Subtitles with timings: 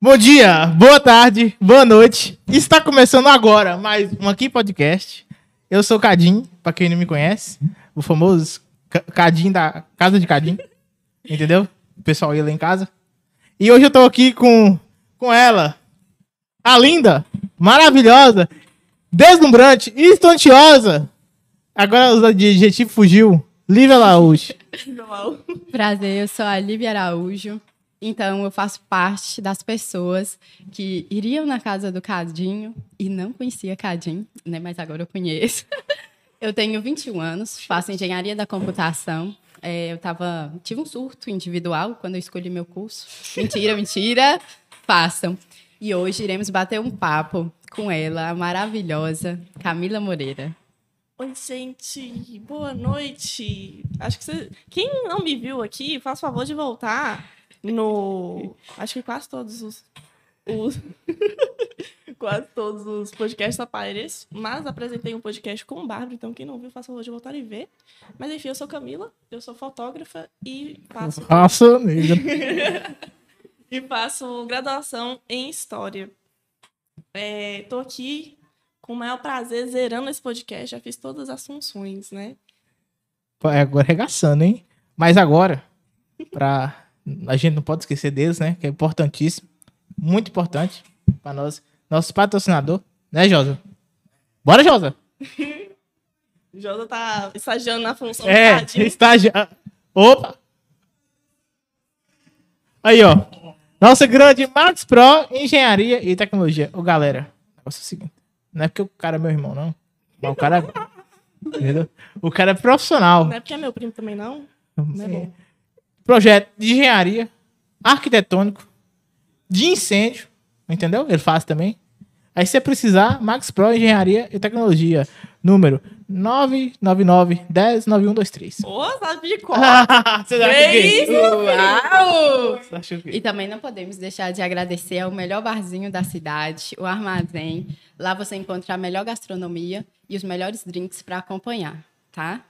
[0.00, 2.38] Bom dia, boa tarde, boa noite.
[2.48, 5.26] Está começando agora mais um Aqui Podcast.
[5.70, 7.58] Eu sou o Cadim, pra quem não me conhece,
[7.94, 10.58] o famoso Ca- Cadim da Casa de Cadim.
[11.28, 11.68] Entendeu?
[11.98, 12.88] O pessoal ia lá em casa.
[13.58, 14.78] E hoje eu tô aqui com,
[15.18, 15.76] com ela,
[16.64, 17.24] a linda,
[17.58, 18.48] maravilhosa,
[19.12, 21.10] deslumbrante, instantiosa.
[21.74, 23.44] Agora o adjetivo fugiu.
[23.68, 24.56] Lívia Laúche.
[25.70, 27.60] Prazer, eu sou a Lívia Araújo.
[28.02, 30.38] Então, eu faço parte das pessoas
[30.72, 34.58] que iriam na casa do Cadinho e não conhecia Cadinho, né?
[34.58, 35.66] Mas agora eu conheço.
[36.40, 39.36] Eu tenho 21 anos, faço engenharia da computação.
[39.60, 43.06] É, eu tava, tive um surto individual quando eu escolhi meu curso.
[43.36, 44.40] Mentira, mentira.
[44.84, 45.36] Façam.
[45.78, 50.56] E hoje iremos bater um papo com ela, a maravilhosa Camila Moreira.
[51.18, 53.84] Oi, gente, boa noite.
[53.98, 54.50] Acho que você.
[54.70, 58.54] Quem não me viu aqui, faz favor de voltar no.
[58.76, 59.84] Acho que quase todos os.
[60.46, 60.78] os-
[62.18, 64.28] quase todos os podcasts aparecem.
[64.30, 67.34] Mas apresentei um podcast com o Bárbara, então quem não viu, faz favor de voltar
[67.34, 67.68] e ver.
[68.18, 72.16] Mas enfim, eu sou Camila, eu sou fotógrafa e faço, Raça negra.
[73.70, 76.10] e faço graduação em História.
[77.14, 78.38] É, tô aqui
[78.82, 82.36] com o maior prazer zerando esse podcast, já fiz todas as funções, né?
[83.44, 84.66] É, agora arregaçando, hein?
[84.96, 85.64] Mas agora,
[86.30, 86.89] pra...
[87.26, 88.56] a gente não pode esquecer deles, né?
[88.60, 89.48] Que é importantíssimo.
[89.96, 90.82] Muito importante
[91.22, 91.62] pra nós.
[91.88, 92.80] Nosso patrocinador,
[93.10, 93.58] né, Josa?
[94.44, 94.94] Bora, Josa!
[96.54, 99.30] Josa tá estagiando na função É, do estágio.
[99.34, 99.48] ah,
[99.94, 100.36] Opa!
[102.82, 103.14] Aí, ó.
[103.80, 106.70] Nossa grande Max Pro Engenharia e Tecnologia.
[106.72, 108.12] Ô, galera, o negócio é o seguinte.
[108.52, 109.74] Não é porque o cara é meu irmão, não.
[110.20, 110.90] Mas o cara é.
[111.46, 111.88] Entendeu?
[112.20, 113.24] O cara é profissional.
[113.24, 114.44] Não é porque é meu primo também, não?
[114.76, 115.32] Não é bom.
[116.04, 117.28] Projeto de engenharia,
[117.82, 118.66] arquitetônico,
[119.48, 120.26] de incêndio,
[120.68, 121.06] entendeu?
[121.08, 121.76] Ele faz também.
[122.34, 125.06] Aí se você precisar, Max Pro Engenharia e Tecnologia,
[125.42, 128.58] número 999 10 9123.
[128.64, 129.56] Ô, sabe de cor.
[129.58, 131.12] Você acha Que que- isso?
[131.12, 132.60] Uau!
[133.06, 137.66] E também não podemos deixar de agradecer ao melhor barzinho da cidade, o Armazém.
[137.98, 142.40] Lá você encontra a melhor gastronomia e os melhores drinks para acompanhar, tá?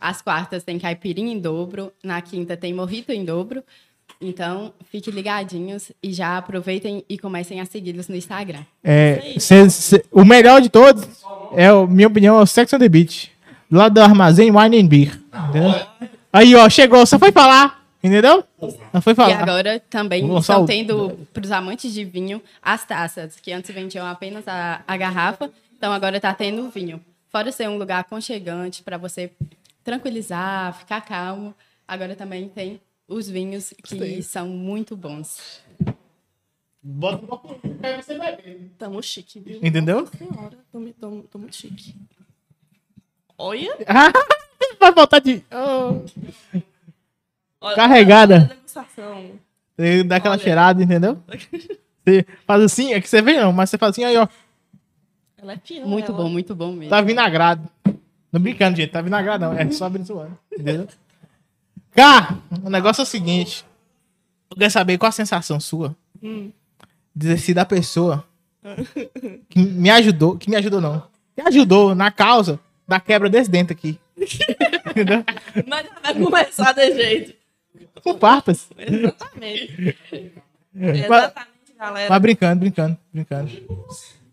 [0.00, 3.62] Às quartas tem caipirinha em dobro, na quinta tem morrito em dobro.
[4.20, 8.60] Então, fiquem ligadinhos e já aproveitem e comecem a segui-los no Instagram.
[8.82, 11.06] É, cê- cê- o melhor de todos,
[11.54, 13.30] é, minha opinião, é o Sex on the Beach.
[13.70, 15.20] Lado do armazém Wine and Beer.
[15.48, 15.74] Entendeu?
[16.32, 17.80] Aí, ó, chegou, só foi falar.
[18.02, 18.42] Entendeu?
[18.92, 19.42] Não foi E falar.
[19.42, 24.48] agora também estão tendo, para os amantes de vinho, as taças, que antes vendiam apenas
[24.48, 26.98] a, a garrafa, então agora está tendo o vinho.
[27.30, 29.30] Fora ser um lugar aconchegante para você
[29.82, 31.54] tranquilizar, ficar calmo,
[31.86, 35.62] agora também tem os vinhos que são muito bons.
[36.82, 37.26] Bota
[37.82, 38.70] aí você vai ver.
[38.78, 39.60] Tamo chique, viu?
[39.62, 40.00] Entendeu?
[40.00, 41.94] Nossa senhora, tamo, tamo, tamo chique.
[43.36, 43.76] Olha.
[44.80, 45.44] vai voltar de.
[45.52, 46.04] oh.
[47.60, 48.56] olha Carregada.
[49.76, 50.42] Você dá aquela Olha.
[50.42, 51.22] cheirada, entendeu?
[52.04, 54.26] Você faz assim, é que você vê não, mas você faz assim, aí ó,
[55.36, 55.86] Ela é pior.
[55.86, 56.22] Muito ela.
[56.22, 56.90] bom, muito bom mesmo.
[56.90, 57.68] tá vinagrado.
[58.32, 60.86] Não brincando, gente, tá vinagrado não, é só abençoando, entendeu?
[61.92, 63.64] Cá, o negócio é o seguinte,
[64.50, 66.50] eu quero saber qual a sensação sua Hum.
[67.16, 68.24] de ter sido a pessoa
[69.48, 71.02] que me ajudou, que me ajudou não,
[71.34, 73.98] que ajudou na causa da quebra desse dente aqui.
[74.90, 75.24] entendeu?
[75.66, 77.34] Mas vai começar de jeito.
[78.02, 78.68] Com farpas.
[78.76, 79.96] Exatamente.
[80.72, 82.08] Mas, Exatamente, galera.
[82.10, 83.50] mas brincando, brincando, brincando.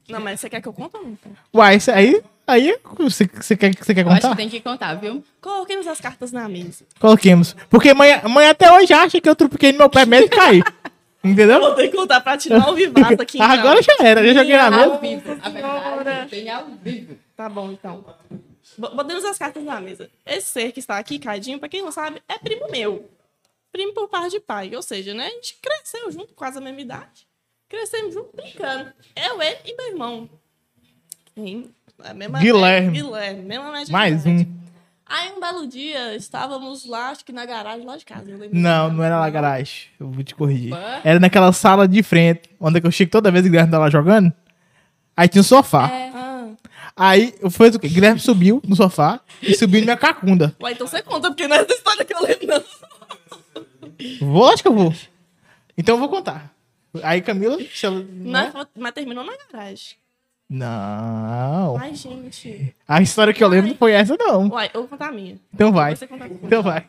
[0.09, 1.17] Não, mas você quer que eu conte ou não?
[1.55, 4.29] Uai, isso aí, aí, você, você quer, você quer Eu acho contar?
[4.31, 5.23] que tem que contar, viu?
[5.41, 6.85] Coloquemos as cartas na mesa.
[6.99, 7.55] Coloquemos.
[7.69, 10.61] Porque mãe, mãe até hoje acha que eu trupiquei no meu pé mesmo e caí.
[11.23, 11.59] Entendeu?
[11.59, 13.37] Vou ter que contar pra tirar o vivato aqui.
[13.41, 13.51] então.
[13.51, 14.97] Agora já era, já joguei na Ao mesa.
[15.25, 17.17] vivo, a verdade, tem ao vivo.
[17.35, 18.05] Tá bom, então.
[18.77, 20.09] Bo- Botemos as cartas na mesa.
[20.25, 23.09] Esse ser que está aqui, Cadinho, pra quem não sabe, é primo meu.
[23.71, 24.73] Primo por par de pai.
[24.75, 25.25] Ou seja, né?
[25.27, 27.27] A gente cresceu junto, quase a mesma idade.
[27.67, 28.93] Crescemos junto brincando.
[29.15, 30.29] Eu, ele e meu irmão.
[31.35, 31.69] Tem
[32.03, 32.91] a mesma Guilherme.
[33.01, 34.45] Guilherme, mesma média Mais um.
[35.09, 38.29] Aí um belo dia, estávamos lá, acho que na garagem lá de casa.
[38.29, 38.57] eu lembro.
[38.59, 39.85] Não, não era lá garagem.
[39.99, 40.73] Eu vou te corrigir.
[41.03, 43.89] Era naquela sala de frente, onde eu chego toda vez que o Guilherme tá lá
[43.89, 44.33] jogando.
[45.15, 45.89] Aí tinha um sofá.
[45.89, 46.49] É, Ah,
[46.99, 47.87] Aí eu fiz o quê?
[47.87, 50.53] Guilherme subiu no sofá e subiu na minha cacunda.
[50.61, 54.27] ué, então você conta, porque não é essa história que eu lembro, não.
[54.27, 54.93] Vou, acho que eu vou.
[55.77, 56.53] Então eu vou contar.
[57.03, 58.05] Aí Camila, ela.
[58.25, 59.95] Mas, mas terminou na garagem.
[60.49, 61.77] Não.
[61.77, 62.73] Ai, gente.
[62.87, 64.47] A história que eu lembro não foi essa, não.
[64.47, 65.37] Uai, eu vou contar a minha.
[65.53, 65.95] Então vai.
[65.95, 66.39] Você conta a sua.
[66.41, 66.87] Então vai.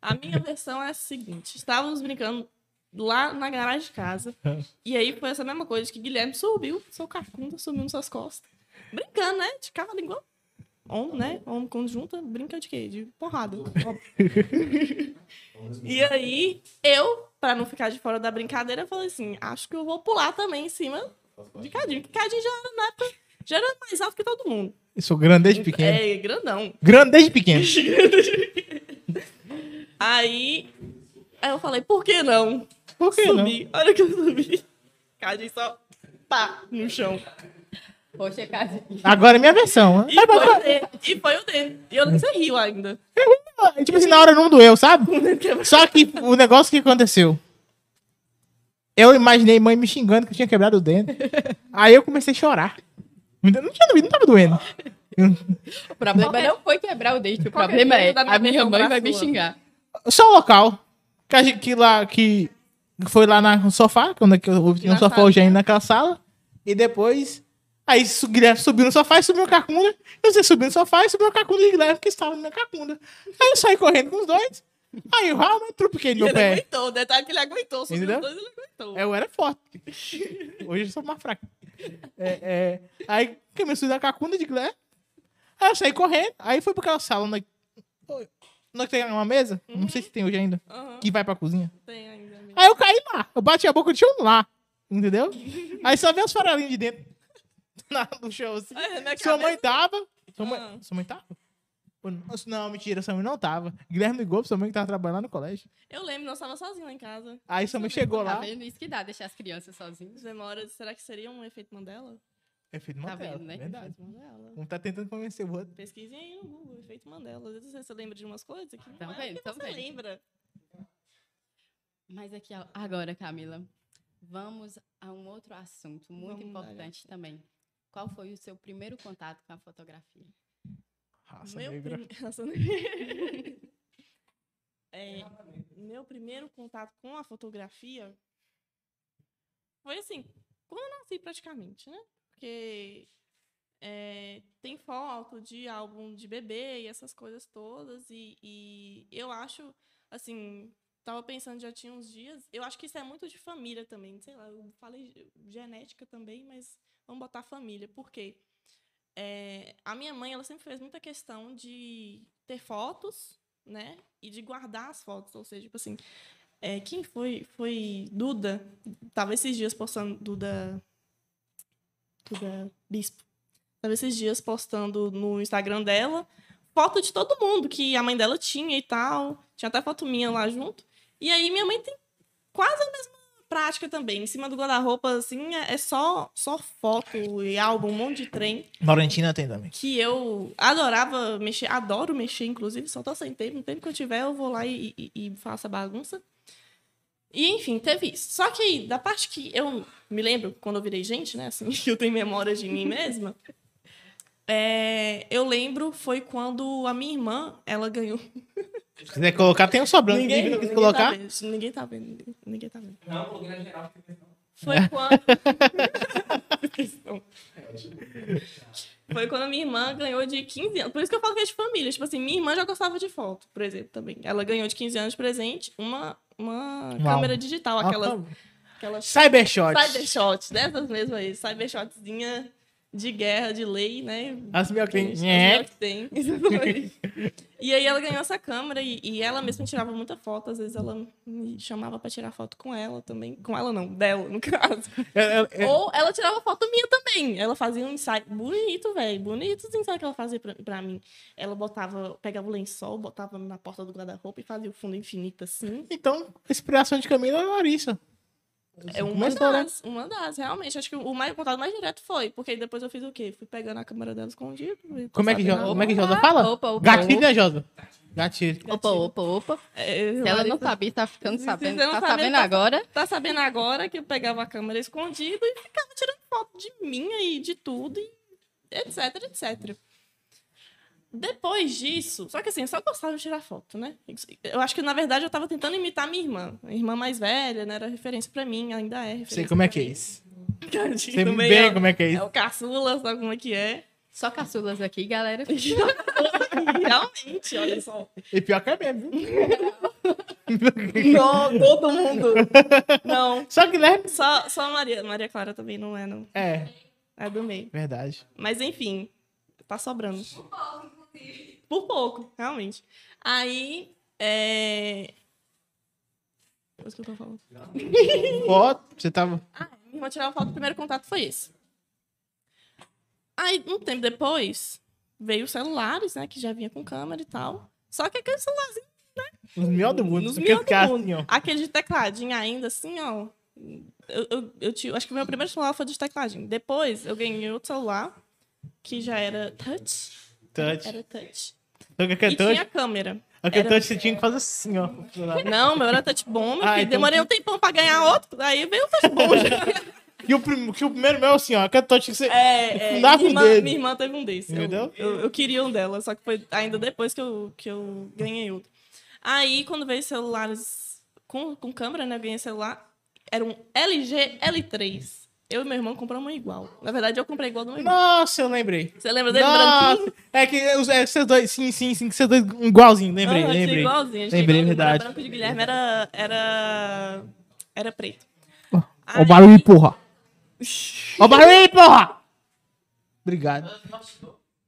[0.00, 2.48] A minha versão é a seguinte: estávamos brincando
[2.94, 4.34] lá na garagem de casa.
[4.84, 8.50] E aí foi essa mesma coisa que Guilherme subiu, seu cacunda subiu nas suas costas.
[8.92, 9.50] Brincando, né?
[9.60, 10.24] De cavalo igual.
[10.88, 11.40] Homem, né?
[11.46, 12.88] Homem quando junta, brinca de quê?
[12.88, 13.56] De porrada.
[15.82, 19.84] e aí, eu, pra não ficar de fora da brincadeira, falei assim: acho que eu
[19.84, 21.10] vou pular também em cima
[21.60, 22.02] de Cadinho.
[22.02, 23.10] Porque Cadinho já era, na época,
[23.44, 24.72] já era mais alto que todo mundo.
[24.94, 25.88] Eu sou grande desde pequeno.
[25.98, 26.72] É, grandão.
[26.80, 27.64] Grande desde pequeno.
[29.98, 30.68] Aí,
[31.40, 32.66] aí eu falei, por que não?
[32.98, 33.38] Por que não?
[33.38, 33.68] Subi.
[33.72, 34.64] Olha que eu subi.
[35.18, 35.78] Cadinho só
[36.28, 37.20] pá no chão.
[38.16, 38.84] Poxa, Cadinho.
[39.02, 40.04] Agora é minha versão.
[40.04, 40.06] né?
[40.10, 40.86] E foi o dele.
[41.02, 41.80] E foi o dele.
[41.90, 42.98] E eu nem você riu ainda.
[43.84, 45.06] Tipo assim, na hora não doeu, sabe?
[45.64, 47.38] Só que o negócio que aconteceu.
[48.96, 51.16] Eu imaginei mãe me xingando que eu tinha quebrado o dente.
[51.72, 52.76] Aí eu comecei a chorar.
[53.42, 54.58] Não tinha doído, não tava doendo.
[55.90, 59.00] O problema não foi quebrar o dente, o é problema é a minha mãe vai
[59.00, 59.20] me sua?
[59.20, 59.56] xingar.
[60.08, 60.78] Só o local.
[61.28, 62.50] Que, a gente, que lá, que
[63.08, 66.20] foi lá na- no sofá, quando que eu tinha um sofá hoje ainda naquela sala.
[66.64, 67.42] E depois.
[67.86, 69.94] Aí o Guilherme subiu no sofá e subiu a cacunda.
[70.22, 72.50] E você subiu no sofá e subiu a cacunda de Guilherme, que estava na minha
[72.50, 72.98] cacunda.
[73.26, 74.64] Aí eu saí correndo com os dois.
[75.14, 76.52] Aí eu realmente trupiquei no ele pé.
[76.52, 76.86] aguentou.
[76.88, 77.86] O detalhe é que ele aguentou.
[77.86, 78.16] Subiu Entendeu?
[78.18, 78.98] os dois, ele aguentou.
[78.98, 79.82] Eu era forte.
[80.66, 81.46] Hoje eu sou mais fraco.
[82.18, 84.74] É, é, aí comecei a dar cacunda de Guilherme.
[85.60, 86.34] Aí eu saí correndo.
[86.38, 87.44] Aí fui pra aquela sala onde,
[88.08, 89.60] onde tem uma mesa.
[89.68, 90.60] Não sei se tem hoje ainda.
[90.68, 91.70] Aham, Que vai pra cozinha.
[91.86, 92.36] tem ainda.
[92.36, 92.52] amigo.
[92.56, 93.28] Aí eu caí lá.
[93.34, 94.46] Eu bati a boca do chão lá.
[94.90, 95.30] Entendeu?
[95.82, 97.04] Aí só veio os farelinhos de dentro.
[98.22, 98.74] No chão assim.
[98.76, 100.06] Ai, minha Sua mãe cabeça- tava.
[100.34, 100.78] Sua mãe, Ah.
[100.80, 101.24] sua mãe tava?
[102.04, 102.12] Ou
[102.46, 103.72] Não, mentira, sua mãe não tava.
[103.90, 105.68] Guilherme ligou pra sua mãe que tava trabalhando lá no colégio.
[105.88, 107.40] Eu lembro, nós estava sozinho lá em casa.
[107.48, 108.40] Aí sua mãe chegou Tá lá.
[108.40, 110.16] vendo isso que dá, deixar as crianças sozinhas?
[110.18, 112.16] As memórias, será que seria um efeito Mandela?
[112.70, 113.56] É de Tá Mandela, vendo, né?
[113.56, 113.86] Verdade.
[113.90, 114.52] Efeito Mandela.
[114.56, 115.74] Um tá tentando convencer o outro.
[115.74, 117.48] Pesquisem aí no Google, efeito Mandela.
[117.48, 119.62] Às vezes você lembra de umas coisas que Tá não é vendo, porque tá você
[119.62, 119.76] vendo.
[119.76, 120.20] lembra.
[122.08, 123.62] Mas aqui agora, Camila,
[124.20, 127.42] vamos a um outro assunto muito Vamos lá, importante também.
[127.90, 130.26] Qual foi o seu primeiro contato com a fotografia?
[131.34, 131.96] Raça Meu, negra.
[131.98, 132.64] prim- Raça negra.
[134.96, 135.24] É,
[135.76, 138.16] meu primeiro contato com a fotografia
[139.82, 140.24] foi assim,
[140.68, 142.00] quando eu nasci praticamente, né?
[142.30, 143.08] Porque
[143.80, 148.08] é, tem foto de álbum de bebê e essas coisas todas.
[148.08, 149.74] E, e eu acho,
[150.10, 150.72] assim,
[151.04, 152.48] tava pensando, já tinha uns dias.
[152.52, 154.20] Eu acho que isso é muito de família também.
[154.20, 157.88] Sei lá, eu falei genética também, mas vamos botar família.
[157.88, 158.38] Por quê?
[159.16, 163.96] É, a minha mãe, ela sempre fez muita questão de ter fotos, né?
[164.20, 165.34] E de guardar as fotos.
[165.34, 165.96] Ou seja, tipo assim,
[166.60, 167.46] é, quem foi?
[167.56, 168.66] Foi Duda.
[169.12, 170.82] Tava esses dias postando Duda.
[172.30, 173.22] Duda Bispo.
[173.80, 176.26] Tava esses dias postando no Instagram dela
[176.74, 179.42] foto de todo mundo que a mãe dela tinha e tal.
[179.56, 180.84] Tinha até foto minha lá junto.
[181.20, 181.96] E aí minha mãe tem
[182.52, 183.12] quase a mesma
[183.54, 184.24] prática também.
[184.24, 188.26] Em cima do guarda-roupa, assim, é é só, só foto e álbum, um monte de
[188.26, 189.70] trem Laurentina tem também.
[189.70, 193.58] que eu adorava mexer, adoro mexer, inclusive, só tô sem tempo.
[193.58, 196.20] No tempo que eu tiver, eu vou lá e, e, e faço a bagunça.
[197.32, 198.32] E, enfim, teve isso.
[198.32, 201.90] Só que da parte que eu me lembro, quando eu virei gente, né, assim, que
[201.90, 203.36] eu tenho memória de mim mesma,
[204.46, 208.18] é, eu lembro foi quando a minha irmã, ela ganhou.
[208.96, 210.20] Se quiser colocar, tem um sobrando.
[210.20, 211.10] Ninguém, Ninguém, ninguém, tá colocar.
[211.12, 212.04] vendo, ninguém tá vendo.
[212.06, 212.96] ninguém- Ninguém tá vendo.
[213.06, 213.92] Não, geral.
[214.56, 215.20] Foi quando.
[219.12, 220.92] Foi quando a minha irmã ganhou de 15 anos.
[220.92, 221.90] Por isso que eu falo que é de família.
[221.90, 224.16] Tipo assim, minha irmã já gostava de foto, por exemplo, também.
[224.22, 227.02] Ela ganhou de 15 anos de presente uma, uma Uau.
[227.02, 228.24] câmera digital, aquela,
[228.76, 229.74] aquela Cybershot.
[229.78, 231.34] cybershot, dessas mesmas aí.
[231.34, 232.50] Cybershotzinha
[232.94, 234.38] de guerra, de lei, né?
[234.52, 235.64] As minhas As é.
[235.80, 236.08] tem.
[237.60, 240.50] E aí ela ganhou essa câmera e, e ela mesma tirava muita foto.
[240.50, 243.34] Às vezes ela me chamava pra tirar foto com ela também.
[243.36, 244.88] Com ela não, dela, no caso.
[245.14, 247.40] É, é, é, Ou ela tirava foto minha também.
[247.40, 249.18] Ela fazia um ensaio bonito, velho.
[249.20, 251.00] Bonito os ensaios que ela fazia pra, pra mim.
[251.36, 255.44] Ela botava, pegava o lençol, botava na porta do guarda-roupa e fazia o fundo infinito
[255.44, 255.86] assim.
[255.90, 257.98] Então, inspiração de Camila é Larissa.
[258.94, 259.62] É uma Começou, né?
[259.62, 260.76] das, uma das, realmente.
[260.76, 262.30] Acho que o mais contato mais direto foi.
[262.30, 263.32] Porque aí depois eu fiz o quê?
[263.38, 264.76] Fui pegando a câmera dela escondida.
[265.12, 265.94] Como é que, sabendo Jo- como é que.
[265.94, 266.48] Josa fala?
[266.50, 267.26] Opa, opa, Gatilho, opa.
[267.28, 267.64] né, Josa?
[268.14, 268.60] Gatilho.
[268.68, 269.58] Opa, opa, opa.
[269.76, 271.78] É, Se ela não sabia, tá ficando Se sabendo.
[271.78, 272.84] Tá sabendo tá- agora?
[272.92, 277.08] Tá sabendo agora que eu pegava a câmera escondida e ficava tirando foto de mim
[277.22, 278.10] e de tudo, e
[278.70, 279.76] etc, etc.
[281.16, 283.94] Depois disso, só que assim, eu só gostava de tirar foto, né?
[284.42, 286.58] Eu acho que, na verdade, eu tava tentando imitar minha irmã.
[286.64, 287.76] A irmã mais velha, né?
[287.76, 289.34] Era referência pra mim, ainda é referência.
[289.36, 290.22] Sei como é que é isso.
[290.98, 292.24] Sei também bem é, como é que é é isso.
[292.24, 293.84] o caçula, sabe como é que é?
[294.10, 295.44] Só caçulas aqui, galera.
[296.82, 298.08] Realmente, olha só.
[298.32, 299.74] E pior que é mesmo, viu?
[301.12, 302.34] Não, todo mundo.
[303.04, 303.46] Não.
[303.48, 304.08] Só Guilherme?
[304.08, 305.02] Só, só a Maria.
[305.02, 306.26] Maria Clara também não é, não.
[306.34, 306.68] É,
[307.16, 307.68] É do meio.
[307.72, 308.24] verdade.
[308.36, 309.08] Mas enfim,
[309.66, 310.22] tá sobrando.
[311.68, 312.84] Por pouco, realmente.
[313.20, 315.14] Aí, é...
[316.78, 317.40] O que eu tô falando?
[318.46, 319.40] Foto, você tava.
[319.54, 321.50] Ah, minha irmã tirava foto, o primeiro contato foi esse.
[323.36, 324.80] Aí, um tempo depois,
[325.18, 327.70] veio os celulares, né, que já vinha com câmera e tal.
[327.90, 328.86] Só que aquele celularzinho,
[329.56, 330.24] Nos miol do mundo.
[330.24, 331.14] nos ficar do mundo.
[331.14, 331.24] assim.
[331.28, 333.28] Aquele de tecladinho ainda, assim, ó.
[334.08, 336.46] Eu, eu, eu tinha, acho que o meu primeiro celular foi de tecladinho.
[336.48, 338.14] Depois, eu ganhei outro celular,
[338.82, 340.33] que já era touch.
[340.54, 340.88] Touch.
[340.88, 341.54] Era touch.
[341.92, 342.52] Então, que é E touch?
[342.52, 343.18] tinha câmera.
[343.42, 344.88] Aquele era- touch você tinha que fazer assim, ó.
[345.44, 348.64] Não, meu era touch bom, meu Ah, então- Demorei um tempão pra ganhar outro, aí
[348.66, 349.28] veio o touch bom.
[350.26, 350.72] E o, prim...
[350.72, 351.64] que o primeiro meu, assim, ó.
[351.64, 352.26] Aquele touch que você.
[352.28, 354.52] É, é Fundar minha, o irmã, minha irmã teve um desse.
[354.52, 354.92] Eu- Entendeu?
[354.96, 358.50] Eu, eu queria um dela, só que foi ainda depois que eu, que eu ganhei
[358.50, 358.70] outro.
[359.20, 362.16] Aí, quando veio celulares com, com câmera, né?
[362.16, 362.90] Eu ganhei celular.
[363.30, 365.23] Era um LG L3.
[365.48, 366.68] Eu e meu irmão compramos um igual.
[366.82, 367.92] Na verdade, eu comprei igual do meu irmão.
[367.92, 368.92] Nossa, eu lembrei.
[368.98, 370.12] Você lembra dele Nossa, branquinho?
[370.32, 373.80] é que é, vocês dois, sim, sim, sim, que vocês dois igualzinho, lembrei, tinha lembrei.
[373.80, 374.96] Igualzinho, Lembrei, igual, verdade.
[375.02, 377.22] O branco de Guilherme era, era,
[377.74, 378.26] era preto.
[378.72, 378.80] Ó
[379.20, 379.94] o barulho, porra.
[381.20, 382.16] Ó o barulho, porra.
[383.22, 383.70] Obrigado.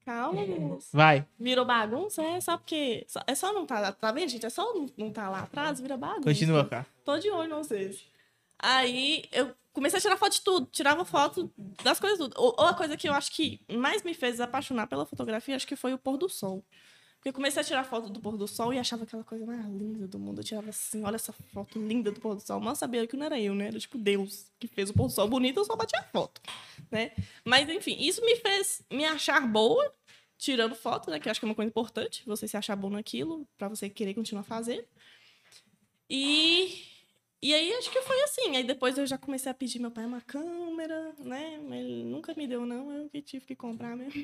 [0.05, 0.89] Calma, moço.
[0.93, 3.05] Vai, Virou bagunça, é só porque.
[3.27, 3.93] é só não tá lá.
[3.93, 4.47] Tá vendo, gente?
[4.47, 6.23] É só não- não tá lá atrás, vira bagunça.
[6.23, 6.87] continua, cara.
[7.05, 8.05] Tô de olho em vocês.
[8.59, 10.67] Aí eu comecei a tirar foto de tudo.
[10.67, 12.35] Tirava foto das coisas tudo.
[12.37, 15.67] Ou, ou a coisa que eu acho que mais me fez apaixonar pela fotografia, acho
[15.67, 16.65] que foi o pôr do sol.
[17.17, 19.65] Porque eu comecei a tirar foto do pôr do sol e achava aquela coisa mais
[19.67, 20.41] linda do mundo.
[20.41, 22.61] Eu tirava assim, olha essa foto linda do pôr do sol.
[22.61, 23.67] Mal sabia que não era eu, né?
[23.67, 26.41] Era tipo Deus que fez o pôr do sol bonito, eu só batia foto,
[26.91, 27.13] né?
[27.45, 29.93] Mas enfim, isso me fez me achar boa
[30.39, 31.19] tirando foto, né?
[31.19, 33.89] Que eu acho que é uma coisa importante, você se achar bom naquilo, pra você
[33.89, 34.85] querer continuar fazendo.
[36.09, 36.85] E,
[37.43, 38.57] e aí acho que foi assim.
[38.57, 41.61] Aí depois eu já comecei a pedir meu pai uma câmera, né?
[41.63, 42.91] Mas ele nunca me deu, não.
[42.91, 44.13] Eu que tive que comprar mesmo.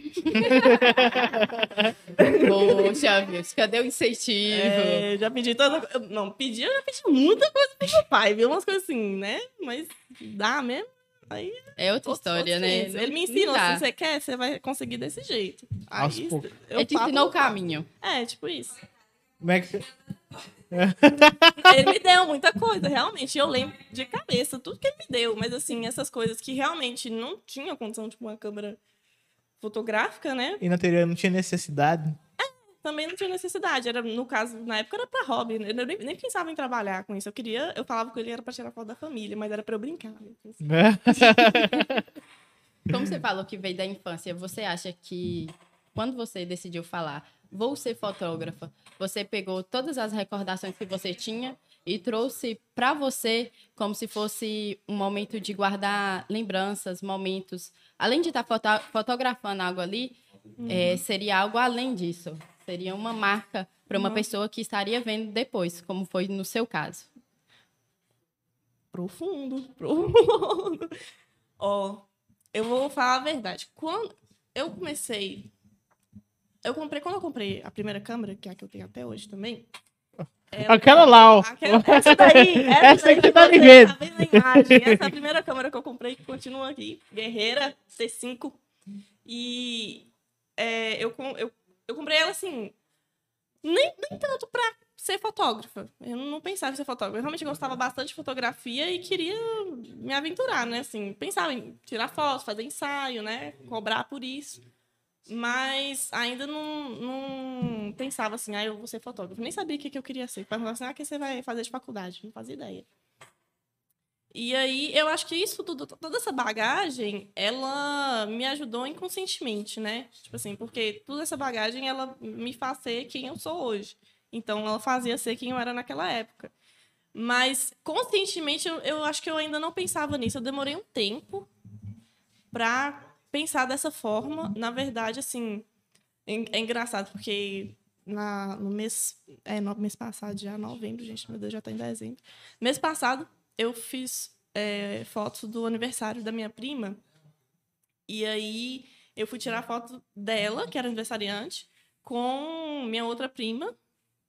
[2.49, 3.42] Poxa, viu?
[3.54, 4.61] Cadê o incentivo?
[4.61, 8.49] É, já pedi toda Não, pedi, eu já pedi muita coisa pro meu pai, viu?
[8.49, 9.40] Umas coisas assim, né?
[9.61, 9.87] Mas
[10.21, 10.88] dá mesmo.
[11.28, 12.85] Aí É outra história, né?
[12.87, 13.02] 500.
[13.02, 13.75] Ele me dá.
[13.75, 15.66] se você quer, você vai conseguir desse jeito.
[15.87, 17.87] Aí, eu Ele te falo, ensinou o caminho.
[18.00, 18.76] É, tipo isso.
[19.38, 19.85] Como é que você...
[21.76, 23.36] Ele me deu muita coisa, realmente.
[23.38, 25.36] Eu lembro de cabeça tudo que ele me deu.
[25.36, 28.78] Mas, assim, essas coisas que realmente não tinha condição de uma câmera
[29.60, 30.56] fotográfica, né?
[30.60, 32.12] E na teoria não tinha necessidade.
[32.82, 33.88] Também não tinha necessidade.
[33.88, 35.58] Era, no caso, na época era pra hobby.
[35.58, 35.70] né?
[35.70, 37.28] Eu nem, nem pensava em trabalhar com isso.
[37.28, 39.76] Eu queria, eu falava com ele era pra tirar foto da família, mas era pra
[39.76, 40.10] eu brincar.
[40.10, 40.30] né?
[40.60, 40.98] né?
[42.90, 45.48] Como você falou que veio da infância, você acha que
[45.94, 51.54] quando você decidiu falar, vou ser fotógrafa, você pegou todas as recordações que você tinha
[51.85, 57.71] e trouxe para você como se fosse um momento de guardar lembranças, momentos.
[57.99, 60.16] Além de estar foto fotografando algo ali,
[60.68, 62.37] é, seria algo além disso.
[62.64, 64.14] Seria uma marca para uma Uhum.
[64.14, 67.04] pessoa que estaria vendo depois, como foi no seu caso.
[68.90, 70.88] profundo, profundo.
[71.59, 72.02] Ó,
[72.52, 73.68] eu vou falar a verdade.
[73.75, 74.14] Quando
[74.54, 75.50] eu comecei,
[76.64, 79.04] eu comprei quando eu comprei a primeira câmera, que é a que eu tenho até
[79.04, 79.66] hoje também.
[80.50, 81.40] ela- Aquela lá, ó.
[81.40, 84.76] Aquela- essa daí, essa, Essa daí que você tá tá vendo a imagem.
[84.85, 88.52] Essa é a primeira câmera que eu comprei que continua aqui, Guerreira C5.
[89.25, 90.07] E
[90.57, 91.50] é, eu, eu,
[91.88, 92.73] eu comprei ela assim,
[93.62, 94.62] nem, nem tanto pra
[94.97, 95.88] ser fotógrafa.
[96.00, 97.16] Eu não pensava em ser fotógrafa.
[97.19, 99.35] Eu realmente gostava bastante de fotografia e queria
[99.97, 100.81] me aventurar, né?
[100.81, 103.52] Assim, pensava em tirar fotos, fazer ensaio, né?
[103.69, 104.61] Cobrar por isso.
[105.31, 109.41] Mas ainda não, não pensava assim, ah, eu vou ser fotógrafo.
[109.41, 110.45] Nem sabia o que, que eu queria ser.
[110.45, 112.21] Perguntava assim, ah, o que você vai fazer de faculdade?
[112.25, 112.85] Não fazia ideia.
[114.35, 120.09] E aí, eu acho que isso tudo, toda essa bagagem, ela me ajudou inconscientemente, né?
[120.23, 123.97] Tipo assim, porque toda essa bagagem, ela me faz ser quem eu sou hoje.
[124.33, 126.50] Então, ela fazia ser quem eu era naquela época.
[127.12, 130.38] Mas, conscientemente, eu, eu acho que eu ainda não pensava nisso.
[130.38, 131.47] Eu demorei um tempo
[132.50, 134.52] pra pensar dessa forma.
[134.54, 135.64] Na verdade, assim,
[136.26, 137.74] é, é engraçado, porque
[138.06, 141.76] na, no mês, é, no mês passado, já novembro, gente, meu Deus, já tá em
[141.76, 142.22] dezembro.
[142.60, 146.96] Mês passado, eu fiz é, fotos do aniversário da minha prima.
[148.08, 148.84] E aí,
[149.16, 151.68] eu fui tirar foto dela, que era aniversariante,
[152.02, 153.74] com minha outra prima,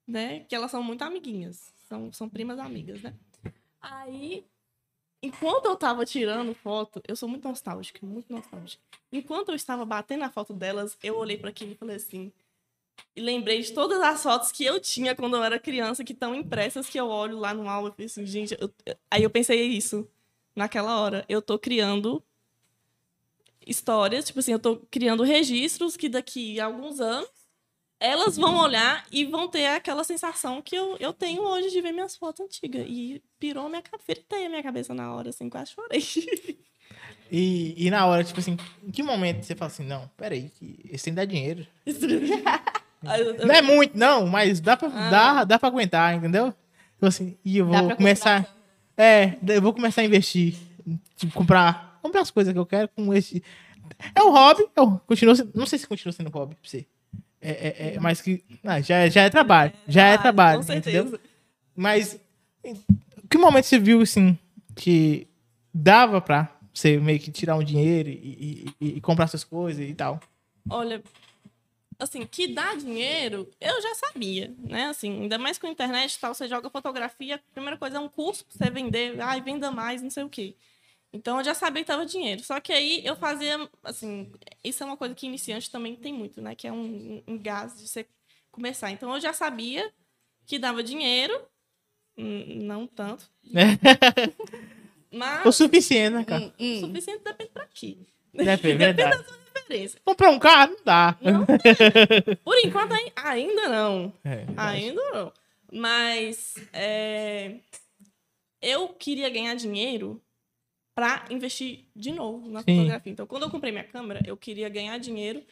[0.07, 0.41] né?
[0.41, 1.73] Que elas são muito amiguinhas.
[1.87, 3.13] São, são primas amigas, né?
[3.81, 4.45] Aí,
[5.23, 8.81] enquanto eu tava tirando foto, eu sou muito nostálgica, muito nostálgica.
[9.11, 12.31] Enquanto eu estava batendo a foto delas, eu olhei para aquilo e falei assim:
[13.15, 16.35] E lembrei de todas as fotos que eu tinha quando eu era criança, que estão
[16.35, 18.71] impressas, que eu olho lá no álbum e penso, assim, gente, eu-
[19.09, 20.07] aí eu pensei isso
[20.55, 21.25] naquela hora.
[21.29, 22.21] Eu tô criando
[23.65, 27.29] histórias, tipo assim, eu tô criando registros que daqui a alguns anos
[28.03, 31.91] elas vão olhar e vão ter aquela sensação que eu, eu tenho hoje de ver
[31.93, 32.85] minhas fotos antigas.
[32.87, 36.03] E pirou minha cabeça, a minha cabeça na hora, assim, quase chorei.
[37.31, 40.79] E, e na hora, tipo assim, em que momento você fala assim, não, peraí, que
[40.91, 41.65] esse tem que dar dinheiro.
[41.85, 41.93] Eu-
[43.39, 45.09] eu- Não é muito, não, mas dá pra, Ah.
[45.09, 46.53] dá, dá pra aguentar, entendeu?
[46.93, 48.53] Tipo assim, e eu vou começar.
[48.95, 50.55] É, eu vou começar a investir.
[51.17, 53.41] Tipo, comprar, comprar as coisas que eu quero com esse.
[54.13, 56.85] É um hobby, é um- continua sendo- não sei se continua sendo hobby pra você.
[57.43, 57.51] É,
[57.89, 58.43] é, é, mas que.
[58.63, 59.73] ah, já, já é trabalho.
[59.87, 60.99] Já é Ah, trabalho, Com certeza.
[60.99, 61.19] entendeu?
[61.75, 62.19] Mas.
[62.63, 62.75] Em
[63.29, 64.37] que momento você viu, assim,
[64.75, 65.27] que
[65.73, 68.13] dava pra você meio que tirar um dinheiro e,
[68.79, 70.19] e- e- e comprar suas coisas e tal?
[70.69, 71.03] Olha,
[71.99, 74.85] assim, que dá dinheiro, eu já sabia, né?
[74.87, 77.99] Assim, ainda mais com a internet e tal, você joga fotografia, a primeira coisa é
[77.99, 80.55] um curso pra você vender, ai, venda mais, não sei o quê.
[81.13, 82.43] Então eu já sabia que tava dinheiro.
[82.43, 84.31] Só que aí eu fazia, assim,
[84.63, 86.55] isso é uma coisa que iniciante também tem muito, né?
[86.55, 88.07] Que é um, um gás de você
[88.51, 88.89] começar.
[88.91, 89.93] Então eu já sabia
[90.45, 91.39] que dava dinheiro,
[92.17, 93.29] hum, não tanto,
[95.11, 96.43] mas O suficiente, né, cara?
[96.43, 96.79] Hum, o hum.
[96.79, 97.97] suficiente depende pra quê.
[98.33, 99.23] Depende, verdade.
[99.55, 100.01] Referência.
[100.03, 101.17] Comprar um carro não dá.
[101.21, 101.45] Não,
[102.43, 104.11] por enquanto ai- ainda não.
[104.25, 104.45] É.
[104.57, 105.31] Ainda não.
[105.71, 107.55] Mas é,
[108.61, 110.21] eu queria ganhar dinheiro
[110.95, 112.75] para investir de novo na Sim.
[112.75, 113.11] fotografia.
[113.11, 115.43] Então, quando eu comprei minha câmera, eu queria ganhar dinheiro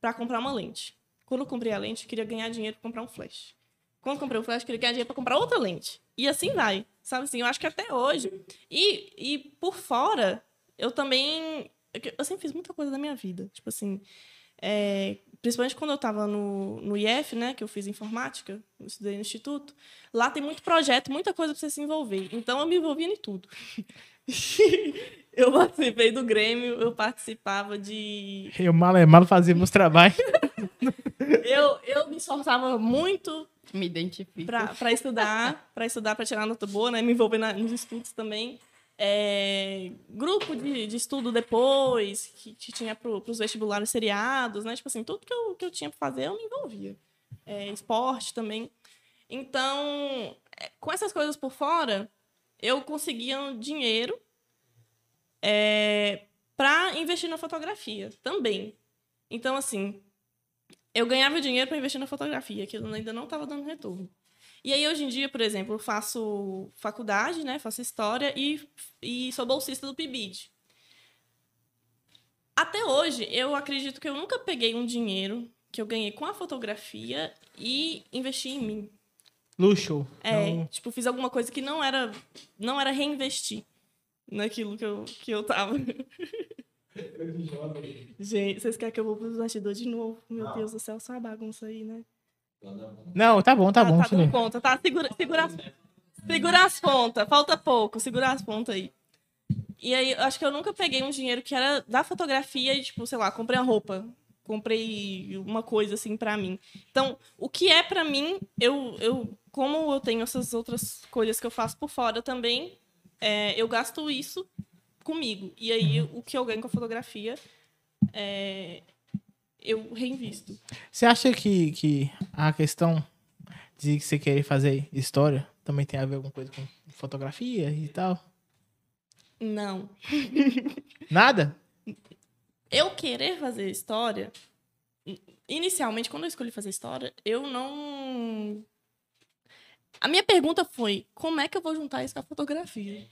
[0.00, 0.96] para comprar uma lente.
[1.24, 3.54] Quando eu comprei a lente, eu queria ganhar dinheiro para comprar um flash.
[4.00, 6.00] Quando eu comprei o flash, eu queria ganhar dinheiro para comprar outra lente.
[6.16, 6.86] E assim vai.
[7.02, 8.32] Sabe assim, eu acho que até hoje.
[8.70, 10.42] E, e por fora,
[10.76, 11.70] eu também.
[12.16, 13.50] Eu sempre fiz muita coisa da minha vida.
[13.52, 14.00] Tipo assim.
[14.60, 19.14] é, principalmente quando eu estava no, no IF, né, que eu fiz informática, eu estudei
[19.14, 19.74] no instituto,
[20.12, 22.28] lá tem muito projeto, muita coisa para você se envolver.
[22.32, 23.48] Então eu me envolvia em tudo.
[25.32, 28.50] eu participei do Grêmio, eu participava de.
[28.58, 30.16] Eu mal é mal fazia meus trabalhos.
[31.44, 34.46] Eu, eu me esforçava muito Me identifico.
[34.46, 37.02] para estudar, para estudar, para tirar nota boa, né?
[37.02, 38.58] Me envolver na- nos estudos também.
[39.00, 44.74] É, grupo de, de estudo depois, que, que tinha para os vestibulares seriados, né?
[44.74, 46.96] Tipo assim, tudo que eu, que eu tinha para fazer, eu me envolvia.
[47.46, 48.70] É, esporte também.
[49.30, 52.10] Então, é, com essas coisas por fora,
[52.60, 54.18] eu conseguia um dinheiro
[56.56, 58.76] para investir na fotografia também.
[59.30, 60.02] Então, assim,
[60.92, 64.10] eu ganhava dinheiro para investir na fotografia, que ainda não estava dando retorno.
[64.64, 67.58] E aí, hoje em dia, por exemplo, eu faço faculdade, né?
[67.58, 68.60] Faço história e,
[69.00, 70.50] e sou bolsista do PIBID.
[72.56, 76.34] Até hoje, eu acredito que eu nunca peguei um dinheiro que eu ganhei com a
[76.34, 78.90] fotografia e investi em mim.
[79.58, 80.06] Luxo.
[80.22, 82.10] É, Não- tipo, fiz alguma coisa que não era,
[82.58, 83.64] não era reinvestir
[84.30, 85.74] naquilo que eu, que eu tava.
[88.18, 90.20] Gente, vocês querem que eu vou pros bastidores de novo?
[90.28, 92.04] Meu Deus do céu, só uma bagunça aí, né?
[93.14, 93.98] Não, tá bom, tá bom.
[94.02, 94.78] tá dando conta, tá?
[94.80, 95.56] Segura, segura, as,
[96.26, 98.92] segura as pontas, falta pouco, segura as pontas aí.
[99.80, 102.82] E aí, eu acho que eu nunca peguei um dinheiro que era da fotografia e,
[102.82, 104.04] tipo, sei lá, comprei uma roupa,
[104.42, 106.58] comprei uma coisa assim pra mim.
[106.90, 111.46] Então, o que é pra mim, eu, eu como eu tenho essas outras coisas que
[111.46, 112.78] eu faço por fora também,
[113.20, 114.48] é, eu gasto isso
[115.04, 115.52] comigo.
[115.56, 117.36] E aí, o que eu ganho com a fotografia,
[118.12, 118.82] é,
[119.60, 120.58] eu reinvisto.
[120.90, 123.04] Você acha que, que a questão
[123.76, 128.18] de você querer fazer história também tem a ver alguma coisa com fotografia e tal?
[129.40, 129.88] Não.
[131.10, 131.56] Nada?
[132.70, 134.32] eu querer fazer história,
[135.48, 138.64] inicialmente, quando eu escolhi fazer história, eu não.
[140.00, 143.06] A minha pergunta foi: como é que eu vou juntar isso com a fotografia?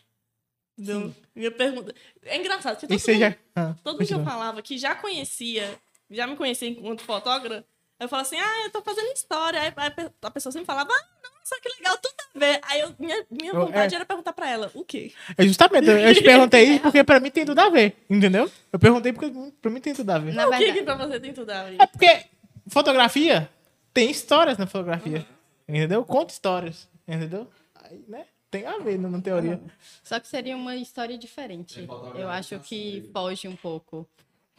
[0.78, 1.14] Entendeu?
[1.34, 1.94] Minha pergunta.
[2.22, 3.36] É engraçado, porque todo, mundo, já.
[3.54, 5.78] Ah, todo mundo que eu falava que já conhecia,
[6.10, 7.64] já me conhecia enquanto fotógrafa,
[7.98, 9.60] eu falava assim: ah, eu tô fazendo história.
[9.60, 12.60] Aí a pe- a pessoa sempre falava: ah, nossa, que legal, tudo a ver.
[12.64, 13.96] Aí eu, minha, minha vontade é.
[13.96, 15.12] era perguntar pra ela: o quê?
[15.36, 18.50] É justamente, eu eu te perguntei isso porque pra mim tem tudo a ver, entendeu?
[18.72, 20.34] Eu perguntei porque pra mim tem tudo a ver.
[20.34, 21.76] Na o que, verdade, que pra você tem tudo a ver?
[21.80, 22.24] É porque
[22.68, 23.48] fotografia
[23.94, 25.26] tem histórias na fotografia,
[25.66, 26.04] entendeu?
[26.04, 27.48] Conta histórias, entendeu?
[27.82, 28.26] Aí, né?
[28.50, 29.60] Tem a ver, na teoria.
[30.04, 31.86] Só que seria uma história diferente.
[32.14, 34.08] Eu acho que foge um pouco.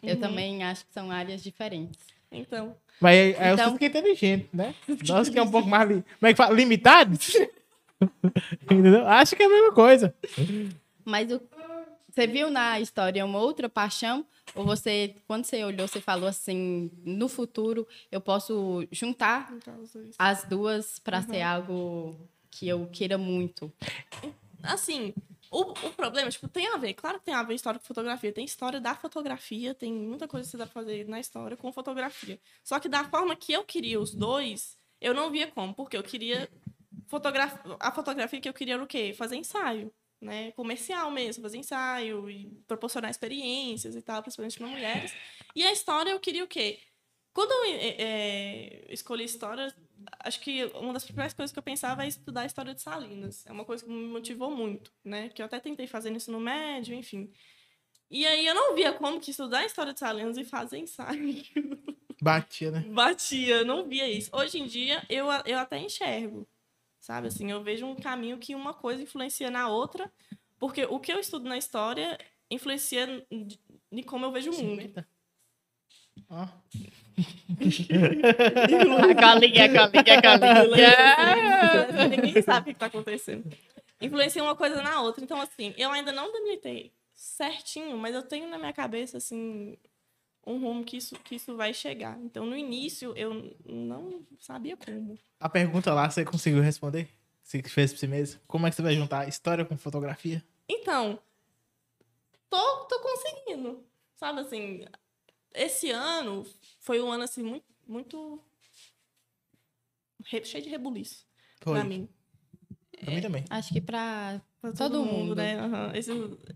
[0.04, 2.00] Eu também acho que são áreas diferentes.
[2.32, 2.76] Então.
[3.00, 4.76] Mas aí aí Então- você fica inteligente, né?
[5.08, 6.04] Nós que é um pouco mais li...
[6.20, 6.54] Como é que fala?
[6.56, 7.18] limitado,
[8.64, 9.08] entendeu?
[9.08, 10.14] Acho que é a mesma coisa.
[11.06, 11.42] Mas o...
[12.10, 14.26] Você viu na história uma outra paixão?
[14.56, 19.76] Ou você, quando você olhou, você falou assim, no futuro eu posso juntar Então,
[20.18, 22.16] as duas para ser algo
[22.50, 23.72] que eu queira muito?
[24.64, 25.14] Assim,
[25.52, 26.94] o, o problema, tipo, tem a ver.
[26.94, 28.32] Claro que tem a ver história com fotografia.
[28.32, 31.72] Tem história da fotografia, tem muita coisa que você dá pra fazer na história com
[31.72, 32.40] fotografia.
[32.64, 35.74] Só que da forma que eu queria os dois, eu não via como.
[35.74, 36.50] Porque eu queria.
[37.08, 37.56] Fotograf...
[37.80, 39.14] A fotografia que eu queria era o quê?
[39.14, 39.94] Fazer ensaio.
[40.20, 40.52] Né?
[40.54, 45.14] Comercial mesmo, fazer ensaio e proporcionar experiências e tal, principalmente para mulheres.
[45.56, 46.80] E a história eu queria o quê?
[47.38, 49.72] Quando eu é, é, escolhi história,
[50.20, 53.46] acho que uma das primeiras coisas que eu pensava é estudar a história de Salinas.
[53.46, 55.30] É uma coisa que me motivou muito, né?
[55.30, 57.32] Que eu até tentei fazer no ensino médio, enfim.
[58.10, 61.36] E aí eu não via como que estudar a história de Salinas e fazer ensaio.
[62.22, 62.80] Batia, né?
[62.90, 64.30] Batia, não via isso.
[64.34, 66.48] Hoje em dia, eu, eu até enxergo,
[67.00, 67.28] sabe?
[67.28, 70.12] Assim, eu vejo um caminho que uma coisa influencia na outra,
[70.58, 72.18] porque o que eu estudo na história
[72.50, 73.26] influencia
[73.92, 75.06] de como eu vejo o mundo.
[76.30, 76.42] Ó.
[76.42, 76.50] A
[79.16, 80.22] colinha, a colinha, a
[80.70, 82.08] colinha.
[82.10, 83.46] Ninguém sabe o que está acontecendo.
[84.02, 85.24] Influencia uma coisa na outra.
[85.24, 89.76] Então, assim, eu ainda não debilitei certinho, mas eu tenho na minha cabeça, assim,
[90.46, 92.18] um rumo que isso, que isso vai chegar.
[92.22, 95.18] Então, no início, eu não sabia como.
[95.40, 97.10] A pergunta lá, você conseguiu responder?
[97.42, 98.40] Você que fez pra si mesmo?
[98.48, 100.44] Como é que você vai juntar história com fotografia?
[100.70, 101.18] Então,
[102.50, 103.84] tô, tô conseguindo.
[104.16, 104.86] Sabe, assim,
[105.58, 106.46] esse ano
[106.80, 108.40] foi um ano, assim, muito, muito
[110.44, 111.26] cheio de rebuliço
[111.60, 112.08] pra mim.
[113.00, 113.46] Pra mim também.
[113.50, 115.36] Acho que para Pra Todo mundo.
[115.36, 115.56] né?
[115.60, 115.92] Aham.
[115.96, 116.10] Esse,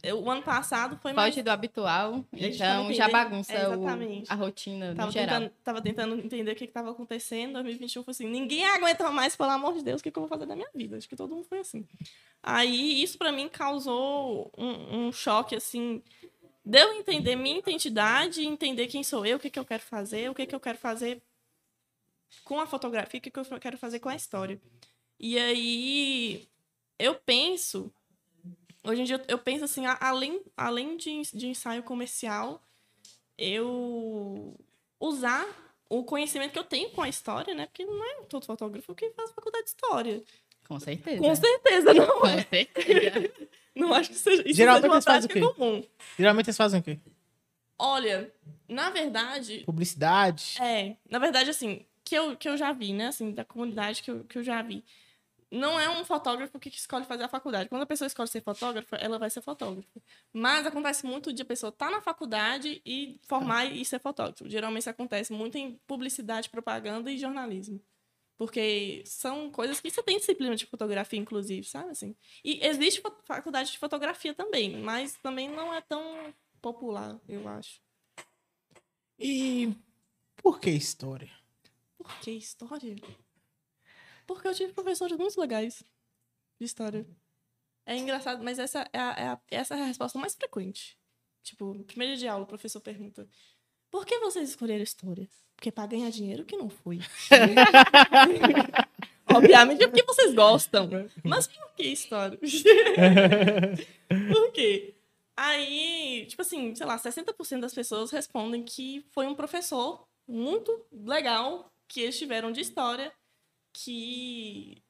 [0.03, 1.31] eu- o ano passado foi mais...
[1.33, 3.85] foge do habitual, então já bagunça é, o-
[4.27, 5.39] a rotina no Tava geral.
[5.39, 7.53] tentando, tava tentando entender o que estava acontecendo.
[7.61, 10.27] 2021 foi assim: ninguém aguenta mais, pelo amor de Deus, o que, que eu vou
[10.29, 10.97] fazer da minha vida?
[10.97, 11.87] Acho que todo mundo foi assim.
[12.41, 16.01] Aí isso pra mim causou um, um choque, assim.
[16.63, 20.35] Deu entender minha identidade, entender quem sou eu, o que, que eu quero fazer, o
[20.35, 21.21] que, que eu quero fazer
[22.43, 24.61] com a fotografia, o que, que eu quero fazer com a história.
[25.19, 26.47] E aí
[26.97, 27.91] eu penso.
[28.83, 32.61] Hoje em dia eu penso assim, além, além de, de ensaio comercial,
[33.37, 34.59] eu
[34.99, 35.47] usar
[35.89, 37.65] o conhecimento que eu tenho com a história, né?
[37.65, 40.23] Porque não é todo fotógrafo que faz faculdade de história.
[40.67, 41.17] Com certeza.
[41.21, 42.43] Com certeza, não Com é.
[42.43, 43.31] certeza.
[43.73, 45.59] Não acho que seja, isso Geralmente seja uma eles fazem prática o quê?
[45.59, 45.83] comum.
[46.19, 46.99] Geralmente eles fazem o quê?
[47.79, 48.31] Olha,
[48.67, 50.57] na verdade, Publicidade.
[50.61, 53.07] é, na verdade, assim, que eu, que eu já vi, né?
[53.07, 54.83] Assim, da comunidade que eu, que eu já vi.
[55.49, 57.69] Não é um fotógrafo que escolhe fazer a faculdade.
[57.69, 60.01] Quando a pessoa escolhe ser fotógrafa, ela vai ser fotógrafa.
[60.33, 64.49] Mas acontece muito de a pessoa estar na faculdade e formar e ser fotógrafo.
[64.49, 67.81] Geralmente isso acontece muito em publicidade, propaganda e jornalismo.
[68.41, 71.91] Porque são coisas que você tem disciplina de fotografia, inclusive, sabe?
[71.91, 72.15] Assim.
[72.43, 77.79] E existe fa- faculdade de fotografia também, mas também não é tão popular, eu acho.
[79.19, 79.75] E
[80.37, 81.29] por que história?
[81.95, 82.95] Por que história?
[84.25, 85.83] Porque eu tive professores muito legais
[86.59, 87.07] de história.
[87.85, 90.97] É engraçado, mas essa é a, é a- essa é a resposta mais frequente.
[91.43, 93.29] Tipo, no primeiro dia de aula, o professor pergunta:
[93.91, 95.27] Por que vocês escolheram história?
[95.55, 96.99] Porque é pra ganhar dinheiro que não foi.
[99.35, 100.89] Obviamente é porque vocês gostam.
[101.23, 102.39] Mas por que história?
[104.33, 104.95] por quê?
[105.35, 111.71] Aí, tipo assim, sei lá, 60% das pessoas respondem que foi um professor muito legal
[111.87, 113.11] que eles tiveram de história
[113.73, 114.81] que,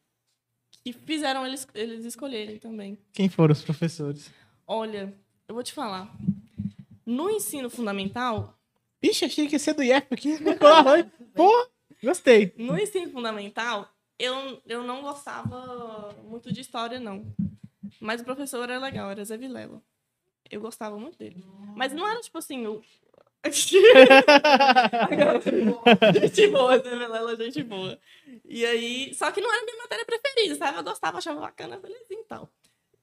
[0.83, 2.97] que fizeram eles, eles escolherem também.
[3.13, 4.31] Quem foram os professores?
[4.67, 5.13] Olha,
[5.47, 6.15] eu vou te falar.
[7.05, 8.57] No ensino fundamental,
[9.03, 10.37] Ixi, achei que ia ser do IEP aqui.
[11.35, 11.67] Pô,
[12.03, 12.53] gostei.
[12.57, 17.25] no ensino fundamental, eu, eu não gostava muito de história, não.
[17.99, 19.81] Mas o professor era legal, era Zé Vilela.
[20.49, 21.43] Eu gostava muito dele.
[21.75, 22.81] Mas não era tipo assim, o.
[26.13, 27.97] gente boa, Zé Vilela, gente boa.
[28.45, 29.13] E aí.
[29.15, 30.77] Só que não era minha matéria preferida, sabe?
[30.77, 32.49] Eu gostava, achava bacana, belezinha e tal.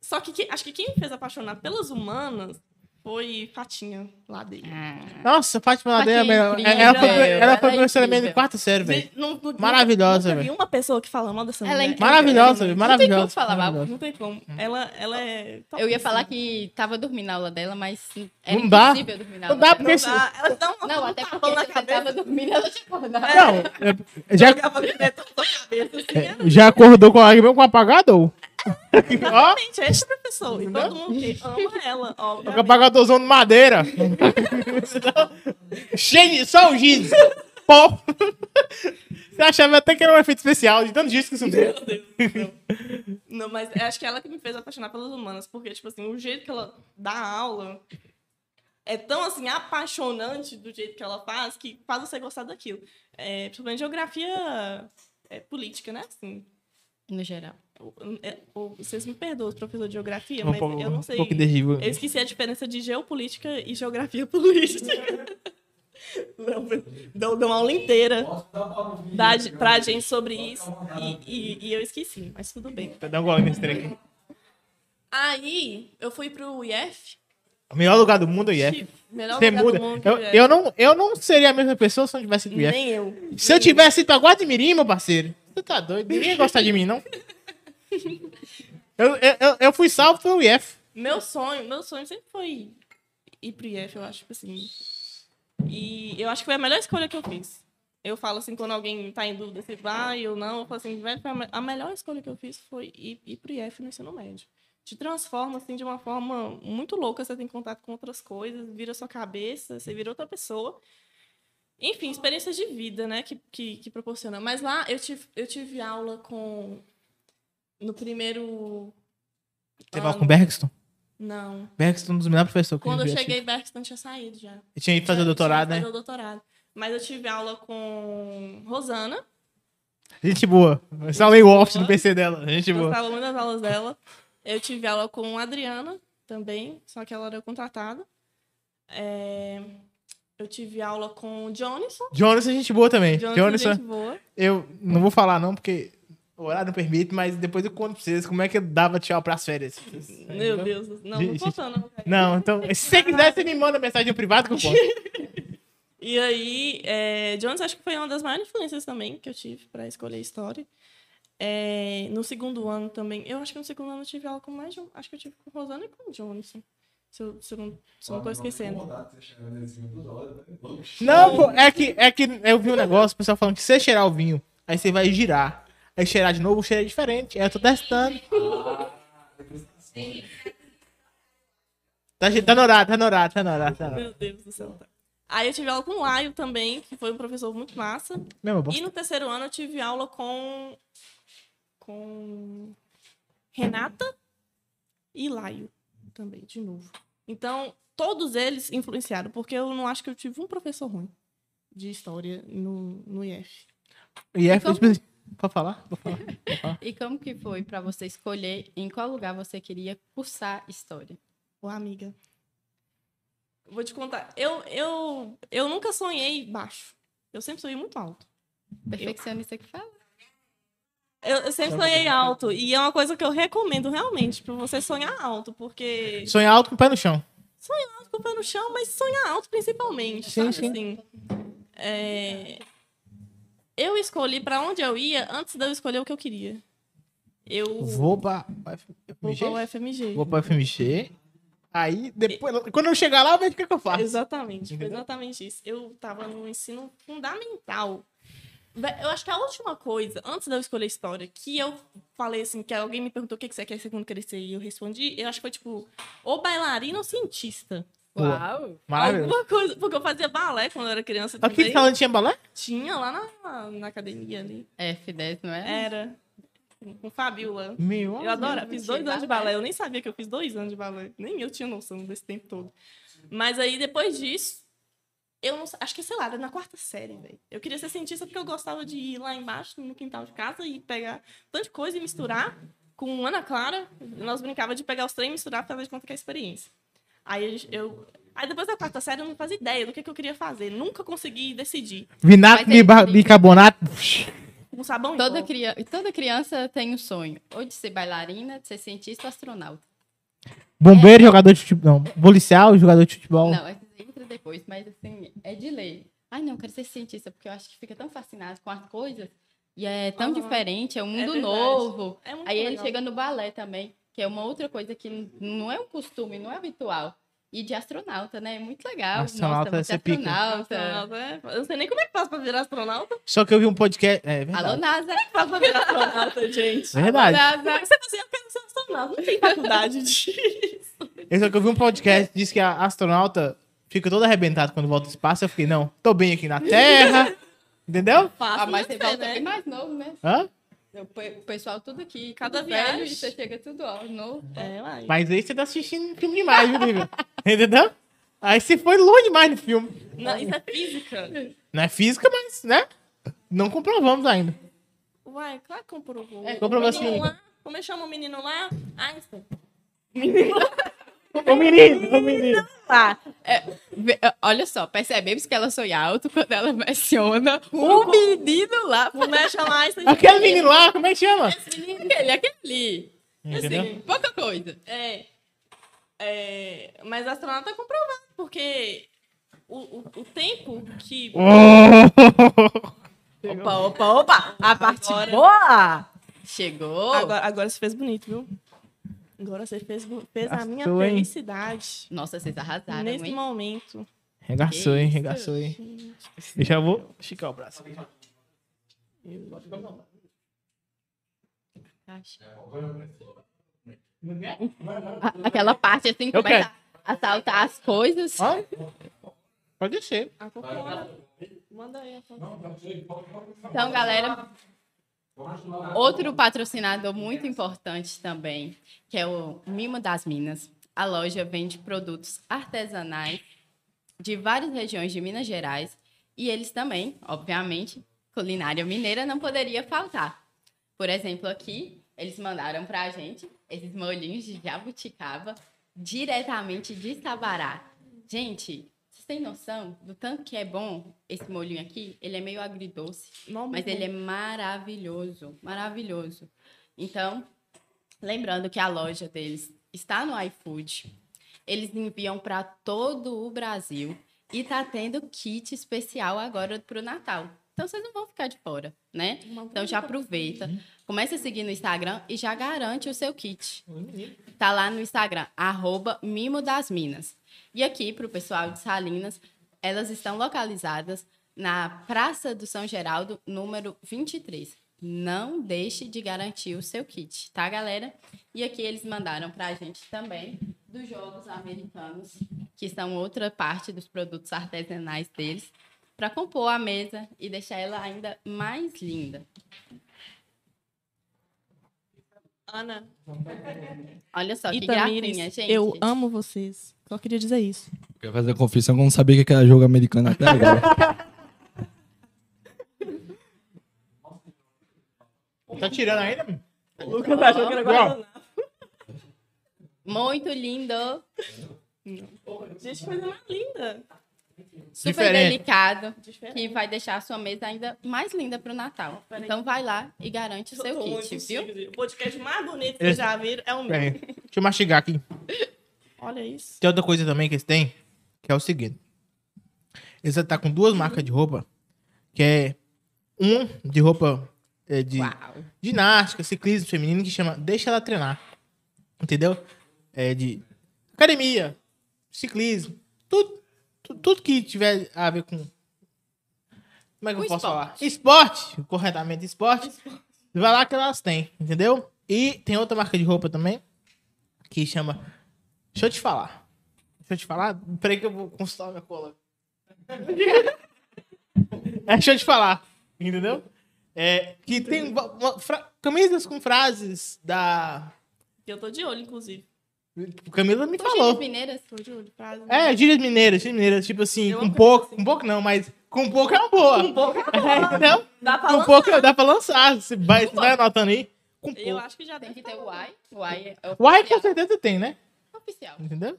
[0.00, 2.60] Só que, que- acho que quem me fez apaixonar pelas humanas
[3.08, 4.64] foi Fatinha, lá dele.
[4.70, 6.60] Ah, Nossa, Fátima Ladeira, Fátima é melhor.
[6.60, 9.08] incrível, Ela foi, ela ela é foi professora minha de quarta série, velho.
[9.16, 10.52] Não- não- Maravilhosa, velho.
[10.52, 11.86] uma pessoa que fala mal dessa Ela é mulher.
[11.92, 12.06] incrível.
[12.06, 12.68] Maravilhosa, velho.
[12.76, 13.20] Não tem Maravilhosa.
[13.22, 13.56] como falar mal.
[13.72, 13.90] maravilhosa.
[13.90, 14.42] Não tem como.
[14.58, 15.60] Ela, ela é.
[15.70, 16.28] top, Eu ia falar assim.
[16.28, 17.98] que tava dormindo na aula dela, mas
[18.44, 18.88] era Não dá.
[18.90, 19.76] impossível dormir na Não aula dá dela.
[19.76, 21.98] porque Não dá, ela dá uma Não, até porque na você cabeça.
[22.02, 23.26] tava dormindo, ela te acordava.
[23.26, 23.56] Não,
[24.28, 24.60] eu- já, assim.
[26.50, 28.30] já acordou com a lágrima com o apagador?
[28.30, 28.47] Ó,
[29.10, 30.62] Exatamente, é esse professor.
[30.62, 32.42] E todo mundo que ama ela, ó.
[32.42, 33.82] o apagadorzão de madeira.
[35.96, 36.46] Cheio de...
[36.46, 37.10] Só o giz.
[37.66, 38.02] Pó.
[39.30, 41.74] Você achava até que era um efeito especial, de tanto disco que isso deu.
[41.74, 42.54] Meu Deus do céu.
[43.28, 46.06] Não, mas acho que é ela que me fez apaixonar pelas humanas, porque, tipo assim,
[46.06, 47.80] o jeito que ela dá aula
[48.84, 52.82] é tão, assim, apaixonante do jeito que ela faz, que faz você gostar daquilo.
[53.16, 54.90] É, principalmente geografia
[55.28, 56.02] é, política, né?
[56.08, 56.44] Assim,
[57.08, 57.54] No geral.
[58.22, 58.38] É,
[58.78, 61.16] vocês me perdoam, professor de geografia, Um mas pouco, eu não um sei.
[61.16, 61.74] pouco terrível.
[61.80, 64.90] Eu esqueci a diferença de geopolítica e geografia política.
[67.14, 68.26] Deu uma aula inteira
[69.12, 72.92] da, pra gente sobre isso e, e- e eu esqueci, mas tudo bem.
[73.00, 73.98] Vou dar um gole nesse trem aqui.
[75.10, 77.16] Aí eu fui pro IF.
[77.70, 78.86] O melhor lugar do mundo é o IF.
[79.10, 79.78] Melhor Você lugar muda.
[79.78, 82.26] do mundo que Eu, eu, não, eu não seria a mesma pessoa se eu não
[82.26, 82.72] tivesse ido pro IF.
[82.72, 83.32] Nem eu.
[83.36, 86.08] Se eu tivesse ido pra Guadimirim, meu parceiro, você tá doido?
[86.08, 87.02] Ninguém ia gostar de mim, não.
[88.98, 90.76] Eu, eu, eu, fui salvo pelo IF.
[90.92, 92.72] Meu sonho, meu sonho sempre foi
[93.40, 94.68] ir pro IF, eu acho, tipo assim.
[95.68, 97.64] E eu acho que foi a melhor escolha que eu fiz.
[98.02, 101.00] Eu falo assim, quando alguém tá em dúvida se vai ou não, eu falo assim,
[101.52, 104.48] a melhor escolha que eu fiz foi ir, ir pro IF no ensino médio.
[104.84, 108.94] Te transforma, assim, de uma forma muito louca, você tem contato com outras coisas, vira
[108.94, 110.80] sua cabeça, você vira outra pessoa.
[111.80, 114.40] Enfim, experiências de vida, né, que, que, que proporciona.
[114.40, 116.80] Mas lá eu tive, eu tive aula com...
[117.80, 118.92] No primeiro...
[119.92, 120.70] Fala ano- com o Bergston?
[121.18, 121.68] Não.
[121.76, 123.18] Bergston é um dos melhores professores que Quando eu tive.
[123.18, 124.54] cheguei, Bergston tinha saído já.
[124.74, 125.76] Eu tinha ido fazer o doutorado, né?
[125.76, 126.40] fazer o doutorado.
[126.74, 129.24] Mas eu tive aula com Rosana.
[130.22, 130.80] Gente boa.
[131.02, 132.46] Eu salvei o office no PC dela.
[132.48, 132.86] Gente boa.
[132.86, 133.98] Gostava muito das aulas dela.
[134.44, 138.04] Eu tive aula com a Adriana também, só que ela era contratada.
[138.90, 139.60] É,
[140.38, 142.04] Eu tive aula com o Jonison.
[142.12, 143.18] Jonathan, gente boa também.
[143.18, 144.18] Jonison, Jonathan, gente boa.
[144.36, 145.90] eu não vou falar não, porque
[146.38, 149.00] o horário não permite, mas depois eu conto pra vocês como é que eu dava
[149.00, 149.78] tchau pras férias.
[150.28, 151.02] Meu Deus.
[151.02, 151.90] Não, não contando.
[152.06, 152.30] não.
[152.30, 154.78] Não, então, se você quiser, você me manda mensagem no privado que eu conto.
[156.00, 159.66] E aí, é, Jones acho que foi uma das maiores influências também que eu tive
[159.66, 160.64] para escolher história.
[161.40, 164.52] É, no segundo ano também, eu acho que no segundo ano eu tive aula com
[164.52, 166.62] mais de um, acho que eu tive com Rosana e com o Johnson.
[167.10, 168.88] Se eu, se eu não, se eu não tô esquecendo.
[171.00, 173.66] Não, pô, é que, é que eu vi um negócio, o pessoal falando que se
[173.66, 175.67] você cheirar o vinho, aí você vai girar.
[175.98, 177.38] Aí cheirar de novo, o cheiro é diferente.
[177.40, 178.16] Aí eu tô testando.
[182.18, 184.04] Tá, tá no horário, tá no horário, tá no horário, tá no horário.
[184.04, 184.78] Meu Deus do céu.
[185.28, 188.16] Aí eu tive aula com o Laio também, que foi um professor muito massa.
[188.16, 188.72] Bom.
[188.72, 190.76] E no terceiro ano eu tive aula com.
[191.80, 192.72] com.
[193.52, 194.16] Renata
[195.12, 195.68] e Laio
[196.14, 196.88] também, de novo.
[197.26, 201.10] Então, todos eles influenciaram, porque eu não acho que eu tive um professor ruim
[201.74, 203.66] de história no, no IF.
[204.36, 205.04] E é, E como- tipo,
[205.36, 205.86] pode falar?
[205.88, 206.18] Pode falar.
[206.44, 206.78] Pode falar.
[206.80, 211.18] E como que foi para você escolher em qual lugar você queria cursar história?
[211.60, 212.14] Ô, amiga.
[213.70, 214.32] Vou te contar.
[214.36, 216.94] Eu, eu, eu nunca sonhei baixo.
[217.32, 218.26] Eu sempre sonhei muito alto.
[218.88, 219.90] Perfeccionista que fala?
[221.22, 222.52] Eu, eu sempre sonhei alto.
[222.52, 226.24] E é uma coisa que eu recomendo realmente, pra você sonhar alto, porque.
[226.26, 227.22] Sonhar alto com o pé no chão.
[227.58, 230.30] Sonhar com o pé no chão, mas sonhar alto principalmente.
[230.30, 230.54] Sim, sabe?
[230.54, 230.70] sim.
[230.70, 230.98] Assim,
[231.76, 232.58] é,
[233.78, 236.60] Eu escolhi pra onde eu ia antes de eu escolher o que eu queria.
[237.46, 238.16] Eu Vou
[239.20, 239.38] vou FMG.
[239.38, 240.14] para o FMG.
[240.14, 240.26] Vou.
[241.72, 244.02] Aí, depois, quando eu chegar lá, eu vejo o que, que eu faço.
[244.02, 245.62] Exatamente, foi exatamente isso.
[245.64, 248.04] Eu tava no ensino fundamental.
[248.74, 251.74] Eu acho que a última coisa, antes de eu escolher história, que eu
[252.14, 254.52] falei assim, que alguém me perguntou o que que você quer ser quando crescer e
[254.52, 255.88] eu respondi, eu acho que foi tipo,
[256.24, 257.86] ou bailarina ou cientista.
[258.22, 258.80] Uau!
[258.86, 259.24] Maravilhoso.
[259.24, 261.72] Alguma coisa, porque eu fazia balé quando eu era criança Aqui também.
[261.72, 262.36] falando tinha balé?
[262.54, 263.12] Tinha lá
[263.44, 264.66] na, na academia ali.
[264.78, 265.84] F10, não é?
[265.84, 266.16] Era.
[267.00, 267.74] Com Fabiola.
[267.78, 269.54] Meu, Eu adoro, fiz dois anos de balé.
[269.54, 271.10] Eu nem sabia que eu fiz dois anos de balé.
[271.18, 272.72] Nem eu tinha noção desse tempo todo.
[273.30, 274.62] Mas aí, depois disso,
[275.42, 277.38] eu não acho que, sei lá, era na quarta série, velho.
[277.50, 280.64] Eu queria ser cientista porque eu gostava de ir lá embaixo, no quintal de casa,
[280.64, 282.56] e pegar tanta coisa e misturar.
[282.96, 286.04] Com Ana Clara, nós brincava de pegar os trem e misturar pra fazer de conta
[286.04, 286.68] que é experiência.
[287.28, 288.06] Aí eu.
[288.34, 290.70] Aí depois da quarta série eu não fazia ideia do que, que eu queria fazer.
[290.70, 292.08] Nunca consegui decidir.
[292.22, 293.12] Vinagre, ele biba- brinca.
[293.12, 293.78] bicarbonato.
[294.74, 295.74] Com sabão Toda, cria...
[295.90, 299.82] toda criança tem um sonho, ou de ser bailarina, de ser cientista ou astronauta.
[300.80, 302.00] Bombeiro, jogador de futebol.
[302.00, 303.50] Não, policial, jogador de futebol.
[303.50, 306.06] Não, entra depois, mas assim, é de lei.
[306.30, 308.86] Ai, não, eu quero ser cientista, porque eu acho que fica tão fascinado com as
[308.88, 309.28] coisas.
[309.76, 310.40] E é tão Aham.
[310.40, 311.40] diferente, é um mundo verdade.
[311.42, 312.20] novo.
[312.24, 312.84] É Aí ele legal.
[312.84, 316.50] chega no balé também, que é uma outra coisa que não é um costume, não
[316.50, 317.14] é habitual.
[317.52, 318.56] E de astronauta, né?
[318.56, 319.20] É muito legal.
[319.22, 320.18] Astronauta, Nossa, você pica.
[320.28, 320.74] astronauta.
[320.76, 321.40] Astronauta, é.
[321.44, 323.16] Eu não sei nem como é que faz pra virar astronauta.
[323.24, 324.20] Só que eu vi um podcast.
[324.28, 324.64] É verdade.
[324.66, 325.14] Alô, NASA.
[325.32, 326.92] Faz pra virar astronauta, gente.
[326.94, 327.36] Verdade.
[327.36, 327.56] NASA.
[327.58, 328.20] Como é que você fazia?
[328.20, 329.14] Eu quero ser astronauta.
[329.16, 330.30] Não tem faculdade disso.
[331.30, 333.56] Eu Só que eu vi um podcast que disse que a astronauta
[333.88, 335.44] fica todo arrebentado quando volta do espaço.
[335.44, 337.32] Eu fiquei, não, tô bem aqui na Terra.
[337.88, 338.30] Entendeu?
[338.36, 339.34] Fácil, Ah, mas você volta né?
[339.34, 340.12] bem mais novo, né?
[340.24, 340.48] Hã?
[340.94, 342.32] O pe- o pessoal tudo aqui.
[342.34, 343.06] Cada tudo velho, viagem.
[343.12, 344.42] E você chega tudo, ó, novo.
[344.56, 345.04] É, uai.
[345.06, 347.08] Mas aí você tá assistindo filme demais, viu, Lívia?
[347.44, 347.90] Entendeu?
[348.40, 349.90] Aí você foi longe demais no filme.
[350.16, 351.28] Não, isso é física.
[351.72, 352.86] Não é física, mas, né?
[353.50, 354.54] Não comprovamos ainda.
[355.26, 356.48] Uai, claro que comprovou.
[356.48, 357.20] É, comprovou O menino sim.
[357.20, 358.70] lá, como é que chama o menino lá?
[358.96, 359.44] Einstein.
[361.46, 362.66] Ô menino, ô menino.
[362.86, 363.18] Tá.
[363.96, 369.10] Vê- Olha só, percebemos que ela sonha alto quando ela menciona o menino lá.
[369.50, 370.04] Chama Einstein.
[370.06, 370.68] de Aquele menino.
[370.68, 371.48] lá, como é que chama?
[371.48, 372.04] Esse menino.
[372.04, 373.12] Aquele, aquele ali.
[373.44, 373.80] Entendeu?
[373.82, 374.78] Assim, Pouca coisa.
[374.86, 375.26] É,
[376.18, 379.06] é, mas a astronauta é comprovado, porque
[379.68, 381.32] o, o, o tempo que.
[383.60, 384.54] Opa, opa, opa.
[384.60, 386.06] A parte Agora- boa.
[386.44, 387.12] Chegou.
[387.12, 388.48] Agora, agora você fez bonito, viu?
[389.38, 390.98] Agora você fez, fez a minha hein?
[390.98, 393.34] felicidade Nossa, vocês arrasaram, nesse hein?
[393.34, 394.06] momento.
[394.40, 395.08] Regaçou, hein?
[395.08, 396.14] Regaçou, hein?
[396.56, 397.84] Eu já vou esticar o braço.
[405.44, 406.72] Aquela parte assim, Eu começa
[407.04, 408.40] a saltar as coisas.
[408.40, 408.62] Ó,
[409.78, 410.32] Pode ser.
[410.40, 411.08] A Coca-Cola.
[411.70, 412.42] Manda aí a foto.
[413.62, 414.50] Então, galera,
[415.94, 418.76] outro patrocinador muito importante também,
[419.08, 420.70] que é o Mimo das Minas.
[420.94, 423.40] A loja vende produtos artesanais
[424.20, 425.96] de várias regiões de Minas Gerais
[426.36, 430.44] e eles também, obviamente, culinária mineira não poderia faltar.
[430.96, 435.54] Por exemplo, aqui, eles mandaram pra gente esses molhinhos de jabuticaba
[435.94, 437.84] diretamente de Sabará.
[438.28, 438.90] Gente,
[439.28, 442.16] têm noção do tanto que é bom esse molhinho aqui?
[442.20, 446.50] Ele é meio agridoce, Não, mas ele é maravilhoso, maravilhoso.
[446.96, 447.46] Então,
[448.22, 451.14] lembrando que a loja deles está no iFood.
[451.66, 454.16] Eles enviam para todo o Brasil
[454.50, 457.50] e tá tendo kit especial agora pro Natal.
[457.74, 459.38] Então vocês não vão ficar de fora, né?
[459.70, 460.68] Então já aproveita,
[461.06, 463.84] começa a seguir no Instagram e já garante o seu kit.
[464.58, 467.37] Tá lá no Instagram, arroba Mimo das Minas.
[467.74, 469.40] E aqui, para o pessoal de Salinas,
[469.82, 474.76] elas estão localizadas na Praça do São Geraldo, número 23.
[475.00, 478.12] Não deixe de garantir o seu kit, tá, galera?
[478.54, 480.58] E aqui eles mandaram pra gente também
[480.88, 482.38] dos jogos americanos,
[482.76, 485.72] que são outra parte dos produtos artesanais deles,
[486.16, 489.46] para compor a mesa e deixar ela ainda mais linda.
[492.72, 493.02] Ana,
[494.36, 495.72] Olha só que Itamires, gracinha, gente.
[495.72, 496.94] eu amo vocês.
[497.08, 497.90] Só queria dizer isso.
[498.20, 500.80] Quer fazer a confissão que eu não sabia o que era jogo americano até agora.
[505.78, 506.60] Tá tirando ainda?
[507.04, 508.26] O Lucas achou que era guardanapo.
[510.04, 511.22] Muito lindo.
[512.76, 514.02] Gente, coisa mais linda.
[514.92, 515.44] Super Diferente.
[515.52, 516.54] delicado, Diferente.
[516.54, 519.24] que vai deixar a sua mesa ainda mais linda pro Natal.
[519.28, 519.44] Peraí.
[519.44, 521.88] Então vai lá e garante o Eu seu kit, viu?
[521.88, 523.94] O podcast mais bonito que Esse- já viram é o meu.
[524.00, 524.10] Aí.
[524.10, 525.20] Deixa eu mastigar aqui.
[526.20, 526.80] Olha isso.
[526.80, 527.92] Tem outra coisa também que eles têm,
[528.42, 528.98] que é o seguinte.
[530.22, 531.64] Eles tá com duas marcas de roupa,
[532.34, 532.74] que é
[533.40, 534.48] um de roupa
[534.88, 535.64] é, de Uau.
[535.80, 538.40] ginástica, ciclismo feminino, que chama Deixa Ela Treinar.
[539.22, 539.56] Entendeu?
[540.12, 540.60] É de
[541.12, 541.76] academia,
[542.32, 543.62] ciclismo, tudo, tu-
[544.16, 545.56] tudo que tiver a ver com...
[545.58, 547.96] Como é que eu Com posso falar?
[548.00, 548.64] esporte.
[548.64, 549.90] Esporte, corretamente esporte.
[550.54, 552.10] Vai lá que elas têm, entendeu?
[552.28, 553.82] E tem outra marca de roupa também,
[554.70, 555.14] que chama...
[555.92, 556.68] Deixa eu te falar.
[557.20, 557.80] Deixa eu te falar.
[558.00, 559.34] Peraí que eu vou consultar minha cola.
[562.06, 562.86] É, deixa eu te falar.
[563.18, 563.62] Entendeu?
[564.14, 568.12] É, que tem uma- uma fra- camisas com frases da.
[568.64, 569.67] Que eu tô de olho, inclusive.
[570.52, 571.38] Camila me Gírias falou.
[571.38, 571.80] mineiras.
[571.88, 572.30] Tô de.
[572.36, 572.62] Frase.
[572.68, 575.16] É, gírias mineiras, gírias mineiras, tipo assim, Eu com pouco, assim.
[575.16, 576.98] com pouco não, mas com pouco é uma boa.
[576.98, 577.38] Um pouco.
[577.52, 578.24] É, entendeu?
[578.40, 578.86] Dá pra Com lançar.
[578.86, 579.94] pouco dá pra lançar.
[579.96, 581.30] Você vai, você vai anotando aí.
[581.60, 581.98] Com Eu pouco.
[581.98, 583.14] acho que já Tem que deve ter tá o Y.
[583.32, 585.16] O Y é O ai com certeza tem, né?
[585.54, 585.96] oficial.
[586.00, 586.38] Entendeu?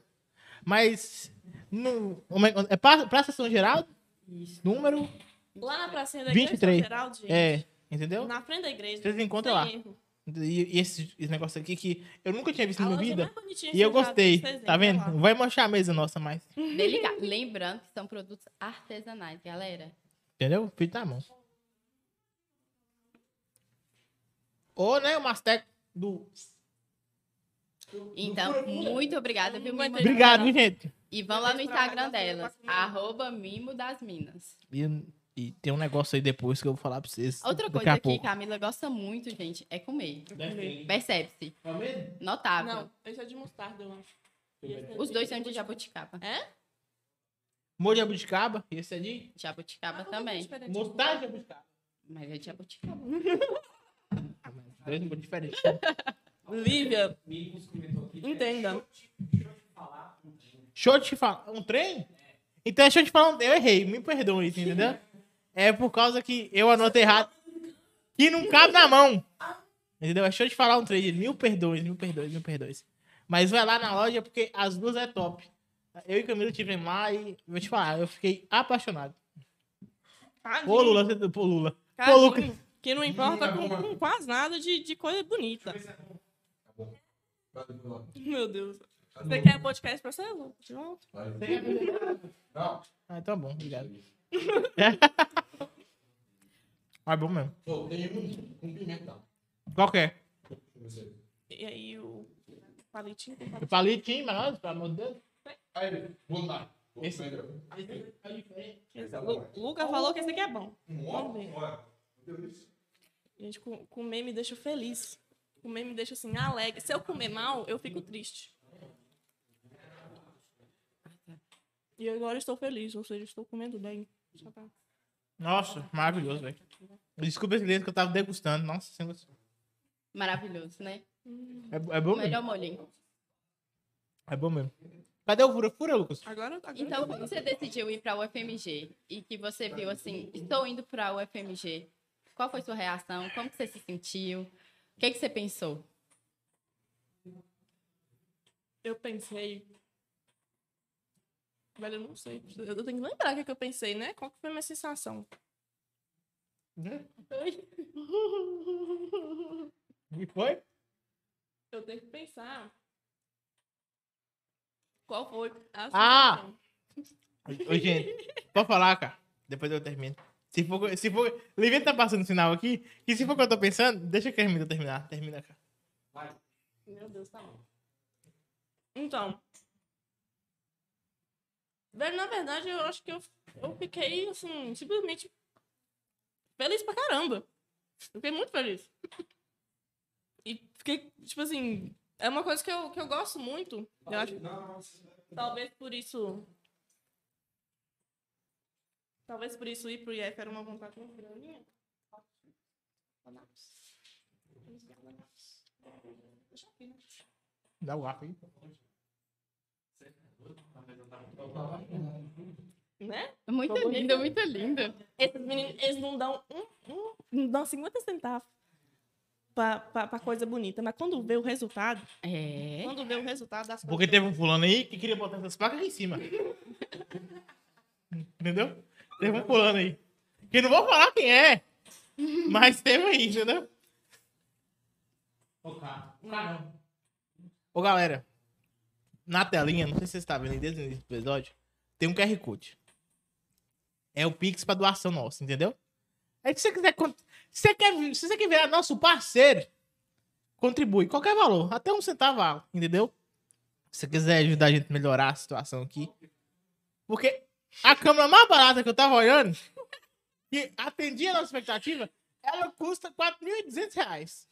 [0.64, 1.32] Mas.
[1.70, 2.22] No,
[2.68, 3.86] é, é Praça Praça São Geraldo?
[4.28, 4.60] Isso.
[4.64, 5.08] Número.
[5.56, 6.62] Lá na pracinha da 23.
[6.78, 7.32] igreja Geraldo, gente.
[7.32, 7.64] É.
[7.90, 8.26] Entendeu?
[8.26, 9.02] Na frente da igreja.
[9.02, 9.68] Vocês encontram lá.
[9.68, 9.96] erro.
[10.26, 13.16] E, e esse, esse negócio aqui que eu nunca tinha visto A na minha loja
[13.26, 13.40] vida.
[13.40, 14.40] bonitinha E eu gostei.
[14.64, 14.98] Tá vendo?
[14.98, 15.10] lá.
[15.10, 16.42] Vai manchar a mesa nossa mais.
[16.54, 17.16] Delicado.
[17.20, 19.90] Lembrando que são produtos artesanais, galera.
[20.34, 20.72] Entendeu?
[20.76, 21.18] Feito na mão.
[24.74, 25.64] Ou, né, o Mastec
[25.94, 26.26] do.
[28.16, 29.98] Então, muito obrigada, viu, Mimo?
[29.98, 30.92] Obrigado, gente?
[31.10, 34.56] E vão lá no Instagram delas, arroba Mimo das Minas.
[34.72, 34.82] E,
[35.36, 37.42] e tem um negócio aí depois que eu vou falar pra vocês.
[37.44, 38.22] Outra daqui coisa a que pouco.
[38.24, 40.24] Camila gosta muito, gente, é comer.
[40.86, 41.50] Percebe-se.
[41.62, 42.16] ter.
[42.20, 42.74] Notável.
[42.74, 44.14] Não, esse é de mostarda, eu acho.
[44.62, 46.18] É Os dois são de jabuticaba.
[46.20, 46.48] É?
[47.78, 48.64] Molho de jabuticaba.
[48.70, 50.42] E esse é de Jabuticaba Ah, também.
[50.42, 50.70] diferente.
[50.70, 51.64] mostarda de jabuticaba.
[52.08, 53.00] Mas é jabuticaba.
[54.84, 55.60] Dois molhos diferentes.
[56.50, 57.16] Lívia,
[58.14, 58.84] entenda.
[59.32, 61.44] Deixa eu te falar.
[61.50, 62.06] Um trem?
[62.64, 63.36] Então deixa eu te falar.
[63.36, 63.84] um- Eu errei.
[63.84, 64.98] Me perdoe, entendeu?
[65.54, 67.30] É por causa que eu anotei errado.
[68.16, 69.24] Que não cabe na mão.
[70.00, 70.22] Entendeu?
[70.24, 71.02] Deixa eu te falar um trem.
[71.02, 72.84] de Mil perdões, mil perdões, mil perdões.
[73.28, 75.42] Mas vai lá na loja porque as duas é top.
[76.06, 79.14] Eu e Camilo tivemos lá e vou te falar, eu fiquei apaixonado.
[80.42, 81.76] Tadinho, Pô, Lula, você- pô, Lula.
[81.96, 82.50] Pô, Lucas.
[82.80, 85.74] Que não importa com, com quase nada de, de coisa bonita.
[88.16, 88.78] Meu Deus.
[89.22, 90.54] Você quer podcast pra você, Lu?
[90.66, 91.06] Pronto.
[92.54, 92.82] Não.
[93.08, 93.90] Ah, então é bom, obrigado.
[97.06, 97.54] Ah, é bom mesmo.
[97.64, 99.18] Pô, tem um com pimenta.
[99.74, 100.20] Qual que é?
[101.48, 102.26] E aí o
[102.92, 105.16] palitinho O palitinho, mas nós, pelo amor de Deus.
[105.74, 106.72] Aí, vou lá.
[107.02, 107.22] Esse-.
[109.54, 110.74] O Lucas falou que esse aqui é bom.
[110.88, 111.52] Vamos ver.
[113.38, 115.18] Gente, com- comer me deixa feliz.
[115.62, 116.80] Comer me deixa assim, alegre.
[116.80, 118.54] Se eu comer mal, eu fico triste.
[121.98, 124.08] E agora estou feliz, ou seja, estou comendo bem.
[125.38, 126.56] Nossa, maravilhoso, velho.
[127.16, 128.64] Desculpa esse inglês que eu tava degustando.
[128.64, 129.34] Nossa, sem noção.
[130.12, 131.02] Maravilhoso, né?
[131.70, 132.22] é, é bom mesmo.
[132.22, 132.92] Melhor molinho.
[134.26, 134.70] É bom mesmo.
[135.26, 135.70] Cadê o fura?
[135.70, 136.20] Fura, Lucas?
[136.26, 140.30] Agora, agora Então, quando você decidiu ir para o UFMG e que você viu assim,
[140.34, 141.88] estou indo para o UFMG,
[142.34, 143.30] qual foi sua reação?
[143.30, 144.42] Como você se sentiu?
[144.42, 145.84] O que, que você pensou?
[148.82, 149.64] eu pensei.
[151.80, 152.42] Velho, eu não sei.
[152.58, 154.12] Eu tenho que lembrar o que, que eu pensei, né?
[154.12, 155.26] Qual que foi a minha sensação?
[160.18, 160.62] E foi?
[161.72, 162.70] Eu tenho que pensar.
[165.06, 166.52] Qual foi a Ah!
[167.48, 169.18] Ô, gente, pode falar, cara.
[169.48, 170.14] Depois eu termino.
[170.50, 171.42] Se for, se for.
[171.56, 172.84] Livia tá passando o sinal aqui.
[173.06, 175.08] E se for o que eu tô pensando, deixa que a Hermida terminar.
[175.08, 175.58] Termina, cara.
[176.86, 177.58] Meu Deus, tá bom.
[178.94, 179.40] Então.
[181.92, 183.20] Velho, na verdade, eu acho que eu,
[183.62, 185.30] eu fiquei, assim, simplesmente
[186.56, 187.36] feliz pra caramba.
[188.14, 188.90] Eu fiquei muito feliz.
[190.44, 193.88] E fiquei, tipo assim, é uma coisa que eu, que eu gosto muito.
[194.06, 194.34] Eu acho
[195.34, 196.46] Talvez por isso.
[199.26, 201.64] Talvez por isso ir pro IF era uma vontade muito grande né?
[207.80, 208.36] Dá o garfo aí.
[213.00, 213.30] Né?
[213.48, 214.94] Muito Ficou lindo, muito lindo.
[215.18, 218.46] Esses meninos, eles não dão um, um não dão 50 centavos
[219.54, 222.82] pra, pra, pra coisa bonita, mas quando vê o resultado, É.
[222.84, 225.78] quando vê o resultado das Porque teve um fulano aí que queria botar essas placas
[225.78, 226.18] aqui em cima.
[228.38, 228.76] Entendeu?
[229.18, 229.98] Teve um fulano aí.
[230.50, 231.62] Que não vou falar quem é.
[232.50, 233.68] Mas teve aí, entendeu?
[235.62, 236.16] Ô, cara.
[237.72, 238.26] Ô, galera.
[239.30, 241.54] Na telinha, não sei se vocês estão vendo desde o início do episódio,
[241.96, 242.76] tem um QR Code.
[244.12, 245.72] É o Pix pra doação nossa, entendeu?
[246.42, 246.96] Aí se você quiser.
[247.48, 249.64] Se você quer, se você quer virar nosso parceiro,
[250.56, 251.06] contribui.
[251.06, 251.72] Qualquer valor.
[251.72, 253.14] Até um centavo, entendeu?
[253.92, 256.10] Se você quiser ajudar a gente a melhorar a situação aqui.
[257.06, 257.44] Porque
[257.84, 259.56] a câmera mais barata que eu tava olhando,
[260.50, 262.10] que atendia a nossa expectativa,
[262.42, 264.48] ela custa 4.200 reais.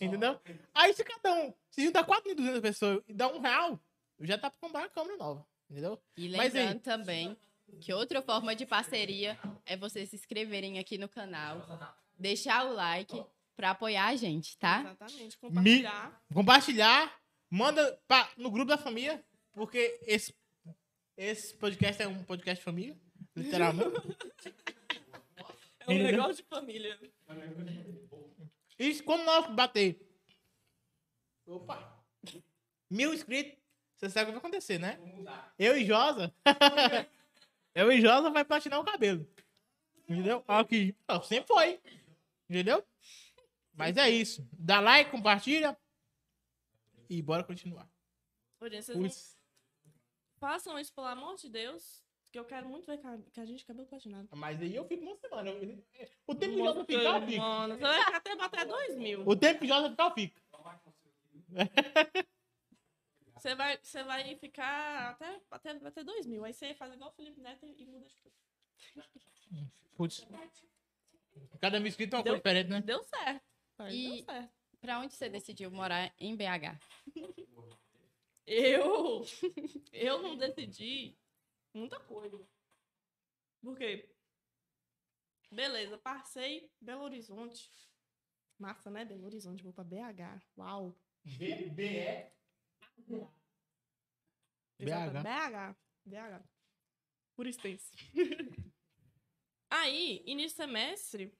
[0.00, 0.40] Entendeu?
[0.74, 3.78] Aí se cada um, se juntar 4.200 pessoas e dar um real,
[4.20, 5.46] já tá pra comprar uma câmera nova.
[5.70, 6.00] Entendeu?
[6.16, 7.36] E aí- lembrando também
[7.80, 11.66] que outra forma de parceria é vocês se inscreverem aqui no canal,
[12.16, 13.22] deixar o like
[13.56, 14.80] para apoiar a gente, tá?
[14.80, 16.22] Exatamente, compartilhar.
[16.32, 20.34] Compartilhar, manda pra, no grupo da família, porque esse,
[21.16, 22.96] esse podcast é um podcast de família,
[23.34, 23.90] literalmente.
[25.80, 26.98] É um negócio de família.
[28.78, 30.00] E quando nós bater.
[31.46, 32.04] Opa!
[32.90, 33.56] Mil inscritos,
[33.96, 34.98] você sabe o que vai acontecer, né?
[35.58, 36.32] Eu e Josa.
[37.74, 39.26] eu e Josa vai platinar o cabelo.
[40.06, 40.44] Entendeu?
[40.46, 40.94] Aqui.
[41.08, 41.80] Não, sempre foi.
[42.48, 42.84] Entendeu?
[43.74, 44.46] Mas é isso.
[44.52, 45.76] Dá like, compartilha.
[47.08, 47.88] E bora continuar.
[48.62, 49.10] Gente, vocês não
[50.38, 52.04] façam isso, pelo amor de Deus.
[52.30, 52.98] Que eu quero muito ver
[53.32, 54.28] que a gente cabelo platinado.
[54.32, 55.50] mas aí eu fico uma semana.
[56.26, 57.40] O tempo que o Josa ficar, eu fico.
[57.40, 59.22] Mano, você vai ficar até bater 2 mil.
[59.26, 60.40] O tempo que Josa ficar, eu fico.
[63.46, 66.44] Você vai, você vai ficar até, até bater 2 mil.
[66.44, 68.32] Aí você faz igual o Felipe Neto e muda de cor.
[69.96, 70.26] Putz.
[71.60, 72.80] Cada mil inscrito é uma Deu- coisa diferente, né?
[72.80, 73.44] Deu certo.
[73.88, 74.52] E- Deu certo.
[74.80, 76.76] Para onde você decidiu morar em BH?
[78.44, 79.24] Eu.
[79.92, 81.16] Eu não decidi
[81.72, 82.44] muita coisa.
[83.62, 84.08] Por quê?
[85.52, 87.70] Beleza, passei Belo Horizonte.
[88.58, 89.04] Massa, né?
[89.04, 90.42] Belo Horizonte, vou pra BH.
[90.58, 90.96] Uau.
[91.24, 92.26] B, BE.
[94.78, 95.22] BH.
[95.22, 95.76] BH.
[96.04, 96.44] BH.
[97.34, 97.90] Por extenso.
[99.70, 101.38] Aí, início de semestre,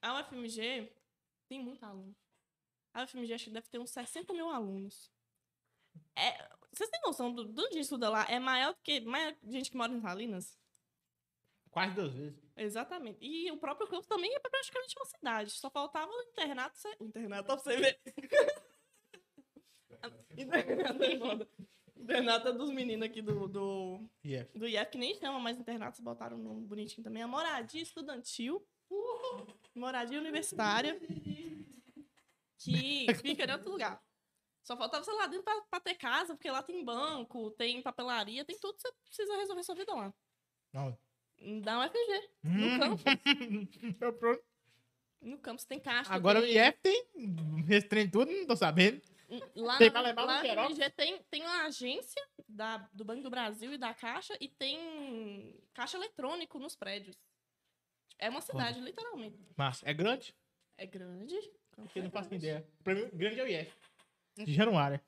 [0.00, 0.92] a UFMG
[1.48, 2.14] tem muito aluno.
[2.94, 5.10] A UFMG acho que deve ter uns 60 mil alunos.
[6.16, 8.24] É, vocês têm noção do, do que estuda lá?
[8.28, 10.58] É maior do que mais gente que mora em Salinas?
[11.70, 12.38] Quase duas vezes.
[12.56, 13.18] Exatamente.
[13.22, 15.50] E o próprio campo também é praticamente uma cidade.
[15.52, 16.78] Só faltava o internato.
[17.00, 18.00] O internato pra você ver.
[20.36, 21.48] internato é foda.
[22.02, 24.48] Internato é dos meninos aqui do, do, Yeah.
[24.54, 27.22] do IF, que nem chama mais internato, vocês botaram um nome bonitinho também.
[27.22, 28.66] A moradia estudantil.
[29.74, 30.98] Moradia universitária.
[32.58, 34.02] Que fica em outro lugar.
[34.62, 38.44] Só faltava, sei lá, dentro pra, pra ter casa, porque lá tem banco, tem papelaria,
[38.44, 40.14] tem tudo que você precisa resolver sua vida lá.
[40.72, 40.96] Não.
[41.62, 42.30] Da UFG.
[42.44, 42.50] Hum.
[42.58, 43.02] No campo.
[44.18, 44.44] Pronto.
[45.20, 46.12] No campus tem caixa.
[46.12, 46.56] Agora o tem...
[46.56, 49.00] IF tem trem tudo, não tô sabendo.
[49.54, 50.78] Lá, Tem pra levar lá no Xerox?
[50.96, 55.96] Tem, tem uma agência da, do Banco do Brasil e da Caixa e tem caixa
[55.96, 57.16] eletrônico nos prédios.
[58.18, 59.38] É uma cidade, literalmente.
[59.56, 60.34] Mas é grande?
[60.76, 61.34] É grande.
[61.94, 62.66] Eu não faço ideia.
[62.84, 63.74] Pra mim, grande é o IF.
[64.36, 65.00] De Januário.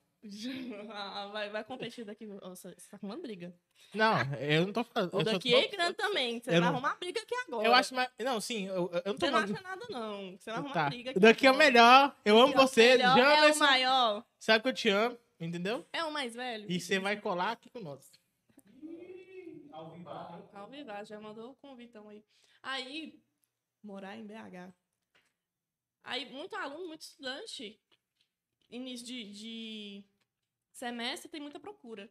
[0.90, 2.26] Ah, vai, vai competir daqui.
[2.26, 3.54] Nossa, você tá arrumando briga.
[3.94, 5.14] Não, eu não tô falando.
[5.14, 6.40] O daqui tô- é grande também.
[6.40, 7.66] Você eu vai não- arrumar briga aqui agora.
[7.66, 8.10] Eu acho mais.
[8.18, 10.36] Não, sim, eu, eu não tô Você não acha nada, não.
[10.38, 10.88] Você vai arrumar Tá.
[10.88, 11.18] briga aqui.
[11.18, 11.66] O daqui é o agora.
[11.66, 12.16] melhor.
[12.24, 12.90] Eu amo Daqui é o você.
[12.96, 13.58] melhor, É o Jamerson.
[13.64, 14.24] maior.
[14.40, 15.86] Sabe que eu te amo, entendeu?
[15.92, 16.70] É o mais velho.
[16.70, 18.10] E você vai colar aqui com nós.
[20.52, 22.24] Ao vivar, já mandou o convitão aí.
[22.62, 23.20] Aí,
[23.82, 24.72] morar em BH.
[26.02, 27.80] Aí, muito aluno, muito estudante,
[28.70, 30.04] início de, de
[30.74, 32.10] semestre, tem muita procura.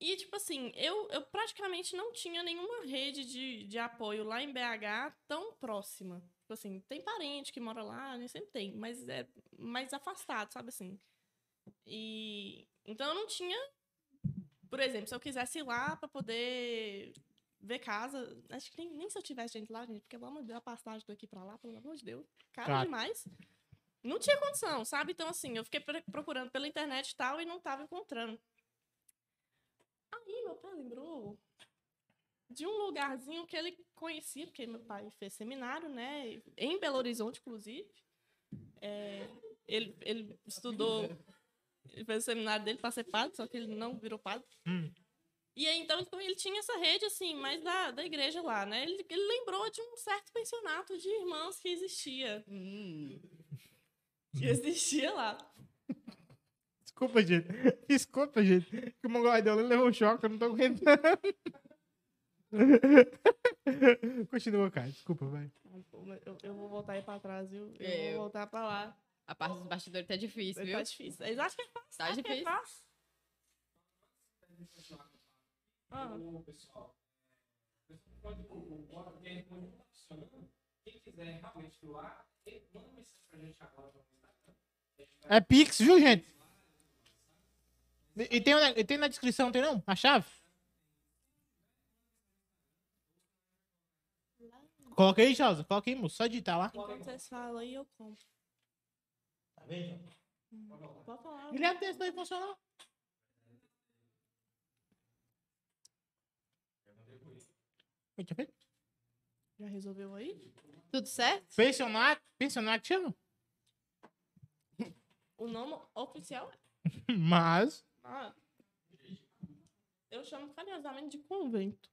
[0.00, 4.52] E, tipo assim, eu, eu praticamente não tinha nenhuma rede de, de apoio lá em
[4.52, 6.20] BH tão próxima.
[6.40, 9.26] Tipo assim, tem parente que mora lá, nem sempre tem, mas é
[9.56, 11.00] mais afastado, sabe assim?
[11.86, 13.56] E então eu não tinha
[14.74, 17.12] por exemplo, se eu quisesse ir lá pra poder
[17.60, 20.58] ver casa, acho que nem, nem se eu tivesse gente lá, gente, porque de Deus,
[20.58, 22.84] a passagem daqui pra lá, pelo amor de Deus, caro Claro.
[22.84, 23.24] demais.
[24.04, 25.12] Não tinha condição, sabe?
[25.12, 25.80] Então, assim, eu fiquei
[26.10, 28.38] procurando pela internet e tal e não tava encontrando.
[30.12, 31.38] Aí, meu pai lembrou
[32.50, 36.40] de um lugarzinho que ele conhecia, porque meu pai fez seminário, né?
[36.56, 37.90] Em Belo Horizonte, inclusive.
[38.80, 39.26] É,
[39.66, 41.08] ele, ele estudou
[41.92, 44.46] ele fez o seminário dele para ser padre, só que ele não virou padre.
[44.66, 44.92] Hum.
[45.56, 48.82] E aí, então, então, ele tinha essa rede, assim, mais da, da igreja lá, né?
[48.82, 52.44] Ele, ele lembrou de um certo pensionato de irmãs que existia.
[52.48, 53.20] Hum.
[54.36, 55.38] Que existia lá.
[56.82, 57.48] Desculpa, gente.
[57.88, 58.92] Desculpa, gente.
[59.00, 61.00] Que o Mongol deu levou um choque, eu não tô aguentando.
[64.30, 64.88] Continua, cara.
[64.88, 65.50] Desculpa, vai.
[66.24, 67.66] Eu, eu vou voltar aí pra trás, viu?
[67.80, 68.12] Eu Eu.
[68.12, 68.98] vou voltar pra lá.
[69.26, 70.76] A parte dos bastidores tá difícil, viu?
[70.76, 71.26] Tá difícil.
[71.26, 71.96] Eles acham que é fácil.
[71.96, 72.44] Tá é difícil.
[72.44, 72.84] fácil.
[75.90, 76.96] Ah, Ô, pessoal,
[77.90, 80.50] é, pode agora porque a gente pode estar funcionando.
[80.84, 82.26] Quem quiser realmente doar,
[82.72, 83.92] manda mensagem pra gente agora
[85.28, 86.26] É Pix, viu, gente?
[88.16, 89.82] E tem, na- e tem na descrição, tem não?
[89.86, 90.26] A chave?
[94.94, 95.64] Coloca aí, Chausa.
[95.64, 96.16] Coloca aí, moço.
[96.16, 96.70] Só digitar lá.
[96.72, 98.24] enquanto vocês falam aí, eu compro.
[99.56, 100.08] Tá vendo?
[101.04, 101.50] Pode falar.
[101.50, 102.56] Guilherme, tem isso aí funcionou.
[109.58, 110.40] Já resolveu aí?
[110.90, 111.54] Tudo certo?
[111.56, 112.22] Pensionato.
[112.38, 113.14] Pensionato chama?
[115.36, 116.58] O nome oficial é
[117.16, 117.84] Mas.
[118.02, 118.32] Ah.
[120.10, 121.90] Eu chamo carinhosamente de convento.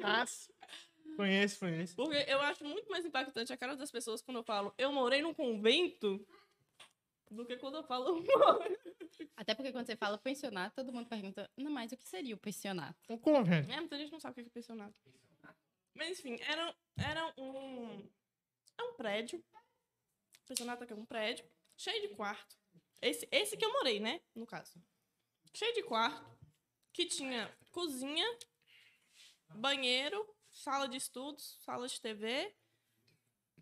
[0.00, 0.50] Mas.
[1.16, 1.94] Conheço, conheço.
[1.94, 5.22] Porque eu acho muito mais impactante a cara das pessoas quando eu falo eu morei
[5.22, 6.26] num convento
[7.30, 8.24] do que quando eu falo
[9.36, 12.38] Até porque quando você fala pensionato, todo mundo pergunta, não, mas o que seria o
[12.38, 12.98] pensionato?
[13.08, 13.70] Um convento.
[13.70, 14.94] É, muita gente não sabe o que é pensionato.
[15.94, 18.08] Mas enfim, era, era um.
[18.76, 19.42] É um prédio.
[20.46, 21.44] Pensionato aqui é um prédio,
[21.76, 22.56] cheio de quarto.
[23.00, 24.20] Esse, esse que eu morei, né?
[24.34, 24.82] No caso.
[25.52, 26.24] Cheio de quarto,
[26.92, 28.26] que tinha cozinha,
[29.54, 32.54] banheiro, sala de estudos, sala de TV.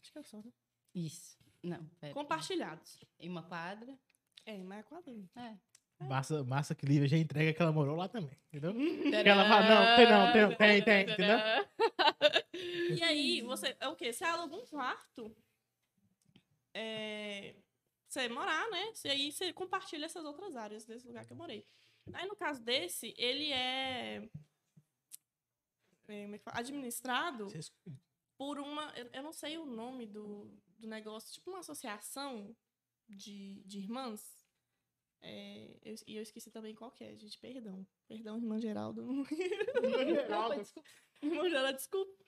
[0.00, 0.52] Acho que é só, né?
[0.94, 1.36] Isso.
[1.62, 2.14] Não, pera.
[2.14, 2.98] Compartilhados.
[3.18, 3.96] E uma quadra.
[4.44, 5.28] É, mas é quadrinho.
[5.36, 5.56] É.
[6.04, 8.72] Massa, massa que Lívia já entrega que ela morou lá também, entendeu?
[8.74, 9.30] Tcharam!
[9.30, 11.38] ela fala, não, tem não, tem- tem, tem, entendeu?
[12.96, 13.76] E aí, você.
[13.78, 14.12] É o quê?
[14.12, 15.34] Você aluga um quarto.
[16.74, 17.54] É,
[18.08, 18.92] você morar, né?
[19.04, 21.66] E aí você compartilha essas outras áreas desse lugar que eu morei.
[22.12, 24.28] Aí, no caso desse, ele é.
[26.08, 27.48] é, é administrado
[28.36, 28.92] por uma.
[28.98, 32.54] Eu, eu não sei o nome do, do negócio, tipo uma associação
[33.08, 34.40] de, de irmãs.
[35.20, 37.38] É, eu- e eu esqueci também qual que é, gente.
[37.38, 37.86] Perdão.
[38.08, 39.02] Perdão, irmã Geraldo.
[41.22, 42.21] Irmã Geraldo, desculpa.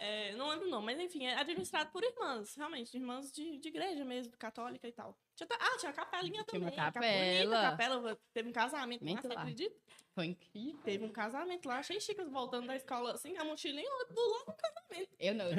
[0.00, 4.04] É, não lembro não, mas enfim, é administrado por irmãs, realmente, irmãs de, de igreja
[4.04, 5.18] mesmo, católica e tal.
[5.34, 6.76] Tinha, ah, tinha uma capelinha Tinha uma também.
[6.76, 7.42] ca- capela.
[7.42, 9.76] bonita capela, teve um casamento lá, você acredita?
[10.14, 10.80] Foi incrível.
[10.82, 14.52] Teve um casamento lá, achei chique, voltando da escola assim, a mochilinha do lado do
[14.54, 15.10] casamento.
[15.18, 15.46] Eu não.
[15.46, 15.56] Eu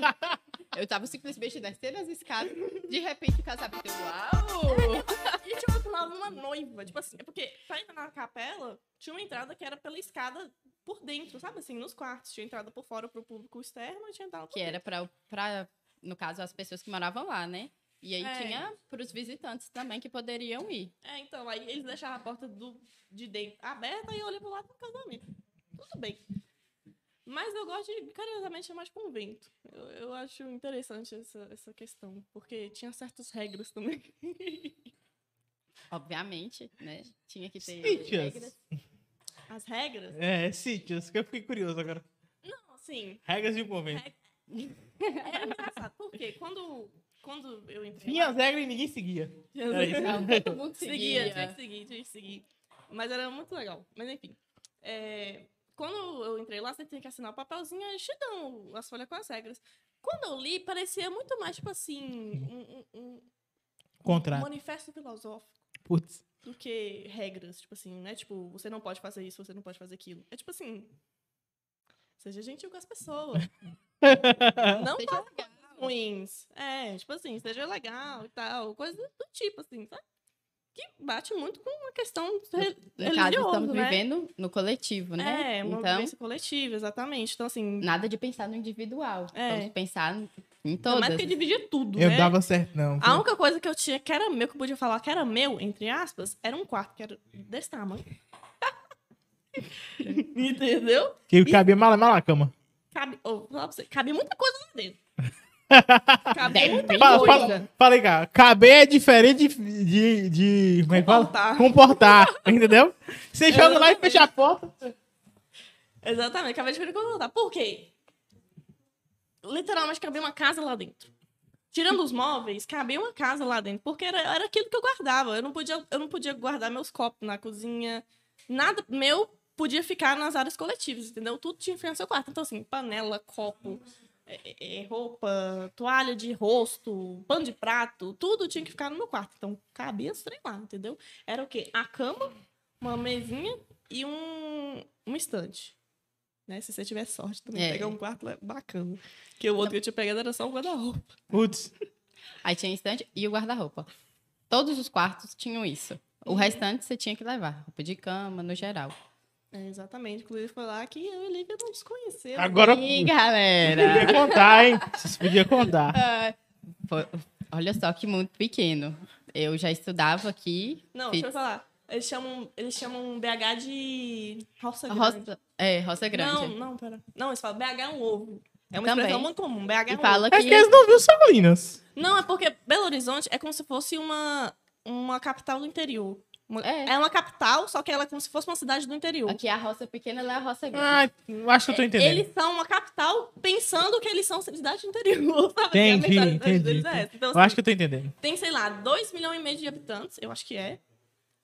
[0.00, 0.40] tava,
[0.78, 2.52] eu tava simplesmente descendo as escadas.
[2.88, 3.84] De repente o casamento.
[3.88, 4.60] Uau!
[5.46, 9.12] E tinha uma, uma, uma noiva, tipo assim, é porque pra entrar na capela, tinha
[9.12, 10.48] uma entrada que era pela escada
[10.84, 12.32] por dentro, sabe assim, nos quartos.
[12.32, 15.68] Tinha entrada por fora pro público externo e tinha entrada por Que era pra, pra,
[16.02, 17.70] no caso, as pessoas que moravam lá, né?
[18.02, 18.42] E aí É.
[18.42, 20.92] tinha pros visitantes também que poderiam ir.
[21.04, 24.48] É, então, aí eles deixavam a porta do, de dentro aberta e eu olhei pro
[24.48, 25.26] lado do casamento.
[25.76, 26.18] Tudo bem.
[27.26, 29.52] Mas eu gosto de, carinhosamente, chamar de convento.
[29.70, 34.02] Eu, eu acho interessante essa, essa questão, porque tinha certas regras também.
[35.92, 37.02] Obviamente, né?
[37.26, 38.58] Tinha que ter regras.
[39.50, 40.14] As regras?
[40.16, 42.04] É, sítios, que eu fiquei curioso agora.
[42.44, 44.12] Não, assim, Regras de um convento.
[45.00, 45.92] era engraçado.
[45.96, 46.90] Porque quando,
[47.22, 48.30] quando eu entrei Tinha lá...
[48.30, 49.30] as regras e ninguém seguia.
[49.54, 50.00] Era isso.
[50.00, 51.32] Não, todo mundo Seguia, seguia.
[51.32, 52.46] tinha que seguir, tinha que seguir.
[52.90, 53.84] Mas era muito legal.
[53.96, 54.36] Mas enfim.
[54.82, 58.88] é, quando eu entrei lá, você tinha que assinar o papelzinho, eles te dão as
[58.88, 59.60] folhas com as regras.
[60.00, 63.20] Quando eu li, parecia muito mais, tipo assim, um, um- um
[64.02, 64.40] Contrato.
[64.42, 65.50] manifesto filosófico
[65.84, 66.24] Putz.
[66.42, 67.60] Do que regras.
[67.60, 68.14] Tipo assim, né?
[68.14, 70.24] Tipo, você não pode fazer isso, você não pode fazer aquilo.
[70.30, 70.86] É tipo assim.
[72.18, 73.42] Seja gentil com as pessoas.
[74.84, 75.50] não Seja legal.
[75.78, 76.46] ruins.
[76.54, 78.74] É, tipo assim, seja legal e tal.
[78.74, 80.02] Coisa do tipo, assim, sabe?
[80.72, 83.84] Que bate muito com a questão re- No caso, religiosa, estamos né?
[83.84, 85.58] vivendo no coletivo, né?
[85.58, 87.34] É, uma então, vivência coletiva, exatamente.
[87.34, 89.26] Então, assim, nada de pensar no individual.
[89.34, 89.56] É.
[89.56, 90.14] Vamos pensar
[90.64, 91.00] em todas.
[91.00, 92.16] mais porque dividia tudo, Eu né?
[92.16, 92.98] dava certo, não.
[93.02, 95.24] A única coisa que eu tinha que era meu, que eu podia falar que era
[95.24, 98.04] meu, entre aspas, era um quarto que era desse tamanho.
[100.36, 101.14] Entendeu?
[101.28, 102.52] Que cabia mal, mal na cama.
[102.94, 104.98] Cabe, oh, vou falar pra você, cabia muita coisa lá dentro.
[106.52, 107.38] Deve muita Fala, coisa.
[107.46, 108.26] fala, fala aí, cara.
[108.26, 109.84] Caber é diferente de.
[109.84, 111.24] de, de como é que fala?
[111.26, 111.56] Comportar.
[111.56, 112.28] Comportar.
[112.44, 112.92] Entendeu?
[113.32, 114.68] Você joga lá e fecha a porta.
[116.04, 117.28] Exatamente, acabei de perguntar.
[117.28, 117.89] Por quê?
[119.44, 121.12] Literalmente cabia uma casa lá dentro.
[121.72, 123.82] Tirando os móveis, cabia uma casa lá dentro.
[123.82, 125.36] Porque era, era aquilo que eu guardava.
[125.36, 128.04] Eu não, podia, eu não podia guardar meus copos na cozinha.
[128.48, 131.36] Nada meu podia ficar nas áreas coletivas, entendeu?
[131.36, 132.30] Tudo tinha que ficar no seu quarto.
[132.30, 133.78] Então, assim, panela, copo,
[134.26, 139.06] é, é, roupa, toalha de rosto, pano de prato, tudo tinha que ficar no meu
[139.06, 139.34] quarto.
[139.36, 140.96] Então, cabia os lá, entendeu?
[141.26, 141.68] Era o quê?
[141.72, 142.32] A cama,
[142.80, 143.58] uma mesinha
[143.90, 145.76] e um, um estante.
[146.50, 146.60] Né?
[146.60, 147.72] Se você tiver sorte também, É.
[147.72, 148.96] pegar um quarto bacana.
[149.30, 151.00] Porque o outro que eu tinha pegado era só o guarda-roupa.
[151.28, 151.72] Putz.
[152.42, 153.86] Aí tinha estante e o guarda-roupa.
[154.48, 155.94] Todos os quartos tinham isso.
[156.26, 156.32] Uhum.
[156.32, 157.62] O restante você tinha que levar.
[157.66, 158.92] Roupa de cama, no geral.
[159.52, 160.24] É, exatamente.
[160.24, 162.42] Inclusive, foi lá que eu e Lívia não desconheceram.
[162.42, 164.00] Agora E galera!
[164.00, 164.78] podia contar, hein?
[164.96, 165.92] Vocês podiam contar.
[165.96, 166.34] Ah,
[166.88, 167.06] foi-
[167.52, 168.96] olha só que mundo pequeno.
[169.32, 170.84] Eu já estudava aqui.
[170.92, 171.69] Não, fiz deixa eu falar.
[171.90, 175.00] Eles chamam, eles chamam BH de roça grande.
[175.00, 176.32] roça, é, roça grande.
[176.32, 177.00] Não, não, pera.
[177.16, 178.40] Não, eles falam BH é um ovo.
[178.72, 179.04] É uma Também.
[179.04, 179.66] expressão muito comum.
[179.66, 180.34] BH é um fala ovo.
[180.36, 180.48] É que.
[180.48, 181.84] que eles não viram Salinas.
[181.96, 186.16] Não, é porque Belo Horizonte é como se fosse uma, uma capital do interior.
[186.64, 186.90] É.
[186.90, 186.98] é.
[186.98, 189.30] uma capital, só que ela é como se fosse uma cidade do interior.
[189.30, 191.12] Aqui a roça pequena ela é a roça grande.
[191.28, 192.08] Ah, acho que eu tô entendendo.
[192.10, 195.78] Eles são uma capital pensando que eles são cidade do interior, sabe?
[195.78, 196.58] Entendi, mentalidade entendi.
[196.58, 197.10] deles é.
[197.14, 198.12] Então, Eu assim, acho que eu tô entendendo.
[198.20, 200.80] tem, sei lá, 2 milhões e meio de habitantes, eu acho que é.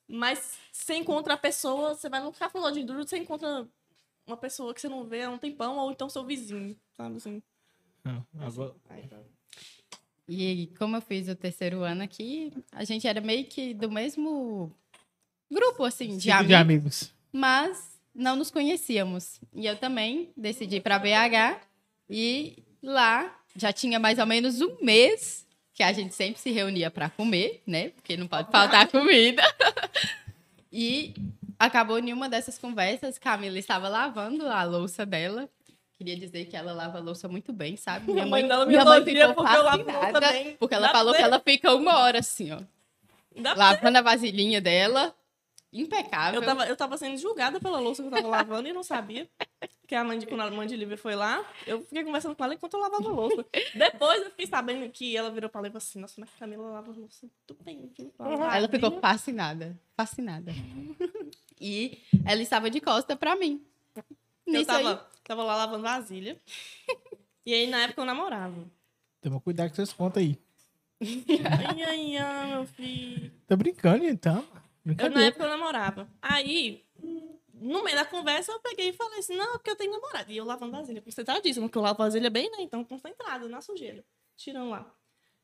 [0.08, 3.66] Mas você encontra a pessoa, você vai no café de duro, você encontra
[4.26, 7.42] uma pessoa que você não vê há um tempão, ou então seu vizinho, sabe assim?
[8.04, 9.18] Não, agora- Aí, tá.
[10.28, 14.72] E como eu fiz o terceiro ano aqui, a gente era meio que do mesmo
[15.50, 16.48] grupo, assim, de amigos.
[16.48, 17.14] de amigos.
[17.32, 19.40] mas não nos conhecíamos.
[19.54, 21.60] E eu também decidi ir para BH
[22.10, 26.90] e lá já tinha mais ou menos um mês que a gente sempre se reunia
[26.90, 27.90] para comer, né?
[27.90, 29.42] Porque não pode faltar comida.
[30.76, 31.14] E
[31.58, 35.48] acabou em uma dessas conversas, Camila estava lavando a louça dela.
[35.96, 38.12] Queria dizer que ela lava a louça muito bem, sabe?
[38.12, 40.20] Minha mãe, mãe dela me minha mãe ficou porque fascinada,
[40.58, 42.60] porque ela Dá falou que ela fica uma hora assim, ó,
[43.40, 45.14] Dá lavando a vasilhinha dela,
[45.80, 46.40] impecável.
[46.40, 49.28] Eu tava, eu tava sendo julgada pela louça que eu tava lavando e não sabia.
[49.80, 52.44] Porque a mãe de, quando a mãe de Lívia foi lá, eu fiquei conversando com
[52.44, 53.46] ela enquanto eu lavava a louça.
[53.74, 56.38] Depois eu fiquei sabendo que ela virou pra ela e falou assim: Nossa, mas a
[56.38, 57.90] Camila lava a louça muito bem.
[57.96, 58.12] viu?
[58.18, 60.52] Ela ficou fascinada, fascinada.
[61.60, 63.64] E ela estava de costa pra mim.
[64.46, 66.40] Eu tava, aí, Tava lá lavando vasilha.
[67.44, 68.64] E aí, na época, eu namorava.
[69.20, 70.38] Toma cuidado com seus contos aí.
[71.00, 73.32] Ai, ai, ai, meu filho.
[73.46, 74.44] Tô brincando, então.
[74.98, 76.08] Eu, na época, eu namorava.
[76.22, 76.84] Aí,
[77.52, 80.30] no meio da conversa, eu peguei e falei assim, não, porque eu tenho namorado.
[80.30, 82.58] E eu lavando vasilha, concentradíssima, porque eu lavo vasilha bem, né?
[82.60, 84.04] Então, concentrada na sujeira.
[84.36, 84.94] Tirando lá.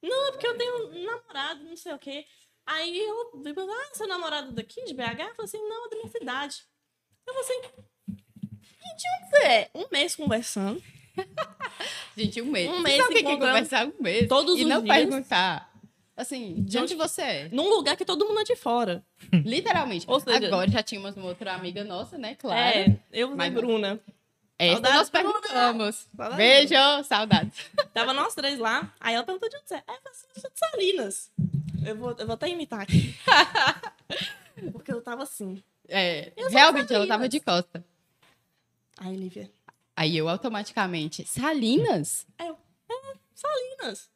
[0.02, 2.24] Não, é porque eu tenho namorado, não sei o quê.
[2.66, 5.00] Aí eu vi, ah, seu namorado daqui, de BH?
[5.02, 6.62] Eu falei assim, não, é da minha cidade.
[7.26, 7.72] Eu falei assim,
[8.84, 9.70] e de onde é?
[9.74, 10.82] Um mês conversando.
[12.16, 12.68] Gente, um mês.
[12.70, 14.28] Um mês sabe o que é conversar um mês?
[14.28, 14.96] todos e os não dias.
[14.96, 15.71] perguntar.
[16.16, 17.48] Assim, de onde você é?
[17.48, 19.02] Num lugar que todo mundo é de fora.
[19.32, 20.04] Literalmente.
[20.08, 22.34] Ou seja- Agora já tínhamos uma outra amiga nossa, né?
[22.34, 22.60] Claro.
[22.78, 23.98] É, eu e Bruna.
[24.60, 26.06] Saudades, nós perguntamos.
[26.16, 26.36] Saudades.
[26.36, 27.58] Beijo, saudades.
[27.92, 28.92] Tava nós três lá.
[29.00, 29.82] Aí ela perguntou de onde você é.
[29.88, 31.30] Aí eu eu sou de Salinas.
[31.84, 33.12] Eu vou, eu vou até imitar aqui.
[34.72, 35.60] Porque eu tava assim.
[35.88, 37.08] É, Eu realmente, Salinas.
[37.08, 37.84] tava de costa.
[38.98, 39.50] Aí, Lívia,
[39.96, 42.24] Aí eu automaticamente, Salinas?
[43.34, 44.08] Salinas.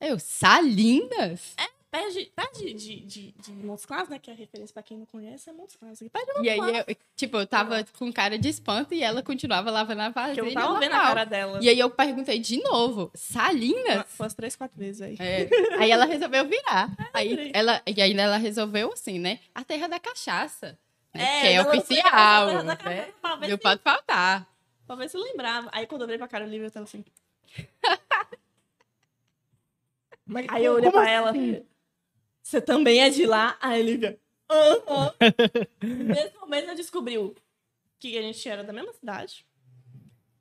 [0.00, 1.54] Eu, Salinas?
[1.90, 4.16] Pede, pede de, de, de Montes Claros, né?
[4.20, 5.98] Que é a referência pra quem não conhece, é Montes Claros.
[5.98, 10.02] Pede E aí, eu, tipo, eu tava com cara de espanto e ela continuava lavando
[10.02, 10.40] a vasilha.
[10.40, 11.58] que eu tava vendo a cara dela.
[11.60, 14.06] E aí eu perguntei de novo, Salinas?
[14.06, 15.16] Foi umas três, quatro vezes aí.
[15.18, 15.48] É.
[15.80, 16.96] Aí ela resolveu virar.
[17.12, 17.52] Aí virei.
[17.52, 19.40] ela, e aí ela resolveu assim, né?
[19.52, 20.78] A terra da cachaça.
[21.12, 21.24] né?
[21.24, 23.08] É, que é oficial, né?
[23.48, 24.48] Não pode faltar.
[24.96, 25.68] Ver se eu lembrava.
[25.72, 27.04] Aí quando eu olhei pra cara Lívia, eu tava assim.
[30.30, 31.30] Mas Aí eu olhei pra ela.
[31.30, 31.66] assim?
[32.40, 33.58] Você também é de lá?
[33.60, 34.18] Aí Lívia.
[34.48, 35.12] Aham.
[35.82, 37.34] Nesse momento ela descobriu
[37.98, 39.44] que a gente era da mesma cidade.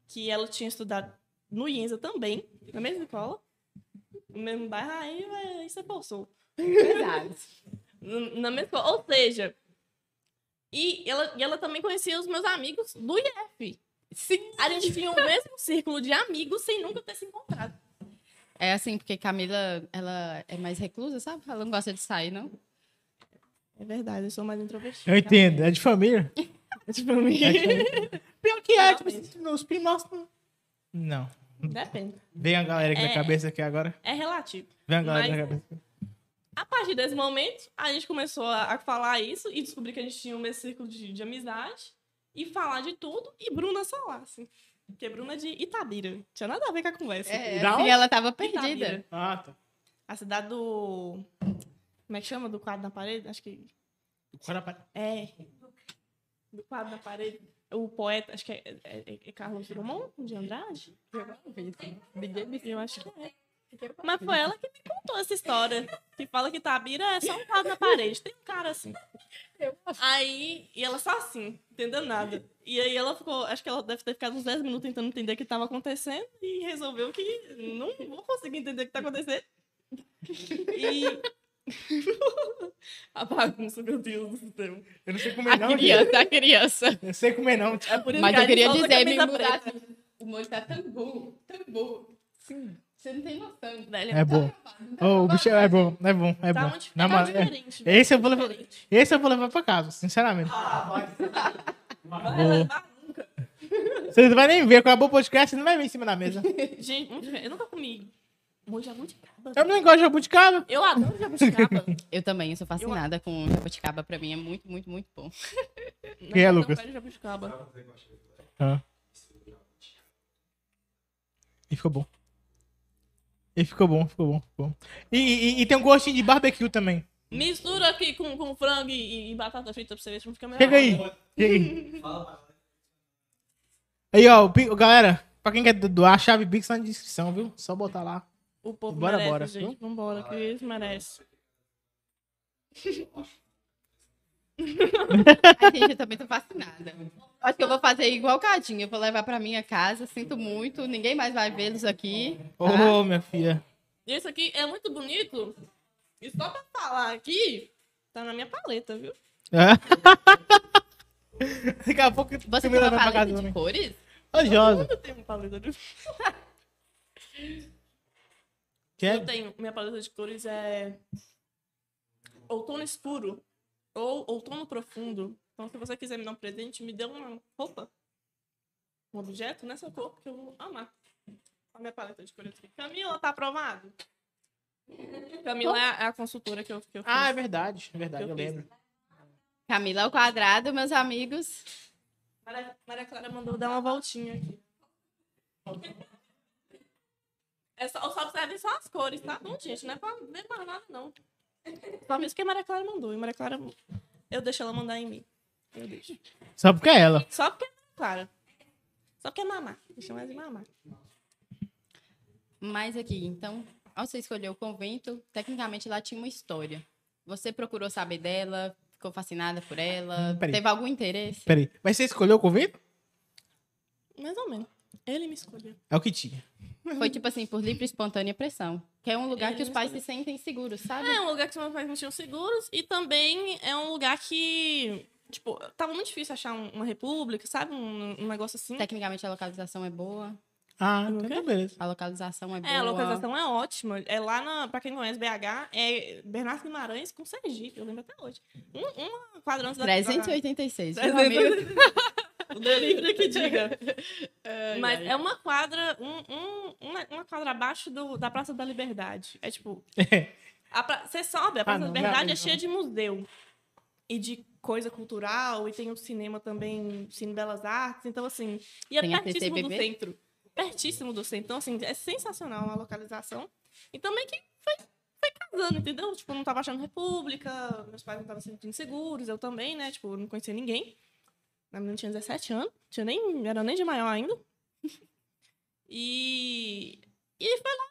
[0.08, 1.12] Que ela tinha estudado
[1.52, 3.42] no IENSA também, na mesma escola.
[4.30, 4.92] No mesmo bairro.
[4.92, 6.30] Aí, aí você poçou.
[6.56, 7.36] Verdade.
[8.00, 8.92] Na mesma escola.
[8.92, 9.56] Ou seja.
[10.72, 13.80] E ela, e ela também conhecia os meus amigos do IF.
[14.14, 14.52] Sim.
[14.60, 17.78] A gente tinha o mesmo círculo de amigos sem nunca ter se encontrado.
[18.60, 21.44] É assim, porque Camila, ela é mais reclusa, sabe?
[21.48, 22.52] Ela não gosta de sair, não.
[23.80, 25.10] É verdade, eu sou mais introvertida.
[25.10, 26.32] Eu entendo, é de família.
[26.92, 27.42] Tipo, mim.
[27.44, 28.22] É de família.
[28.42, 30.28] Pior que é, tipo, assim, nos primos não-
[30.92, 31.30] Não.
[31.60, 32.16] Depende.
[32.34, 33.14] Vem a galera aqui na É.
[33.14, 33.94] cabeça aqui agora.
[34.02, 34.68] É relativo.
[34.88, 35.82] Vem a galera Mas- na cabeça.
[36.56, 40.18] A partir desse momento, a gente começou a, falar isso e descobrir que a gente
[40.20, 41.94] tinha um círculo de, de amizade
[42.34, 43.32] e falar de tudo.
[43.40, 44.48] E Bruna só lá, assim.
[44.90, 46.20] Porque Bruna é de Itabira.
[46.34, 47.32] Tinha nada a ver com a conversa.
[47.32, 47.90] É, onde?
[47.90, 48.68] ela tava perdida.
[48.68, 49.06] Itabira.
[49.12, 49.56] Ah, tá.
[50.08, 51.24] A cidade do.
[51.40, 52.50] Como é que chama?
[52.50, 53.28] Do quadro na parede?
[53.28, 53.68] Acho que.
[54.48, 55.28] Agora, É.
[56.52, 57.40] Do quadro na parede.
[57.72, 60.98] O poeta, acho que é, é- é- é Carlos Drummond de Andrade?
[62.16, 63.32] Ninguém me Eu acho que é.
[64.04, 65.88] Mas foi ela que me contou essa história.
[66.18, 68.22] Que fala que Itabira é só um quadro na parede.
[68.22, 68.94] Tem um cara assim.
[70.00, 72.44] Aí, e ela só assim, entendendo nada.
[72.66, 75.34] E aí ela ficou, acho que ela deve ter ficado uns 10 minutos tentando entender
[75.34, 79.44] o que estava acontecendo e resolveu que não vou conseguir entender o que tá acontecendo.
[80.76, 81.04] E.
[83.14, 84.84] a bagunça, meu Deus do céu.
[85.06, 85.80] Eu não sei comer A não, gente.
[85.80, 86.88] criança, a criança.
[86.88, 87.80] Eu não sei comer não.
[87.88, 89.62] É por isso Mas que eu queria dizer, me mudar.
[90.20, 92.18] O molho tá tambu, tambu.
[92.40, 93.82] Sim, você não tem noção.
[93.90, 94.52] Velho, É bom.
[95.02, 96.70] Ô, o bicho é bom, é bom, é Tá bom.
[96.70, 97.84] muito Na tá moral, é- diferente.
[97.86, 98.88] Esse eu vou levar, diferente.
[98.92, 100.50] esse eu vou levar pra casa, sinceramente.
[102.04, 102.84] Vai levar nunca.
[104.12, 106.16] Você não vai nem ver, acabou o podcast, você não vai ver em cima da
[106.16, 106.42] mesa.
[106.80, 107.46] Gente, diferente.
[107.46, 108.12] eu nunca comi
[108.84, 109.52] jabuticaba.
[109.56, 110.66] Eu não gosto de jabuticaba.
[110.70, 111.86] Eu adoro jabuticaba.
[112.12, 114.04] Eu também, eu sou fascinada com jabuticaba.
[114.04, 115.32] Pra mim é muito, muito, muito bom.
[116.34, 116.78] Que é, Lucas?
[116.78, 117.68] Não quero jabuticaba.
[118.60, 118.80] Ah.
[121.72, 122.06] E ficou bom.
[123.60, 124.76] E ficou bom, ficou bom, ficou bom.
[125.12, 127.06] E, e- e tem um gostinho de barbecue também.
[127.30, 130.48] Mistura aqui com, com frango e, e batata frita pra você ver se não fica
[130.48, 130.60] melhor.
[130.62, 130.98] Chega aí.
[131.38, 132.02] Chega aí.
[134.16, 137.52] Aí, ó, o galera, pra quem quer doar, a chave Pix tá na descrição, viu?
[137.58, 138.26] Só botar lá.
[138.64, 139.60] O povo Bora, merece, bora, gente.
[139.60, 139.78] viu?
[139.80, 141.26] Vambora, que eles merecem.
[144.60, 146.96] Ai, gente, eu também tô fascinada.
[147.42, 148.82] Acho que eu vou fazer igual o Cadinho.
[148.82, 150.06] Eu vou levar pra minha casa.
[150.06, 150.86] Sinto muito.
[150.88, 152.38] Ninguém mais vai vê-los aqui.
[152.58, 153.04] Ô, tá?
[153.04, 153.64] minha filha.
[154.06, 155.56] E esse aqui é muito bonito.
[156.22, 157.72] E só pra falar aqui,
[158.12, 159.14] tá na minha paleta, viu?
[161.88, 163.54] Daqui a pouco Você me tem uma leva pra casa paleta de também.
[163.54, 163.96] cores?
[164.34, 164.86] Ô, Josa.
[164.90, 165.70] Eu tenho uma paleta de...
[168.98, 169.16] Quer?
[169.16, 169.56] Eu tenho.
[169.58, 171.00] Minha paleta de cores é
[172.50, 173.42] outono escuro
[173.96, 175.38] ou outono profundo.
[175.60, 177.92] Então, se você quiser me dar um presente, me dê uma roupa,
[179.14, 180.90] um objeto nessa cor que eu vou amar.
[181.74, 182.70] A minha paleta de cores aqui.
[182.70, 183.92] Camila, tá aprovado?
[185.44, 187.14] Camila é a, é a consultora que eu, que eu fiz.
[187.14, 187.92] Ah, é verdade.
[187.94, 188.70] É verdade, Eu eu lembro.
[189.68, 191.66] Camila ao quadrado, meus amigos.
[192.46, 194.58] Maria, Maria Clara mandou dar uma voltinha aqui.
[197.76, 199.86] É só, só observem só as cores, tá bom, gente?
[199.86, 201.14] Não é pra ver mais nada, não.
[202.08, 203.14] Só mesmo que a Maria Clara mandou.
[203.14, 203.60] E Maria Clara,
[204.32, 205.26] eu deixo ela mandar em mim.
[205.76, 206.18] Eu deixo.
[206.56, 207.26] Só porque é ela.
[207.30, 208.30] Só porque é Clara.
[209.22, 209.78] Só porque é mamá.
[209.96, 210.64] Deixa mais de mamá.
[212.60, 213.64] Mas aqui, então,
[213.96, 216.86] ao você escolher o convento, tecnicamente lá tinha uma história.
[217.26, 220.54] Você procurou saber dela, ficou fascinada por ela, Hum, peraí.
[220.56, 221.42] teve algum interesse?
[221.46, 221.70] Peraí.
[221.84, 222.80] Mas você escolheu o convento?
[224.18, 224.68] Mais ou menos.
[225.06, 225.76] Ele me escolheu.
[225.90, 226.44] É o que tinha.
[226.98, 228.82] Foi tipo assim, por livre e espontânea pressão.
[229.04, 230.18] Que é um lugar Ele que os pais se escolheu.
[230.20, 231.08] sentem seguros, sabe?
[231.08, 234.18] É um lugar que os meus pais não tinham seguros e também é um lugar
[234.20, 237.74] que, tipo, tava muito difícil achar um- uma república, sabe?
[237.74, 238.78] Um, um negócio assim.
[238.78, 240.36] Tecnicamente a localização é boa.
[240.82, 241.76] Ah, então beleza.
[241.78, 242.74] A localização é boa.
[242.74, 244.00] É, a localização é ótima.
[244.06, 248.14] É lá, na, pra quem conhece BH, é Bernardo Guimarães com Sergipe, eu lembro até
[248.24, 248.40] hoje.
[248.74, 251.68] Um, uma quadrante da 386, viu, 386.
[251.68, 251.80] amigo?
[252.56, 253.78] O delivery que diga.
[254.44, 255.08] Ai, Mas ai.
[255.10, 259.38] é uma quadra, um, um- uma, uma quadra abaixo do, da Praça da Liberdade.
[259.42, 259.84] É tipo,
[260.72, 263.28] a pra- você sobe, a Praça Ah, da não, Liberdade é cheia de museu.
[264.10, 268.06] E de coisa cultural, e tem o cinema também, Cine Belas Artes.
[268.06, 270.20] Então, assim, e é Tem pertíssimo do centro.
[270.54, 271.46] Pertíssimo do centro.
[271.46, 273.50] Então, assim, é sensacional a localização.
[273.94, 276.16] Então, meio que foi, foi casando, entendeu?
[276.16, 279.76] Tipo, eu não tava achando república, meus pais não estavam se sentindo seguros, eu também,
[279.76, 279.92] né?
[279.92, 280.98] Tipo, eu não conhecia ninguém.
[281.72, 284.38] A menina tinha 17 anos, tinha nem, era nem de maior ainda.
[285.92, 287.02] E,
[287.40, 287.89] e foi lá,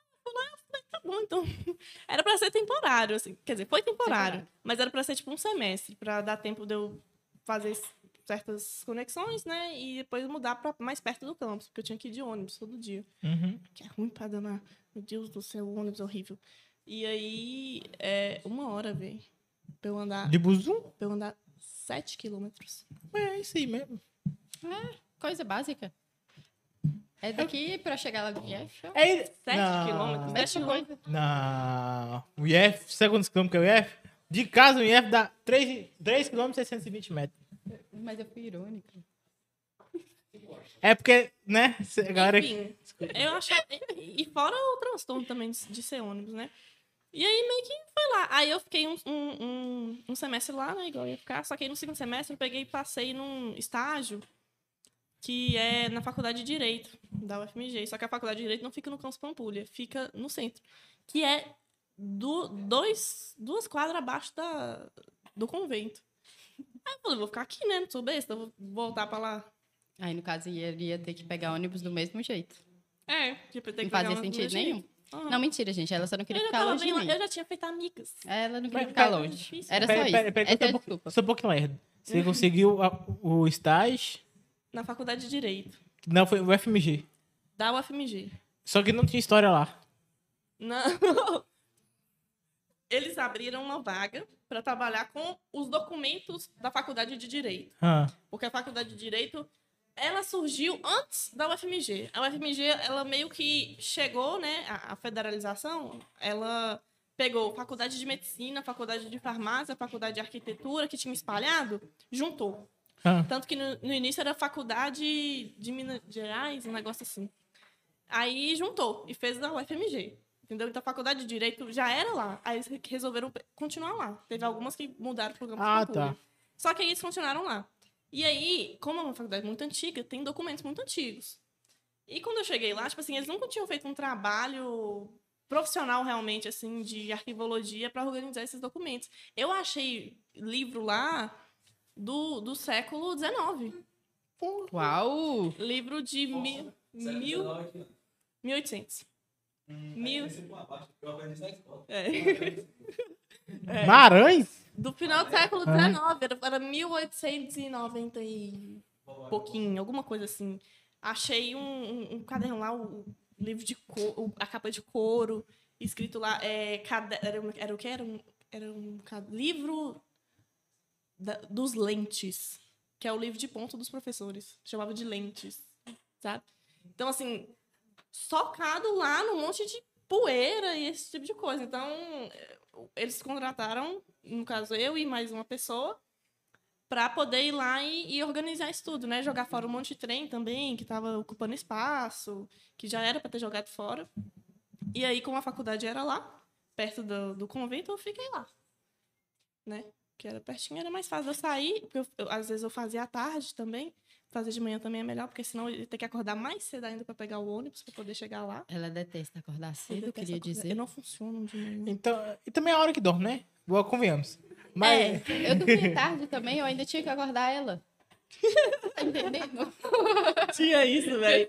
[1.01, 1.43] tá bom, então.
[2.09, 3.37] Era pra ser temporário, assim.
[3.45, 4.49] Quer dizer, foi temporário, Temporário.
[4.63, 7.01] mas era pra ser tipo um semestre, pra dar tempo de eu
[7.45, 7.77] fazer
[8.27, 9.79] certas conexões, né?
[9.81, 12.57] E depois mudar pra mais perto do campus, porque eu tinha que ir de ônibus
[12.59, 13.05] todo dia.
[13.23, 13.59] Uhum.
[13.75, 14.63] Que é ruim pra danar.
[14.95, 16.39] Meu Deus do céu, o ônibus é horrível.
[16.87, 19.21] E aí, é uma hora, velho.
[19.81, 20.81] Pra eu andar, De Buzum?
[20.81, 22.85] pra eu andar 7 quilômetros.
[23.15, 24.01] É isso aí mesmo.
[25.21, 25.93] Coisa básica.
[27.21, 28.87] É daqui pra chegar lá IF.
[28.87, 28.93] ó.
[28.95, 29.87] É, 7 Não.
[29.87, 30.33] quilômetros?
[30.33, 30.85] 7 Mesma coisa.
[30.85, 31.13] quilômetros.
[31.13, 32.25] Não.
[32.37, 33.97] O IF, sabe quantos quilômetros que é o IF?
[34.31, 37.39] De casa, o IF dá 3, 3 km e 620 metros.
[37.93, 38.93] Mas eu fui irônica.
[40.81, 41.75] É porque, né?
[42.13, 42.39] galera...
[42.39, 42.75] Enfim,
[43.15, 43.65] eu achava.
[43.97, 46.49] E fora o transtorno também de, de ser ônibus, né?
[47.13, 48.29] E aí meio que foi lá.
[48.31, 50.89] Aí eu fiquei um, um, um, um semestre lá, né?
[50.89, 51.45] Igual eu ia ficar.
[51.45, 54.21] Só que aí no segundo semestre eu peguei e passei num estágio
[55.21, 57.87] que é na faculdade de Direito da UFMG.
[57.87, 60.63] Só que a faculdade de Direito não fica no campus Pampulha, fica no centro.
[61.07, 61.55] Que é
[61.97, 64.89] do, dois, duas quadras abaixo da,
[65.37, 66.01] do convento.
[66.87, 67.81] Aí eu falei, vou ficar aqui, né?
[67.81, 69.45] Não sou besta, vou voltar pra lá.
[70.01, 72.55] Aí, no caso, ia, ia ter que pegar ônibus do mesmo jeito.
[73.07, 74.85] É, tipo, Não que pegar fazia sentido nenhum.
[75.13, 75.31] Aham.
[75.31, 75.93] Não, mentira, gente.
[75.93, 78.15] Ela só não queria Eu ficar longe de bem, eu já tinha feito amigas.
[78.27, 79.37] Ela não queria Mas, ficar pera- longe.
[79.37, 79.75] difícil.
[79.75, 80.33] Era Pera- só pera- isso.
[80.35, 80.89] pera- Essa é a um desculpa.
[81.05, 81.81] pouco- Sou um pouquinho lerdo.
[82.05, 84.21] Você conseguiu a- o estágio...
[84.73, 85.79] Na faculdade de Direito.
[86.07, 87.05] Não, foi o FMG.
[87.57, 88.31] Da UFMG.
[88.65, 89.81] Só que não tinha história lá.
[90.59, 90.79] Não.
[92.91, 97.75] Eles abriram uma vaga para trabalhar com os documentos da faculdade de Direito.
[97.81, 98.07] Ah.
[98.31, 99.49] Porque a faculdade de Direito,
[99.95, 102.11] ela surgiu antes da UFMG.
[102.13, 106.81] A UFMG, ela meio que chegou, né, a, a federalização, ela
[107.17, 112.71] pegou faculdade de medicina, faculdade de farmácia, faculdade de arquitetura, que tinha espalhado, juntou.
[113.05, 113.25] Ah.
[113.29, 117.29] Tanto que no, no início era faculdade de Minas Gerais, um negócio assim.
[118.09, 120.19] Aí juntou e fez da UFMG.
[120.45, 120.69] Entendeu?
[120.69, 122.41] Então a faculdade de Direito já era lá.
[122.43, 124.13] Aí eles resolveram continuar lá.
[124.29, 126.17] Teve algumas que mudaram pro campus Ah, tá.
[126.57, 127.69] Só que aí eles continuaram lá.
[128.11, 131.39] E aí, como é uma faculdade muito antiga, tem documentos muito antigos.
[132.07, 135.13] E quando eu cheguei lá, tipo assim, eles nunca tinham feito um trabalho
[135.47, 139.11] profissional realmente, assim, de arquivologia para organizar esses documentos.
[139.37, 141.35] Eu achei livro lá
[141.99, 143.75] do, do século XIX.
[144.73, 145.49] Uau!
[145.59, 147.45] Livro de mil, mil,
[148.45, 149.05] 1800.
[149.69, 150.27] Mil,
[151.89, 152.67] é.
[153.67, 153.87] É.
[153.87, 154.65] Marães?
[154.77, 155.89] Do final do século Ah.
[155.91, 158.79] XIX, era, era 1890 e
[159.31, 160.61] pouquinho, alguma coisa assim.
[161.01, 165.45] Achei um, um, um caderno lá, o, o livro de couro, a capa de couro,
[165.81, 167.89] escrito lá, é, cade- era, um- era o que?
[167.89, 168.19] Era um,
[168.53, 168.99] era um
[169.31, 170.01] livro
[171.19, 172.61] da- dos lentes,
[172.99, 174.59] que é o livro de ponto dos professores.
[174.65, 175.63] Chamava de lentes,
[176.21, 176.45] sabe?
[176.87, 177.49] Então, assim,
[178.13, 181.65] socado lá num monte de poeira e esse tipo de coisa.
[181.65, 181.89] Então,
[182.33, 182.59] eh,
[182.97, 186.01] eles contrataram, no caso eu e mais uma pessoa,
[186.89, 189.23] para poder ir lá e, e organizar isso tudo, né?
[189.23, 192.49] Jogar fora um monte de trem também, que estava ocupando espaço,
[192.79, 194.11] que já era para ter jogado fora.
[194.95, 196.45] E aí, como a faculdade era lá,
[196.77, 198.47] perto do, do convento, eu fiquei lá,
[199.67, 199.85] né?
[200.19, 203.03] Que era pertinho, era mais fácil eu sair, porque eu- eu- às vezes eu fazia
[203.03, 203.95] à tarde também.
[204.31, 206.85] Fazer de manhã também é melhor, porque senão eu ia ter que acordar mais cedo
[206.85, 208.63] ainda para pegar o ônibus para poder chegar lá.
[208.69, 210.71] Ela detesta acordar cedo, eu queria acordar- dizer.
[210.73, 211.85] Eu não funciono de manhã.
[211.87, 213.45] Então, e também é a hora que dorme, né?
[213.67, 214.39] Boa, convenhamos.
[214.75, 217.83] Mas, É, eu dormi tarde também, eu ainda tinha que acordar ela.
[218.95, 219.73] Tá entendendo?
[220.55, 221.49] Tinha isso, velho.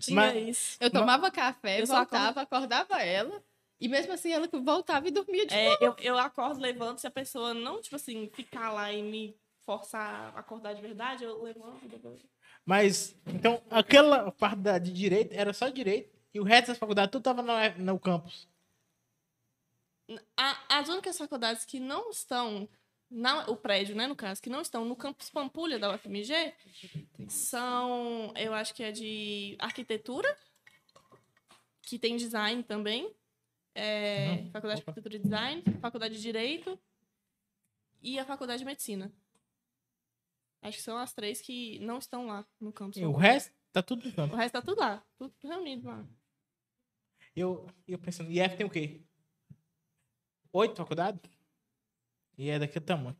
[0.00, 0.76] Tinha Mas- isso.
[0.80, 3.40] Eu tomava café, Eu voltava, acordava ela.
[3.80, 7.10] E mesmo assim ela voltava e dormia de É, eu, eu acordo, levanto, se a
[7.10, 11.88] pessoa não, tipo assim, ficar lá e me forçar a acordar de verdade, eu levanto.
[11.88, 12.20] depois-
[12.64, 17.10] mas, então, aquela parte da, de direito era só direito e o resto das faculdades
[17.10, 17.54] tudo tava no,
[17.84, 18.46] no campus.
[20.36, 22.68] A- as únicas faculdades que não estão,
[23.10, 26.52] na, o prédio, né, no caso, que não estão no campus Pampulha da UFMG,
[27.28, 30.36] são, eu acho que é de arquitetura,
[31.82, 33.12] que tem design também,
[33.74, 34.50] é, Uhum.
[34.50, 34.90] faculdade de Opa.
[34.90, 36.78] arquitetura e design, faculdade de direito
[38.02, 39.12] e a faculdade de medicina.
[40.62, 42.98] Acho que são as três que não estão lá no campus.
[43.00, 44.36] E o resto tá tudo no O campus.
[44.36, 46.04] resto tá tudo lá, tudo reunido lá.
[47.34, 49.00] Eu, eu pensando, IF tem o quê?
[50.52, 51.20] Oito faculdades?
[52.36, 53.16] E é daquele tamanho.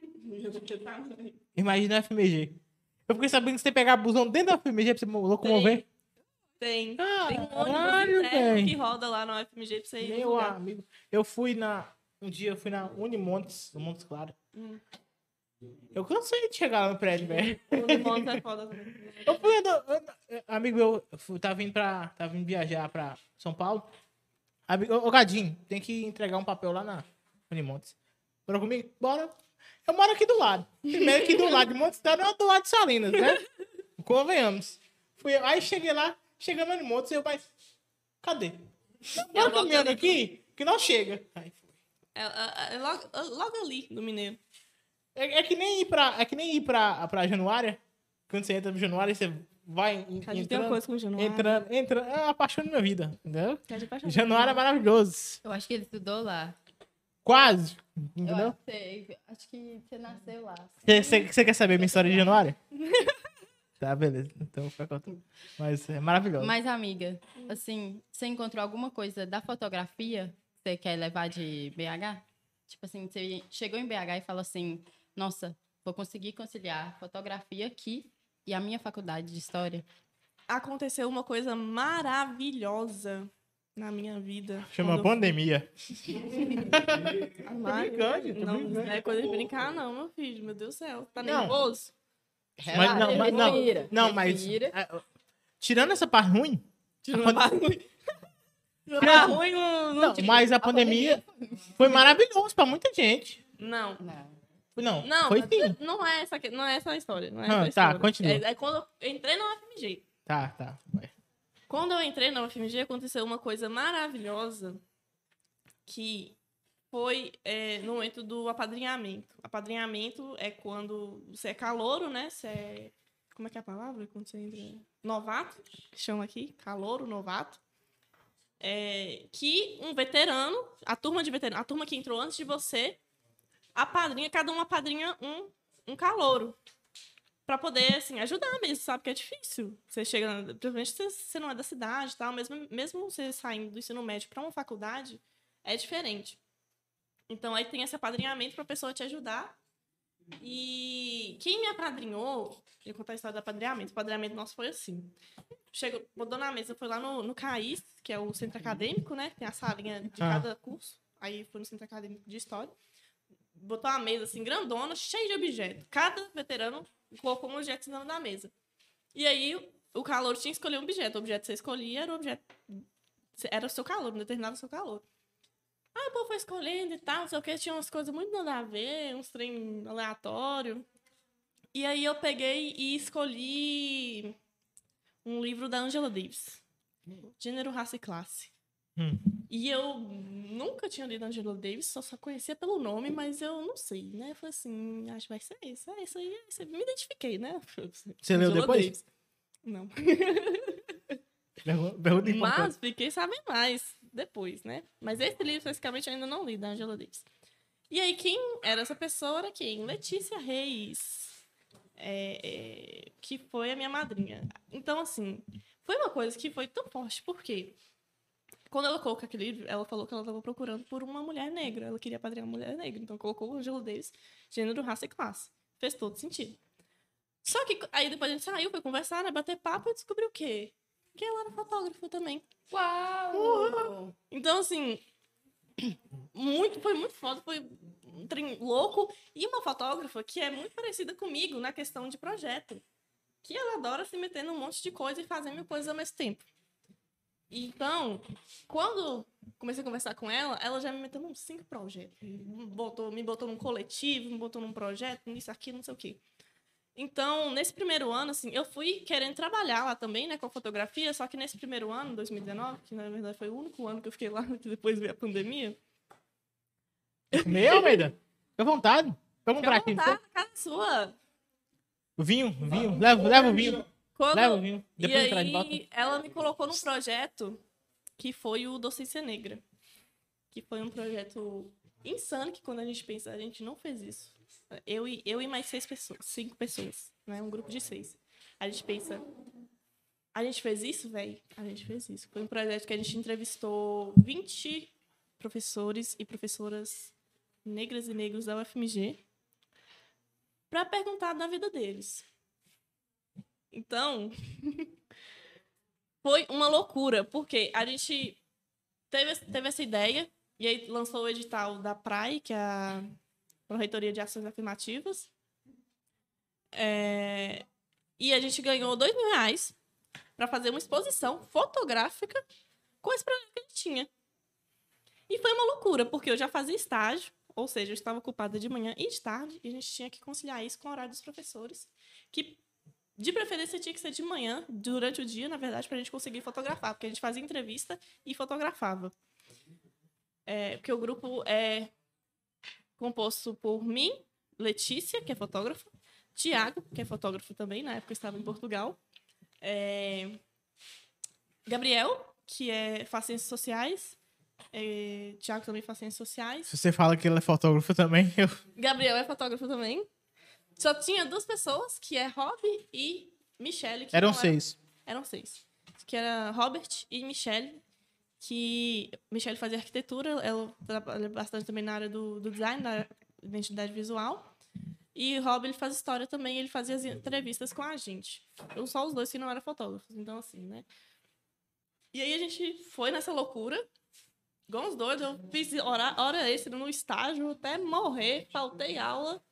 [1.56, 2.60] Imagina a FMG.
[3.08, 5.86] Eu fiquei sabendo que você tem que pegar busão dentro da FMG pra você locomover.
[6.64, 6.96] Tem.
[6.98, 10.82] Ah, Tem um ônibus interno que roda lá no UFMG pra você ir Meu amigo.
[11.12, 11.92] Eu fui na.
[12.22, 14.34] Um dia eu fui na Unimontes, no Montes Claros.
[14.54, 14.78] Hum.
[15.94, 17.60] Eu cansei de chegar lá no prédio, velho.
[17.70, 18.86] Unimontes é foda também.
[19.26, 19.56] Eu fui.
[19.58, 19.84] andando-
[20.30, 22.08] eu- amigo meu, eu fui, tava vindo pra.
[22.16, 23.82] Tava vindo viajar pra São Paulo.
[24.66, 27.04] Amigo, ô, Gadinho, tem que entregar um papel lá na
[27.50, 27.94] Unimontes.
[28.46, 28.88] Bora comigo?
[28.98, 29.28] Bora.
[29.86, 30.66] Eu moro aqui do lado.
[30.80, 33.36] Primeiro aqui do lado de Montes Claros, não do lado de Salinas, né?
[34.04, 34.80] Convenhamos.
[35.16, 37.50] Fui, aí cheguei lá, chegando no Unimontes, eu, mas.
[38.22, 38.52] Cadê?
[39.32, 41.22] Bora caminhando aqui, que não chega.
[41.34, 41.70] Aí fui.
[42.14, 44.38] É, é- é logo, é logo ali, do Mineiro.
[45.14, 47.78] É, é que nem ir pra, é que nem ir pra, pra Januária.
[48.28, 49.32] Quando você entra pro Januária, você
[49.66, 51.26] vai en- A gente tem uma entrando, coisa com o Januário.
[51.32, 52.08] entrando, entrando.
[52.08, 53.58] É a paixão da minha vida, entendeu?
[53.68, 54.10] É.
[54.10, 55.40] Januária é maravilhoso.
[55.44, 56.54] Eu acho que ele estudou lá.
[57.22, 58.48] Quase, Eu entendeu?
[58.48, 60.54] acho, que- acho que você nasceu lá.
[60.86, 62.56] Você, quer saber a minha história de Januária?
[63.84, 64.30] tá, beleza.
[64.40, 65.22] Então, fica contando.
[65.58, 66.46] Mas é maravilhoso.
[66.46, 72.22] Mas, amiga, assim, você encontrou alguma coisa da fotografia que você quer levar de BH?
[72.66, 74.82] Tipo assim, você chegou em BH e falou assim,
[75.14, 78.10] nossa, vou conseguir conciliar fotografia aqui
[78.46, 79.84] e a minha faculdade de história.
[80.48, 83.30] Aconteceu uma coisa maravilhosa
[83.76, 84.64] na minha vida.
[84.70, 85.70] Chama pandemia.
[85.76, 86.14] fui-
[87.60, 88.74] Mar- brincando, tô Não, brincando.
[88.86, 90.44] não é coisa de brincar, não, meu filho.
[90.44, 91.06] Meu Deus do céu.
[91.12, 91.48] Tá Não.
[92.58, 92.76] Nervoso?
[92.88, 93.52] Mas não, mas não.
[93.54, 94.32] respira, Não, mas.
[94.32, 94.70] respira.
[94.74, 94.88] é,
[95.60, 96.62] tirando essa parte ruim.
[97.02, 97.80] Tirando A a ruim.
[98.86, 101.22] Tirando a ruim, não, Não, mas a pandemia
[101.76, 103.44] foi maravilhoso pra muita gente.
[103.58, 103.96] não.
[104.00, 104.34] Não.
[104.76, 105.76] Não, Não, foi sim.
[105.78, 107.30] não é essa, não é essa a história.
[107.30, 108.32] Não é Ah, essa a tá, continua.
[108.32, 110.02] É, é quando eu entrei na UFMG.
[110.24, 110.76] Tá, tá.
[110.92, 111.08] vai.
[111.68, 114.76] Quando eu entrei na UFMG, aconteceu uma coisa maravilhosa
[115.86, 116.36] que
[116.94, 119.34] foi é, no momento do apadrinhamento.
[119.42, 122.30] Apadrinhamento é quando você é calouro, né?
[122.30, 122.92] Você é...
[123.34, 124.06] Como é que é a palavra?
[124.06, 124.80] Quando você entra...
[125.02, 125.60] Novato,
[125.96, 126.52] chama aqui.
[126.52, 127.60] Calouro, novato.
[128.60, 132.96] É, que um veterano, a turma de veterano, a turma que entrou antes de você,
[133.74, 135.50] apadrinha, cada um apadrinha um,
[135.88, 136.56] um calouro.
[137.44, 139.02] Pra poder, assim, ajudar mesmo, sabe?
[139.02, 139.76] Que é difícil.
[139.88, 143.72] Você chega, principalmente se você não é da cidade e tal, mesmo, mesmo você saindo
[143.72, 145.20] do ensino médio pra uma faculdade,
[145.64, 146.38] é diferente.
[147.28, 149.56] Então aí tem esse apadrinhamento pra pessoa te ajudar.
[150.40, 153.90] E quem me apadrinhou, eu contar a história do apadrinhamento.
[153.90, 155.10] O apadrinhamento nosso foi assim.
[155.72, 159.30] Chegou, botou na mesa, foi lá no, no CAIS, que é o centro acadêmico, né?
[159.36, 160.28] Tem a salinha de Ah.
[160.34, 160.98] cada curso.
[161.20, 162.72] Aí foi no centro acadêmico de história.
[163.54, 165.84] Botou uma mesa assim, grandona, cheia de objetos.
[165.90, 166.86] Cada veterano
[167.20, 168.52] colocou um objeto em cima da mesa.
[169.14, 171.16] E aí o calor tinha que escolher um objeto.
[171.16, 172.42] O objeto que você escolhia era o objeto.
[173.50, 175.02] Era o seu calor, um determinado seu calor.
[175.94, 178.32] Aí o povo foi escolhendo e tal, não sei o que, tinha umas coisas muito
[178.32, 180.84] nada a ver, uns trem aleatório.
[181.72, 184.34] E aí eu peguei e escolhi
[185.24, 186.62] um livro da Angela Davis.
[187.38, 188.50] Gênero, raça e classe.
[188.96, 189.18] Hum.
[189.50, 193.76] E eu nunca tinha lido Angela Davis, só, só conhecia pelo nome, mas eu não
[193.76, 194.30] sei, né?
[194.30, 195.90] Eu falei assim, acho que vai ser isso.
[195.90, 197.60] É isso aí, é isso me identifiquei, né?
[198.20, 198.84] Você leu Angela depois?
[198.84, 199.04] Davis.
[199.64, 199.88] Não.
[202.02, 202.34] Pergunta.
[202.36, 204.82] Mas fiquei sabendo mais depois, né?
[205.00, 207.24] Mas esse livro, especificamente, eu ainda não li, da Angela Davis.
[207.90, 209.84] E aí, quem era essa pessoa era quem?
[209.84, 211.32] Letícia Reis.
[211.96, 214.48] é, é, que foi a minha madrinha.
[214.72, 215.42] Então, assim,
[215.84, 217.76] foi uma coisa que foi tão forte, porque
[218.70, 221.86] quando ela colocou aquele livro, ela falou que ela estava procurando por uma mulher negra.
[221.86, 223.00] Ela queria padrinhar uma mulher negra.
[223.02, 224.12] Então colocou o Ângelo Davis,
[224.50, 225.50] gênero, raça e classe.
[225.78, 226.58] Fez todo sentido.
[227.42, 229.30] Só que aí depois a gente saiu, foi conversar, né?
[229.30, 230.72] Bater papo e descobriu o quê?
[231.16, 232.42] Que ela era fotógrafa também.
[232.72, 234.14] Uau!
[234.30, 234.98] Então, assim,
[236.32, 237.60] muito, foi muito foda, foi
[238.02, 239.12] um trem louco.
[239.34, 242.82] E uma fotógrafa que é muito parecida comigo na questão de projeto.
[243.42, 246.16] Que ela adora se meter num monte de coisa e fazer mil coisas ao mesmo
[246.16, 246.44] tempo.
[247.50, 248.20] Então,
[248.66, 249.24] quando
[249.58, 252.16] comecei a conversar com ela, ela já me meteu num cinco projetos.
[252.68, 256.18] Botou, me botou num coletivo, me botou num projeto, nisso aqui, não sei o quê.
[256.96, 261.12] Então, nesse primeiro ano, assim, eu fui querendo trabalhar lá também, né, com a fotografia,
[261.12, 264.12] só que nesse primeiro ano, 2019, que na verdade foi o único ano que eu
[264.12, 265.76] fiquei lá, que depois veio a pandemia.
[267.44, 268.10] Meu, Almeida?
[268.50, 269.14] Fica à vontade.
[269.44, 269.94] Vamos comprar aqui.
[269.94, 271.14] vontade, cara sua.
[272.16, 272.98] Vinho, vinho.
[272.98, 273.84] Leva, leva o vinho.
[274.14, 274.84] Quando, Leva o vinho.
[274.96, 275.70] e Depois traz de volta.
[275.70, 277.58] aí, ela me colocou num projeto
[278.16, 279.58] que foi o Docência Negra.
[280.52, 281.68] Que foi um projeto
[282.04, 284.32] insano, que quando a gente pensa, a gente não fez isso.
[284.86, 287.42] Eu e, eu e mais seis pessoas, cinco pessoas, né?
[287.42, 288.16] Um grupo de seis.
[288.58, 289.22] A gente pensa,
[290.34, 291.40] a gente fez isso, velho?
[291.56, 292.28] A gente fez isso.
[292.30, 294.92] Foi um projeto que a gente entrevistou 20
[295.38, 297.12] professores e professoras
[297.64, 299.24] negras e negros da UFMG
[300.70, 302.24] para perguntar da vida deles.
[303.72, 304.30] Então,
[306.22, 308.36] foi uma loucura, porque a gente
[309.10, 313.04] teve, teve essa ideia e aí lançou o edital da PRAE, que é a
[313.66, 315.30] Proreitoria de Ações Afirmativas.
[316.72, 317.64] É,
[318.18, 319.74] e a gente ganhou dois mil reais
[320.36, 322.44] para fazer uma exposição fotográfica
[323.00, 324.10] com esse projeto que a gente tinha.
[325.28, 328.68] E foi uma loucura, porque eu já fazia estágio, ou seja, eu estava ocupada de
[328.68, 331.20] manhã e de tarde, e a gente tinha que conciliar isso com o horário dos
[331.20, 331.88] professores,
[332.30, 332.58] que
[333.16, 336.10] de preferência tinha que ser de manhã, durante o dia, na verdade, para a gente
[336.10, 339.12] conseguir fotografar, porque a gente fazia entrevista e fotografava.
[340.46, 341.90] É, porque o grupo é
[342.96, 344.12] composto por mim,
[344.58, 345.90] Letícia, que é fotógrafa,
[346.34, 348.98] Tiago, que é fotógrafo também, na época estava em Portugal,
[349.60, 350.38] é,
[351.66, 354.18] Gabriel, que é, faz ciências sociais,
[354.72, 358.48] é, Tiago também faz ciências sociais, Se você fala que ele é fotógrafo também, eu...
[358.76, 360.04] Gabriel é fotógrafo também.
[360.78, 362.60] Só tinha duas pessoas, que é Rob
[362.92, 364.06] e Michelle.
[364.06, 364.78] que Eram era- seis.
[365.06, 365.64] Eram seis.
[366.06, 367.80] Que era Robert e Michelle,
[368.46, 373.06] que Michelle fazia arquitetura, ela trabalha bastante também na área do, do design, da
[373.42, 374.54] identidade visual.
[375.14, 378.46] E Rob, ele faz história também, ele fazia as entrevistas com a gente.
[378.76, 380.84] Eu só os dois que não eram fotógrafos, então assim, né?
[382.12, 383.82] E aí a gente foi nessa loucura,
[384.68, 389.42] igual uns doidos, eu fiz hora, hora extra no estágio até morrer, faltei aula.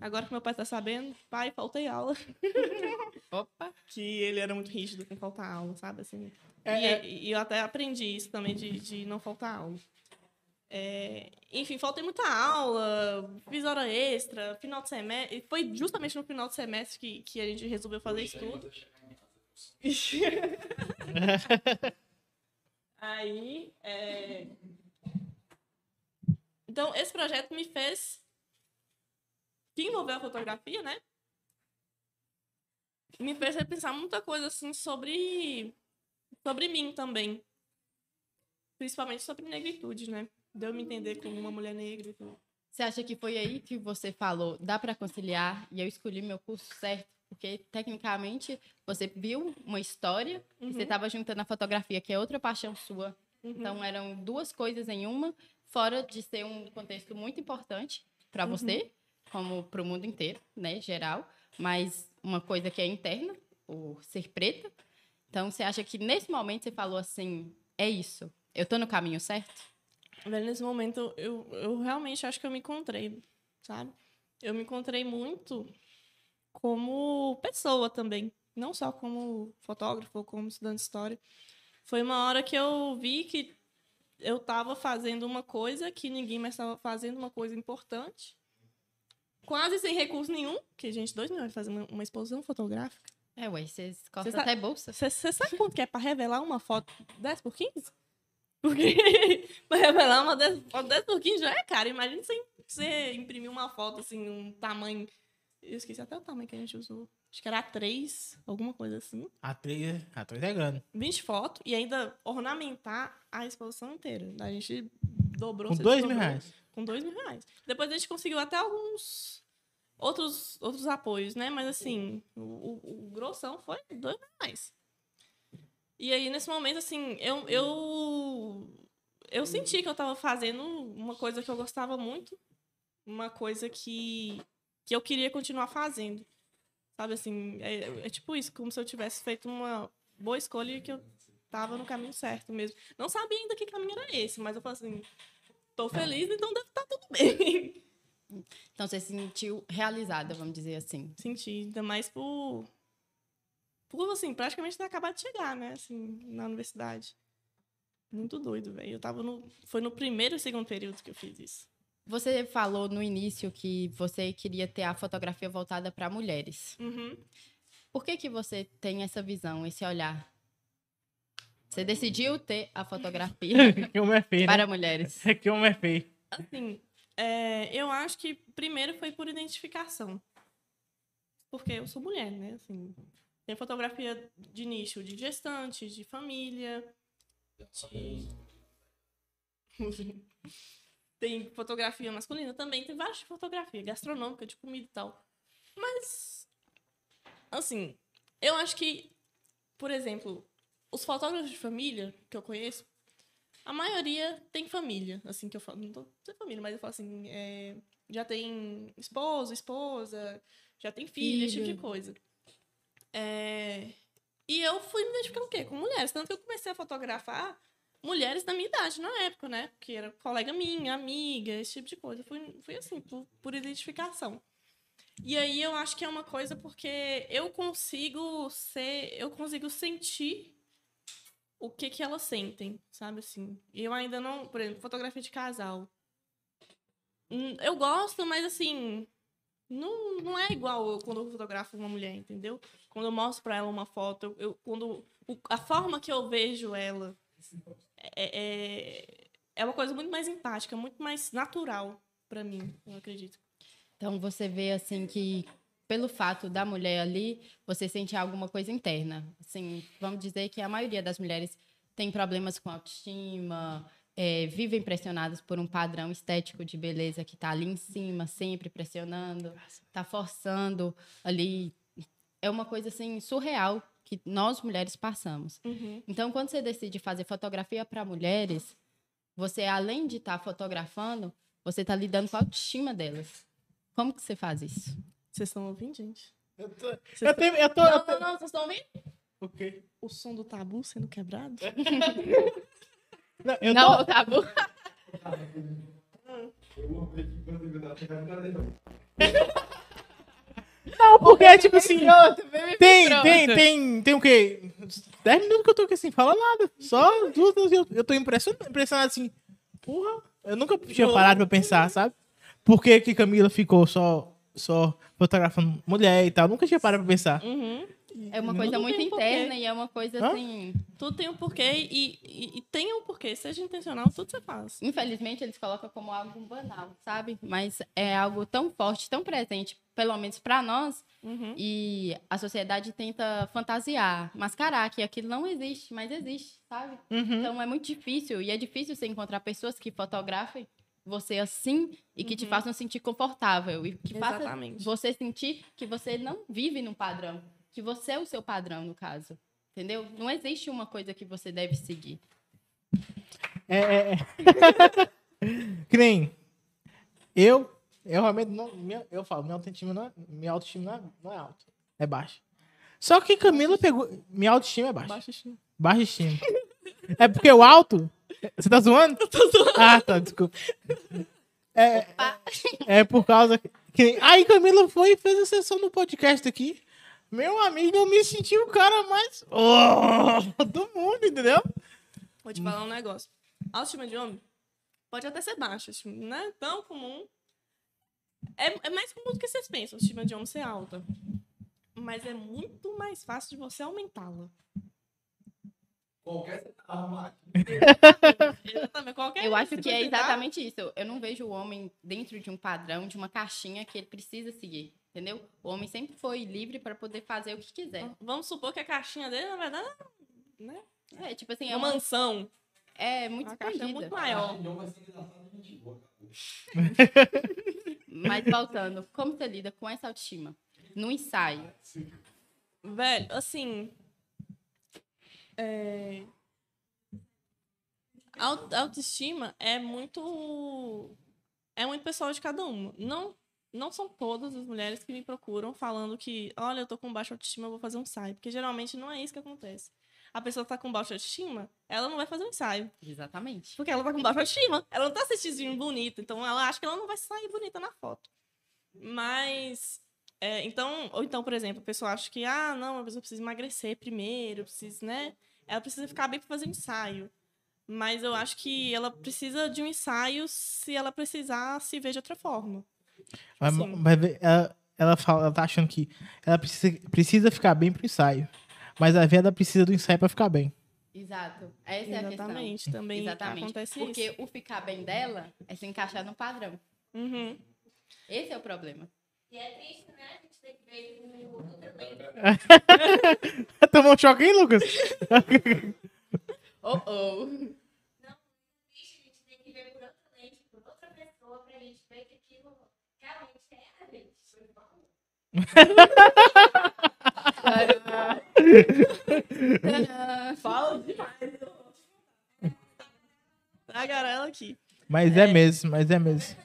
[0.00, 2.16] Agora que meu pai tá sabendo, pai, faltei aula.
[3.30, 3.72] Opa!
[3.86, 6.00] Que ele era muito rígido com faltar aula, sabe?
[6.02, 6.32] Assim,
[6.64, 7.06] É, e, é.
[7.06, 9.78] e eu até aprendi isso também, de, de não faltar aula.
[10.70, 15.42] É, enfim, faltei muita aula, fiz hora extra, final de semestre.
[15.48, 18.70] Foi justamente no final de semestre que, que a gente resolveu fazer isso tudo.
[23.00, 24.46] Aí, é...
[26.68, 28.20] Então, esse projeto me fez
[29.78, 30.98] que envolveu a fotografia, né?
[33.20, 35.72] Me fez repensar muita coisa, assim, sobre...
[36.44, 37.40] Sobre mim também.
[38.76, 40.28] Principalmente sobre negritude, né?
[40.52, 42.36] Deu me entender como uma mulher negra e tudo.
[42.72, 46.38] Você acha que foi aí que você falou, dá para conciliar e eu escolhi meu
[46.40, 47.08] curso certo?
[47.28, 50.82] Porque, tecnicamente, você viu uma história e você Uhum.
[50.82, 53.16] estava juntando a fotografia, que é outra paixão sua.
[53.44, 53.50] Uhum.
[53.52, 55.32] Então, eram duas coisas em uma,
[55.66, 58.50] fora de ser um contexto muito importante para Uhum.
[58.50, 58.90] você,
[59.30, 61.28] como para o mundo inteiro, né, geral,
[61.58, 63.34] mas uma coisa que é interna,
[63.66, 64.72] o ser preta.
[65.28, 69.20] Então, você acha que nesse momento você falou assim, é isso, eu tô no caminho
[69.20, 69.62] certo?
[70.26, 73.22] Nesse momento, eu, eu realmente acho que eu me encontrei,
[73.62, 73.92] sabe?
[74.42, 75.66] Eu me encontrei muito
[76.52, 78.32] como pessoa também.
[78.54, 81.20] Não só como fotógrafo como estudante de história.
[81.84, 83.56] Foi uma hora que eu vi que
[84.18, 88.36] eu estava fazendo uma coisa que ninguém mais estava fazendo, uma coisa importante.
[89.48, 93.10] Quase sem recurso nenhum, que, gente, dois mil reais fazer uma, uma exposição fotográfica.
[93.34, 94.92] É, ué, vocês cortam sabe- até bolsa.
[94.92, 97.90] Você sabe quanto que é para revelar uma foto 10 por 15?
[98.60, 98.94] Porque
[99.66, 101.88] para revelar uma 10, foto 10 por 15 já é caro.
[101.88, 105.08] Imagina você, você imprimir uma foto assim, um tamanho.
[105.62, 107.08] Eu esqueci até o tamanho que a gente usou.
[107.32, 109.26] Acho que era A3, alguma coisa assim.
[109.40, 110.84] A atriz, a atriz é grande.
[110.92, 114.30] 20 fotos e ainda ornamentar a exposição inteira.
[114.40, 114.90] A gente
[115.38, 115.70] dobrou.
[115.70, 116.28] Com se dois mil desdobrou.
[116.28, 116.54] reais.
[116.78, 117.44] Com dois mil reais.
[117.66, 119.42] Depois a gente conseguiu até alguns
[119.98, 121.50] outros, outros apoios, né?
[121.50, 124.72] Mas assim, o, o, grossão foi dois mil reais.
[125.98, 128.88] E aí, nesse momento, assim, eu, eu,
[129.28, 132.38] eu senti que eu tava fazendo uma coisa que eu gostava muito,
[133.04, 134.40] uma coisa que,
[134.86, 136.24] que eu queria continuar fazendo.
[136.96, 140.80] Sabe, assim, é, é tipo isso, como se eu tivesse feito uma boa escolha e
[140.80, 141.04] que eu
[141.50, 142.76] tava no caminho certo mesmo.
[142.96, 145.02] Não sabia ainda que caminho era esse, mas eu falei assim,
[145.78, 147.82] tô feliz, então deve estar tudo bem.
[148.74, 151.14] Então você se sentiu realizada, vamos dizer assim.
[151.16, 152.68] Senti, ainda mais por,
[153.88, 157.16] por assim, praticamente ter acabado de chegar, né, assim, na universidade.
[158.12, 158.92] Muito doido, velho.
[158.92, 159.50] Eu tava no.
[159.64, 161.68] Foi no primeiro e segundo período que eu fiz isso.
[162.06, 166.76] Você falou no início que você queria ter a fotografia voltada para mulheres.
[166.78, 167.16] Uhum.
[167.90, 170.30] Por que que você tem essa visão, esse olhar?
[171.68, 173.56] Você decidiu ter a fotografia
[173.92, 174.46] que homem é feio, né?
[174.46, 175.24] para mulheres.
[175.26, 176.10] É que homem é feio.
[176.30, 176.80] Assim,
[177.16, 180.20] é, eu acho que primeiro foi por identificação.
[181.50, 182.54] Porque eu sou mulher, né?
[182.54, 182.94] Assim,
[183.46, 186.84] tem fotografia de nicho de gestante, de família.
[187.90, 188.28] de-
[191.20, 195.24] tem fotografia masculina também, tem várias de fotografia, gastronômica, de comida e tal.
[195.76, 196.48] Mas,
[197.50, 197.96] assim,
[198.40, 199.10] eu acho que,
[199.76, 200.46] por exemplo,
[200.90, 202.84] os fotógrafos de família que eu conheço,
[203.64, 206.90] a maioria tem família, assim, que eu falo, não tô sem família, mas eu falo
[206.90, 207.76] assim, é,
[208.08, 210.42] já tem esposo, esposa,
[210.78, 212.14] já tem filho, esse tipo de coisa.
[213.12, 213.90] É,
[214.48, 215.64] e eu fui me identificando o quê?
[215.64, 217.60] Com mulheres, tanto que eu comecei a fotografar
[218.02, 219.70] mulheres da minha idade na época, né?
[219.80, 222.24] Que era colega minha, amiga, esse tipo de coisa.
[222.24, 224.40] Fui, fui assim, por, por identificação.
[225.24, 230.57] E aí eu acho que é uma coisa porque eu consigo ser, eu consigo sentir
[231.58, 233.58] o que que elas sentem, sabe assim.
[233.74, 235.88] Eu ainda não, por exemplo, fotografia de casal.
[237.30, 239.06] Hum, Eu gosto, mas assim,
[239.68, 242.60] não, não é igual eu quando eu fotografo uma mulher, entendeu?
[242.90, 246.74] Quando eu mostro pra ela uma foto, eu, quando o- a forma que eu vejo
[246.74, 247.16] ela
[248.16, 253.38] é, é, é uma coisa muito mais empática, muito mais natural pra mim, eu acredito.
[253.96, 255.44] Então você vê assim que
[255.88, 259.26] pelo fato da mulher ali, você sente alguma coisa interna.
[259.40, 261.58] Assim, vamos dizer que a maioria das mulheres
[261.96, 267.50] tem problemas com autoestima, é, vivem pressionadas por um padrão estético de beleza que está
[267.50, 270.94] ali em cima, sempre pressionando, está forçando
[271.24, 271.74] ali.
[272.42, 275.60] É uma coisa assim surreal que nós mulheres passamos.
[275.64, 276.02] Uhum.
[276.06, 278.76] Então, quando você decide fazer fotografia para mulheres,
[279.34, 281.32] você além de estar fotografando,
[281.64, 283.46] você está lidando com a autoestima delas.
[283.94, 284.96] Como que você faz isso?
[285.38, 286.34] Vocês estão ouvindo, gente?
[286.58, 286.88] Eu tô.
[286.90, 287.80] Eu, tenho, eu tô.
[287.80, 288.82] eu Não, tô- não, não, vocês estão ouvindo?
[289.40, 289.84] O quê?
[290.02, 291.54] O som do tabu sendo quebrado?
[293.44, 294.04] Não, eu Não, tô.
[294.04, 294.42] tá bom.
[300.98, 302.00] Não, porque, tipo assim.
[302.78, 303.22] Tem, Pronto.
[303.22, 304.72] tem, tem, tem o quê?
[305.22, 306.68] 10 minutos que eu tô aqui sem falar nada.
[306.80, 309.30] Só duas, duas, eu, eu tô impressionado, impressionado assim.
[309.80, 312.12] Porra, eu nunca tinha parado pra pensar, sabe?
[312.64, 316.48] Por que, que Camila ficou só, só fotografando mulher e tal?
[316.48, 317.42] Nunca tinha parado pra pensar.
[317.44, 317.86] Uhum.
[318.32, 320.32] É uma coisa Tudo muito tem interna e é uma coisa Hã?
[320.32, 320.74] assim.
[320.98, 323.36] Tudo tem um porquê e, e, e tem um porquê.
[323.36, 324.80] Seja intencional, tudo você faz.
[324.82, 327.38] Infelizmente, eles colocam como algo banal, sabe?
[327.40, 331.54] Mas é algo tão forte, tão presente, pelo menos para nós, Uhum.
[331.56, 336.96] e a sociedade tenta fantasiar, mascarar que aquilo não existe, mas existe, sabe?
[337.10, 337.40] Uhum.
[337.40, 340.66] Então é muito difícil, e é difícil você encontrar pessoas que fotografem
[341.08, 342.50] você assim e que te Uhum.
[342.50, 344.84] façam sentir confortável e que faça Exatamente.
[344.84, 348.94] você sentir que você não vive num padrão, que você é o seu padrão no
[348.94, 349.36] caso.
[349.72, 350.06] Entendeu?
[350.18, 352.20] Não existe uma coisa que você deve seguir.
[353.68, 354.16] É, é, é.
[355.88, 356.30] que nem
[357.36, 357.70] eu,
[358.04, 361.32] eu realmente não, minha, eu falo, minha autoestima não é, minha autoestima não é, não
[361.32, 361.64] é alta,
[361.98, 362.40] é baixa.
[362.98, 365.56] Só que Camila pegou, minha autoestima é baixa, Baixa estima.
[365.78, 366.38] baixa estima.
[367.18, 368.10] É porque o alto,
[368.56, 369.16] você tá zoando?
[369.20, 369.72] Eu tô zoando.
[369.76, 370.56] Ah, tá, desculpa.
[371.74, 372.08] É, é,
[372.86, 373.60] é por causa
[373.94, 376.80] que aí Camila foi e fez a sessão do podcast aqui.
[377.30, 381.62] Meu amigo, eu me senti o cara mais oh, do mundo, entendeu?
[382.42, 383.30] Vou te falar um negócio.
[383.72, 384.40] Autoestima de homem
[385.10, 387.26] pode até ser baixa, assim, não é tão comum.
[388.56, 391.04] É, é mais comum do que vocês pensam, a autoestima de homem ser alta.
[391.94, 394.48] Mas é muito mais fácil de você aumentá-la.
[396.28, 396.62] Qualquer.
[399.14, 400.92] Qualquer Eu acho que é exatamente isso.
[400.94, 404.52] Eu não vejo o homem dentro de um padrão, de uma caixinha que ele precisa
[404.52, 404.92] seguir.
[405.10, 405.42] Entendeu?
[405.62, 408.10] O homem sempre foi livre para poder fazer o que quiser.
[408.20, 409.88] Vamos supor que a caixinha dele, na verdade,
[410.58, 410.82] né?
[411.16, 412.50] É, tipo assim, é é, uma uma, mansão.
[412.94, 414.00] é muito Uma caixa expandida.
[414.00, 414.58] muito maior.
[418.06, 420.54] Mas voltando, como você lida com essa autoestima?
[420.94, 421.72] No ensaio.
[422.84, 423.90] Velho, assim.
[425.58, 426.24] É...
[428.38, 431.16] Au- Autoestima é muito.
[431.76, 432.94] É muito pessoal de cada uma.
[432.98, 433.34] Não,
[433.72, 437.34] não são todas as mulheres que me procuram falando que, olha, eu tô com baixa
[437.34, 438.34] autoestima, eu vou fazer um ensaio.
[438.34, 439.90] Porque geralmente não é isso que acontece.
[440.32, 442.90] A pessoa tá com baixa autoestima, ela não vai fazer um ensaio.
[443.02, 443.76] Exatamente.
[443.76, 444.86] Porque ela tá com baixa autoestima.
[444.90, 446.20] Ela não tá se sentindo bonita.
[446.20, 448.30] Então ela acha que ela não vai sair bonita na foto.
[448.94, 450.00] Mas.
[450.40, 453.42] é, então, ou então, por exemplo, a pessoa acha que, ah, não, mas eu preciso
[453.42, 455.36] emagrecer primeiro, eu preciso, né?
[455.68, 457.30] Ela precisa ficar bem para fazer ensaio.
[457.86, 462.18] Mas eu acho que ela precisa de um ensaio se ela precisar se ver de
[462.18, 462.84] outra forma.
[463.60, 463.96] Mas, Sim.
[463.96, 466.08] mas ela, ela, fala, ela tá achando que
[466.44, 468.48] ela precisa, precisa ficar bem pro ensaio.
[468.98, 470.72] Mas a Veda precisa do ensaio pra ficar bem.
[471.14, 471.72] Exato.
[471.86, 472.32] Essa é a questão.
[472.32, 473.64] Exatamente, também Exatamente.
[473.64, 474.42] acontece Porque isso.
[474.42, 476.78] o ficar bem dela é se encaixar no padrão.
[477.14, 477.58] Uhum.
[478.28, 479.08] Esse é o problema.
[479.50, 480.40] E é triste, né?
[480.68, 482.24] A gente tem que ver o outro talento.
[483.90, 484.82] Tomou um choque, hein, Lucas?
[486.80, 487.46] Oh, oh.
[488.90, 492.24] Triste, a gente tem que ver por outro lente, por outra pessoa, pra gente ver
[492.24, 492.72] que aquilo
[493.20, 494.28] realmente é a gente.
[500.62, 501.34] Fala demais.
[503.86, 504.78] Traga ela aqui.
[505.08, 506.56] Mas é mesmo, mas é mesmo.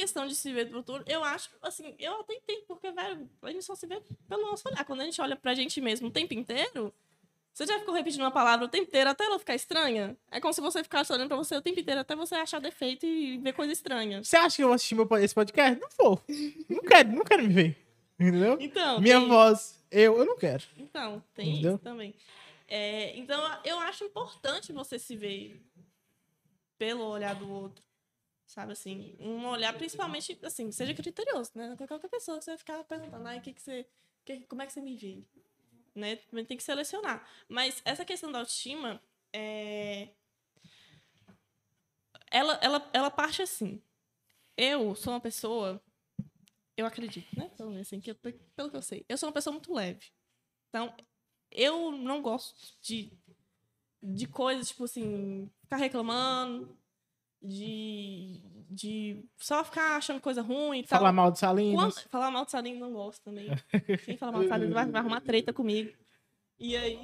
[0.00, 3.50] Questão de se ver do futuro, eu acho, assim, eu até entendo, porque, velho, a
[3.52, 4.84] gente só se vê pelo nosso olhar.
[4.84, 6.92] Quando a gente olha pra gente mesmo o tempo inteiro,
[7.52, 10.16] você já ficou repetindo uma palavra o tempo inteiro até ela ficar estranha?
[10.30, 13.04] É como se você ficasse olhando pra você o tempo inteiro até você achar defeito
[13.06, 14.22] e ver coisa estranha.
[14.24, 15.80] Você acha que eu vou assistir meu, esse podcast?
[15.80, 16.22] Não vou.
[16.68, 17.76] Não quero, não quero me ver.
[18.18, 18.56] Entendeu?
[18.60, 20.62] Então, Minha tem- voz, eu, eu não quero.
[20.76, 21.74] Então, tem Entendeu?
[21.74, 22.14] isso também.
[22.68, 25.60] É, então, eu acho importante você se ver
[26.78, 27.82] pelo olhar do outro.
[28.50, 29.14] Sabe assim?
[29.20, 31.76] Um olhar, principalmente, assim, seja criterioso, né?
[31.86, 33.86] Qualquer pessoa que você vai ficar perguntando, ai, que que você,
[34.24, 35.22] que- como é que você me vê?
[35.94, 36.16] Né?
[36.16, 37.24] Também Tem que selecionar.
[37.48, 39.00] Mas essa questão da autoestima,
[39.32, 40.08] é...
[42.28, 43.80] ela, ela, ela parte assim.
[44.56, 45.80] Eu sou uma pessoa,
[46.76, 47.52] eu acredito, né?
[47.60, 49.06] Menos assim, que eu- pelo que eu sei.
[49.08, 50.06] Eu sou uma pessoa muito leve.
[50.70, 50.92] Então,
[51.52, 53.12] eu não gosto de,
[54.02, 56.76] de coisas, tipo assim, ficar reclamando,
[57.42, 58.40] de,
[58.70, 60.98] de só ficar achando coisa ruim e tal.
[60.98, 61.94] Falar mal de Salinas.
[61.94, 63.48] Quando- falar mal de Salim não gosto também.
[64.04, 65.92] Quem fala mal de Salim vai, vai arrumar treta comigo.
[66.58, 66.98] E aí.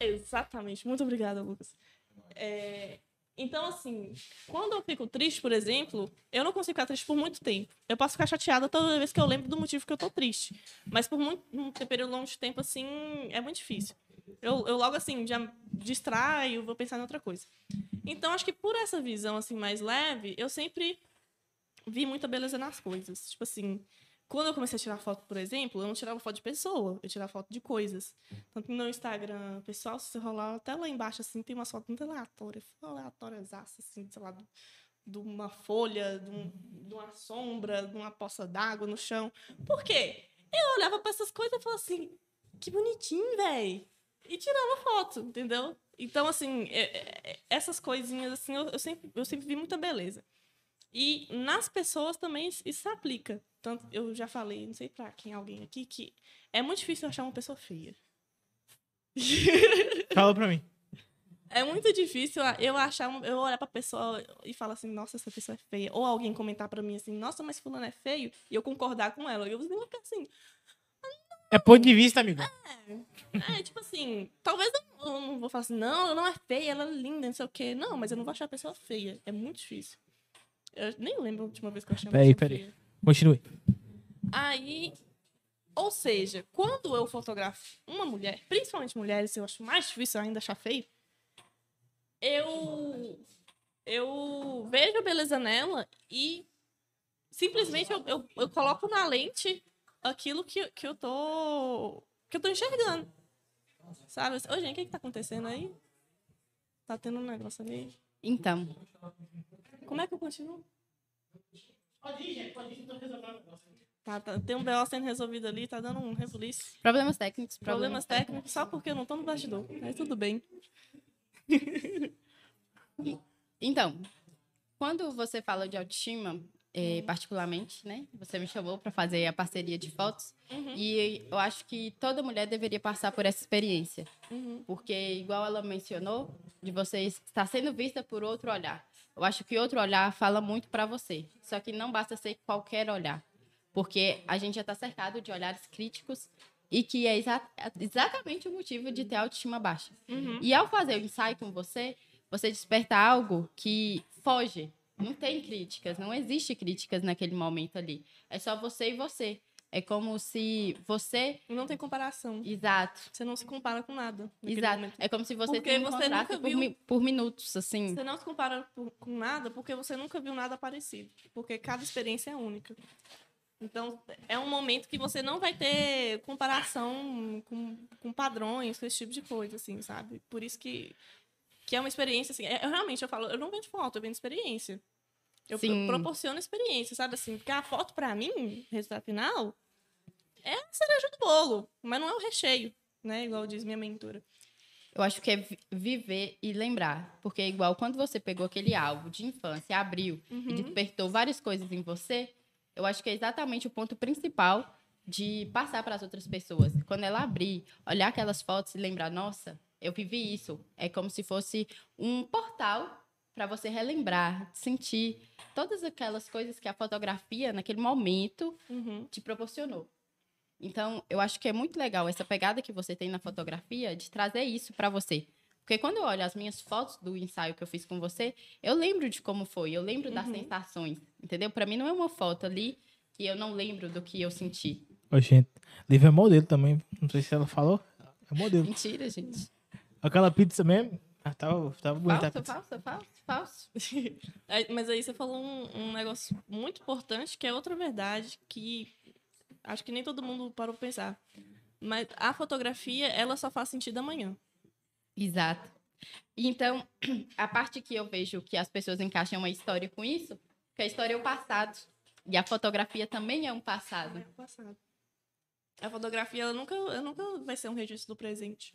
[0.00, 0.86] Exatamente.
[0.86, 1.74] Muito obrigada, Lucas.
[2.34, 2.98] É,
[3.38, 4.12] Então, assim,
[4.46, 7.72] quando eu fico triste, por exemplo, eu não consigo ficar triste por muito tempo.
[7.88, 10.54] Eu posso ficar chateada toda vez que eu lembro do motivo que eu tô triste.
[10.86, 12.84] Mas por muito um período longo de tempo, assim,
[13.30, 13.96] é muito difícil.
[14.40, 15.38] Eu, eu logo, assim, já
[15.72, 17.46] distraio, vou pensar em outra coisa.
[18.06, 20.98] Então, acho que por essa visão, assim, mais leve, eu sempre
[21.86, 23.30] vi muita beleza nas coisas.
[23.30, 23.84] Tipo assim,
[24.28, 27.08] quando eu comecei a tirar foto, por exemplo, eu não tirava foto de pessoa, eu
[27.08, 28.14] tirava foto de coisas.
[28.52, 31.88] Tanto que no Instagram, pessoal, se você rolar até lá embaixo, assim, tem umas fotos
[31.88, 34.32] muito aleatórias, assim, sei lá,
[35.04, 36.52] de uma folha, de, um-
[36.86, 39.32] de uma sombra, de uma poça d'água no chão.
[39.66, 40.24] Por quê?
[40.52, 42.16] Eu olhava pra essas coisas e falava assim,
[42.60, 43.88] que bonitinho, véi.
[44.24, 45.76] E tirava foto, entendeu?
[45.98, 50.24] Então, assim, é- é- essas coisinhas, assim, eu, eu sempre, eu sempre vi muita beleza.
[50.92, 53.42] E nas pessoas também isso se aplica.
[53.62, 56.14] Tanto, eu já falei, não sei pra quem, alguém aqui, que
[56.52, 57.94] é muito difícil achar uma pessoa feia.
[60.14, 60.62] Fala pra mim.
[61.54, 65.54] É muito difícil eu achar, eu olhar pra pessoa e falar assim, nossa, essa pessoa
[65.54, 65.90] é feia.
[65.92, 69.28] Ou alguém comentar pra mim assim, nossa, mas fulano é feio, e eu concordar com
[69.28, 69.46] ela.
[69.46, 70.26] E eu vou ficar assim,
[71.52, 72.40] É ponto de vista, amigo.
[73.56, 76.70] é, tipo assim, talvez eu, eu não vou falar assim, não, ela não é feia,
[76.72, 77.74] ela é linda, não sei o quê.
[77.74, 79.20] Não, mas eu não vou achar a pessoa feia.
[79.26, 79.98] É muito difícil.
[80.74, 82.58] Eu nem lembro a última vez que eu achei uma Peraí, pessoa peraí.
[82.64, 82.74] feia.
[83.04, 83.42] Continue.
[84.32, 84.94] Aí,
[85.74, 90.54] ou seja, quando eu fotografo uma mulher, principalmente mulheres, eu acho mais difícil ainda achar
[90.54, 90.84] feio,
[92.20, 93.18] eu
[93.84, 96.46] eu vejo a beleza nela e
[97.32, 99.62] simplesmente eu, eu, eu coloco na lente
[100.02, 103.10] aquilo que, que eu tô que eu tô enxergando.
[104.08, 104.36] Sabe?
[104.36, 105.74] Ô, gente, o que que tá acontecendo aí?
[106.86, 107.94] Tá tendo um negócio ali.
[108.22, 108.66] Então,
[109.86, 110.64] Como é que eu continuo?
[114.04, 116.80] Tá, tá, tem um BO sendo resolvido ali, tá dando um rebuliço.
[116.82, 117.56] problemas técnicos.
[117.58, 119.64] Problemas técnicos só porque eu não tô no bastidor.
[119.80, 120.42] Mas tudo bem.
[123.64, 124.00] Então,
[124.76, 126.42] quando você fala de autoestima,
[126.74, 128.06] eh, particularmente, né?
[128.14, 130.34] Você me chamou para fazer a parceria de fotos.
[130.50, 130.74] Uhum.
[130.76, 134.06] E eu acho que toda mulher deveria passar por essa experiência.
[134.30, 134.62] Uhum.
[134.66, 138.86] Porque, igual ela mencionou, de você estar sendo vista por outro olhar.
[139.14, 141.26] Eu acho que outro olhar fala muito para você.
[141.42, 143.22] Só que não basta ser qualquer olhar.
[143.72, 146.28] Porque a gente já está cercado de olhares críticos
[146.70, 147.42] e que é exa-
[147.78, 149.92] exatamente o motivo de ter autoestima baixa.
[150.08, 150.38] Uhum.
[150.40, 151.96] E ao fazer o ensaio com você,
[152.30, 154.70] você desperta algo que foge.
[154.98, 158.04] Não tem críticas, não existe críticas naquele momento ali.
[158.30, 159.40] É só você e você.
[159.74, 161.40] É como se você.
[161.48, 162.42] Não tem comparação.
[162.44, 163.00] Exato.
[163.10, 164.30] Você não se compara com nada.
[164.44, 164.76] Exato.
[164.76, 164.94] momento.
[164.98, 167.94] É como se você Porque se você nunca por, viu- mi- por minutos, assim.
[167.94, 171.10] Você não se compara por- com nada porque você nunca viu nada parecido.
[171.32, 172.76] Porque cada experiência é única.
[173.62, 173.98] Então,
[174.28, 179.12] é um momento que você não vai ter comparação com, com padrões, com esse tipo
[179.12, 180.20] de coisa, assim, sabe?
[180.28, 180.94] Por isso que,
[181.72, 182.44] que é uma experiência, assim.
[182.44, 184.78] é- eu realmente, eu falo, eu não vendo foto, eu vendo experiência.
[185.48, 185.86] Eu Sim.
[185.86, 187.14] proporciono experiência, sabe?
[187.14, 189.56] Assim, porque a foto, pra mim, resultado final,
[190.44, 193.24] é a cereja do bolo, mas não é o recheio, né?
[193.24, 194.22] Igual diz minha mentora.
[194.94, 197.18] Eu acho que é vi- viver e lembrar.
[197.22, 200.52] Porque é igual quando você pegou aquele álbum de infância, abriu e Uhum.
[200.54, 202.28] despertou várias coisas em você,
[202.76, 204.78] eu acho que é exatamente o ponto principal
[205.08, 206.74] de passar para as outras pessoas.
[206.86, 210.58] Quando ela abrir, olhar aquelas fotos e lembrar, nossa, eu vivi isso.
[210.76, 211.66] É como se fosse
[211.98, 212.98] um portal
[213.34, 215.18] para você relembrar, sentir
[215.54, 219.06] todas aquelas coisas que a fotografia, naquele momento, Uhum.
[219.10, 219.88] te proporcionou.
[220.60, 224.10] Então, eu acho que é muito legal essa pegada que você tem na fotografia de
[224.10, 225.26] trazer isso para você.
[225.64, 228.74] Porque quando eu olho as minhas fotos do ensaio que eu fiz com você, eu
[228.74, 231.50] lembro de como foi, eu lembro das sensações, entendeu?
[231.50, 232.78] Para mim não é uma foto ali
[233.12, 234.86] que eu não lembro do que eu senti.
[235.10, 235.48] Ô, gente,
[235.88, 236.82] Lívia é modelo também.
[237.00, 237.80] Não sei se ela falou.
[238.30, 238.64] É modelo.
[238.64, 239.48] Mentira, gente.
[240.02, 241.00] Aquela pizza mesmo.
[241.24, 242.80] Ah, tava, tava bonita a Falso, pizza.
[242.80, 243.70] falso, falso, falso.
[244.74, 248.92] Mas aí você falou um, um negócio muito importante, que é outra verdade, que
[249.62, 251.20] acho que nem todo mundo parou pra pensar.
[251.80, 254.36] Mas a fotografia, ela só faz sentido amanhã.
[255.16, 255.70] Exato.
[256.36, 256.86] Então,
[257.38, 260.36] a parte que eu vejo que as pessoas encaixam uma história com isso,
[260.74, 261.78] que a história é o passado.
[262.26, 264.18] E a fotografia também é um passado.
[264.18, 264.76] É o passado.
[265.80, 268.74] A fotografia, ela nunca, ela nunca vai ser um registro do presente.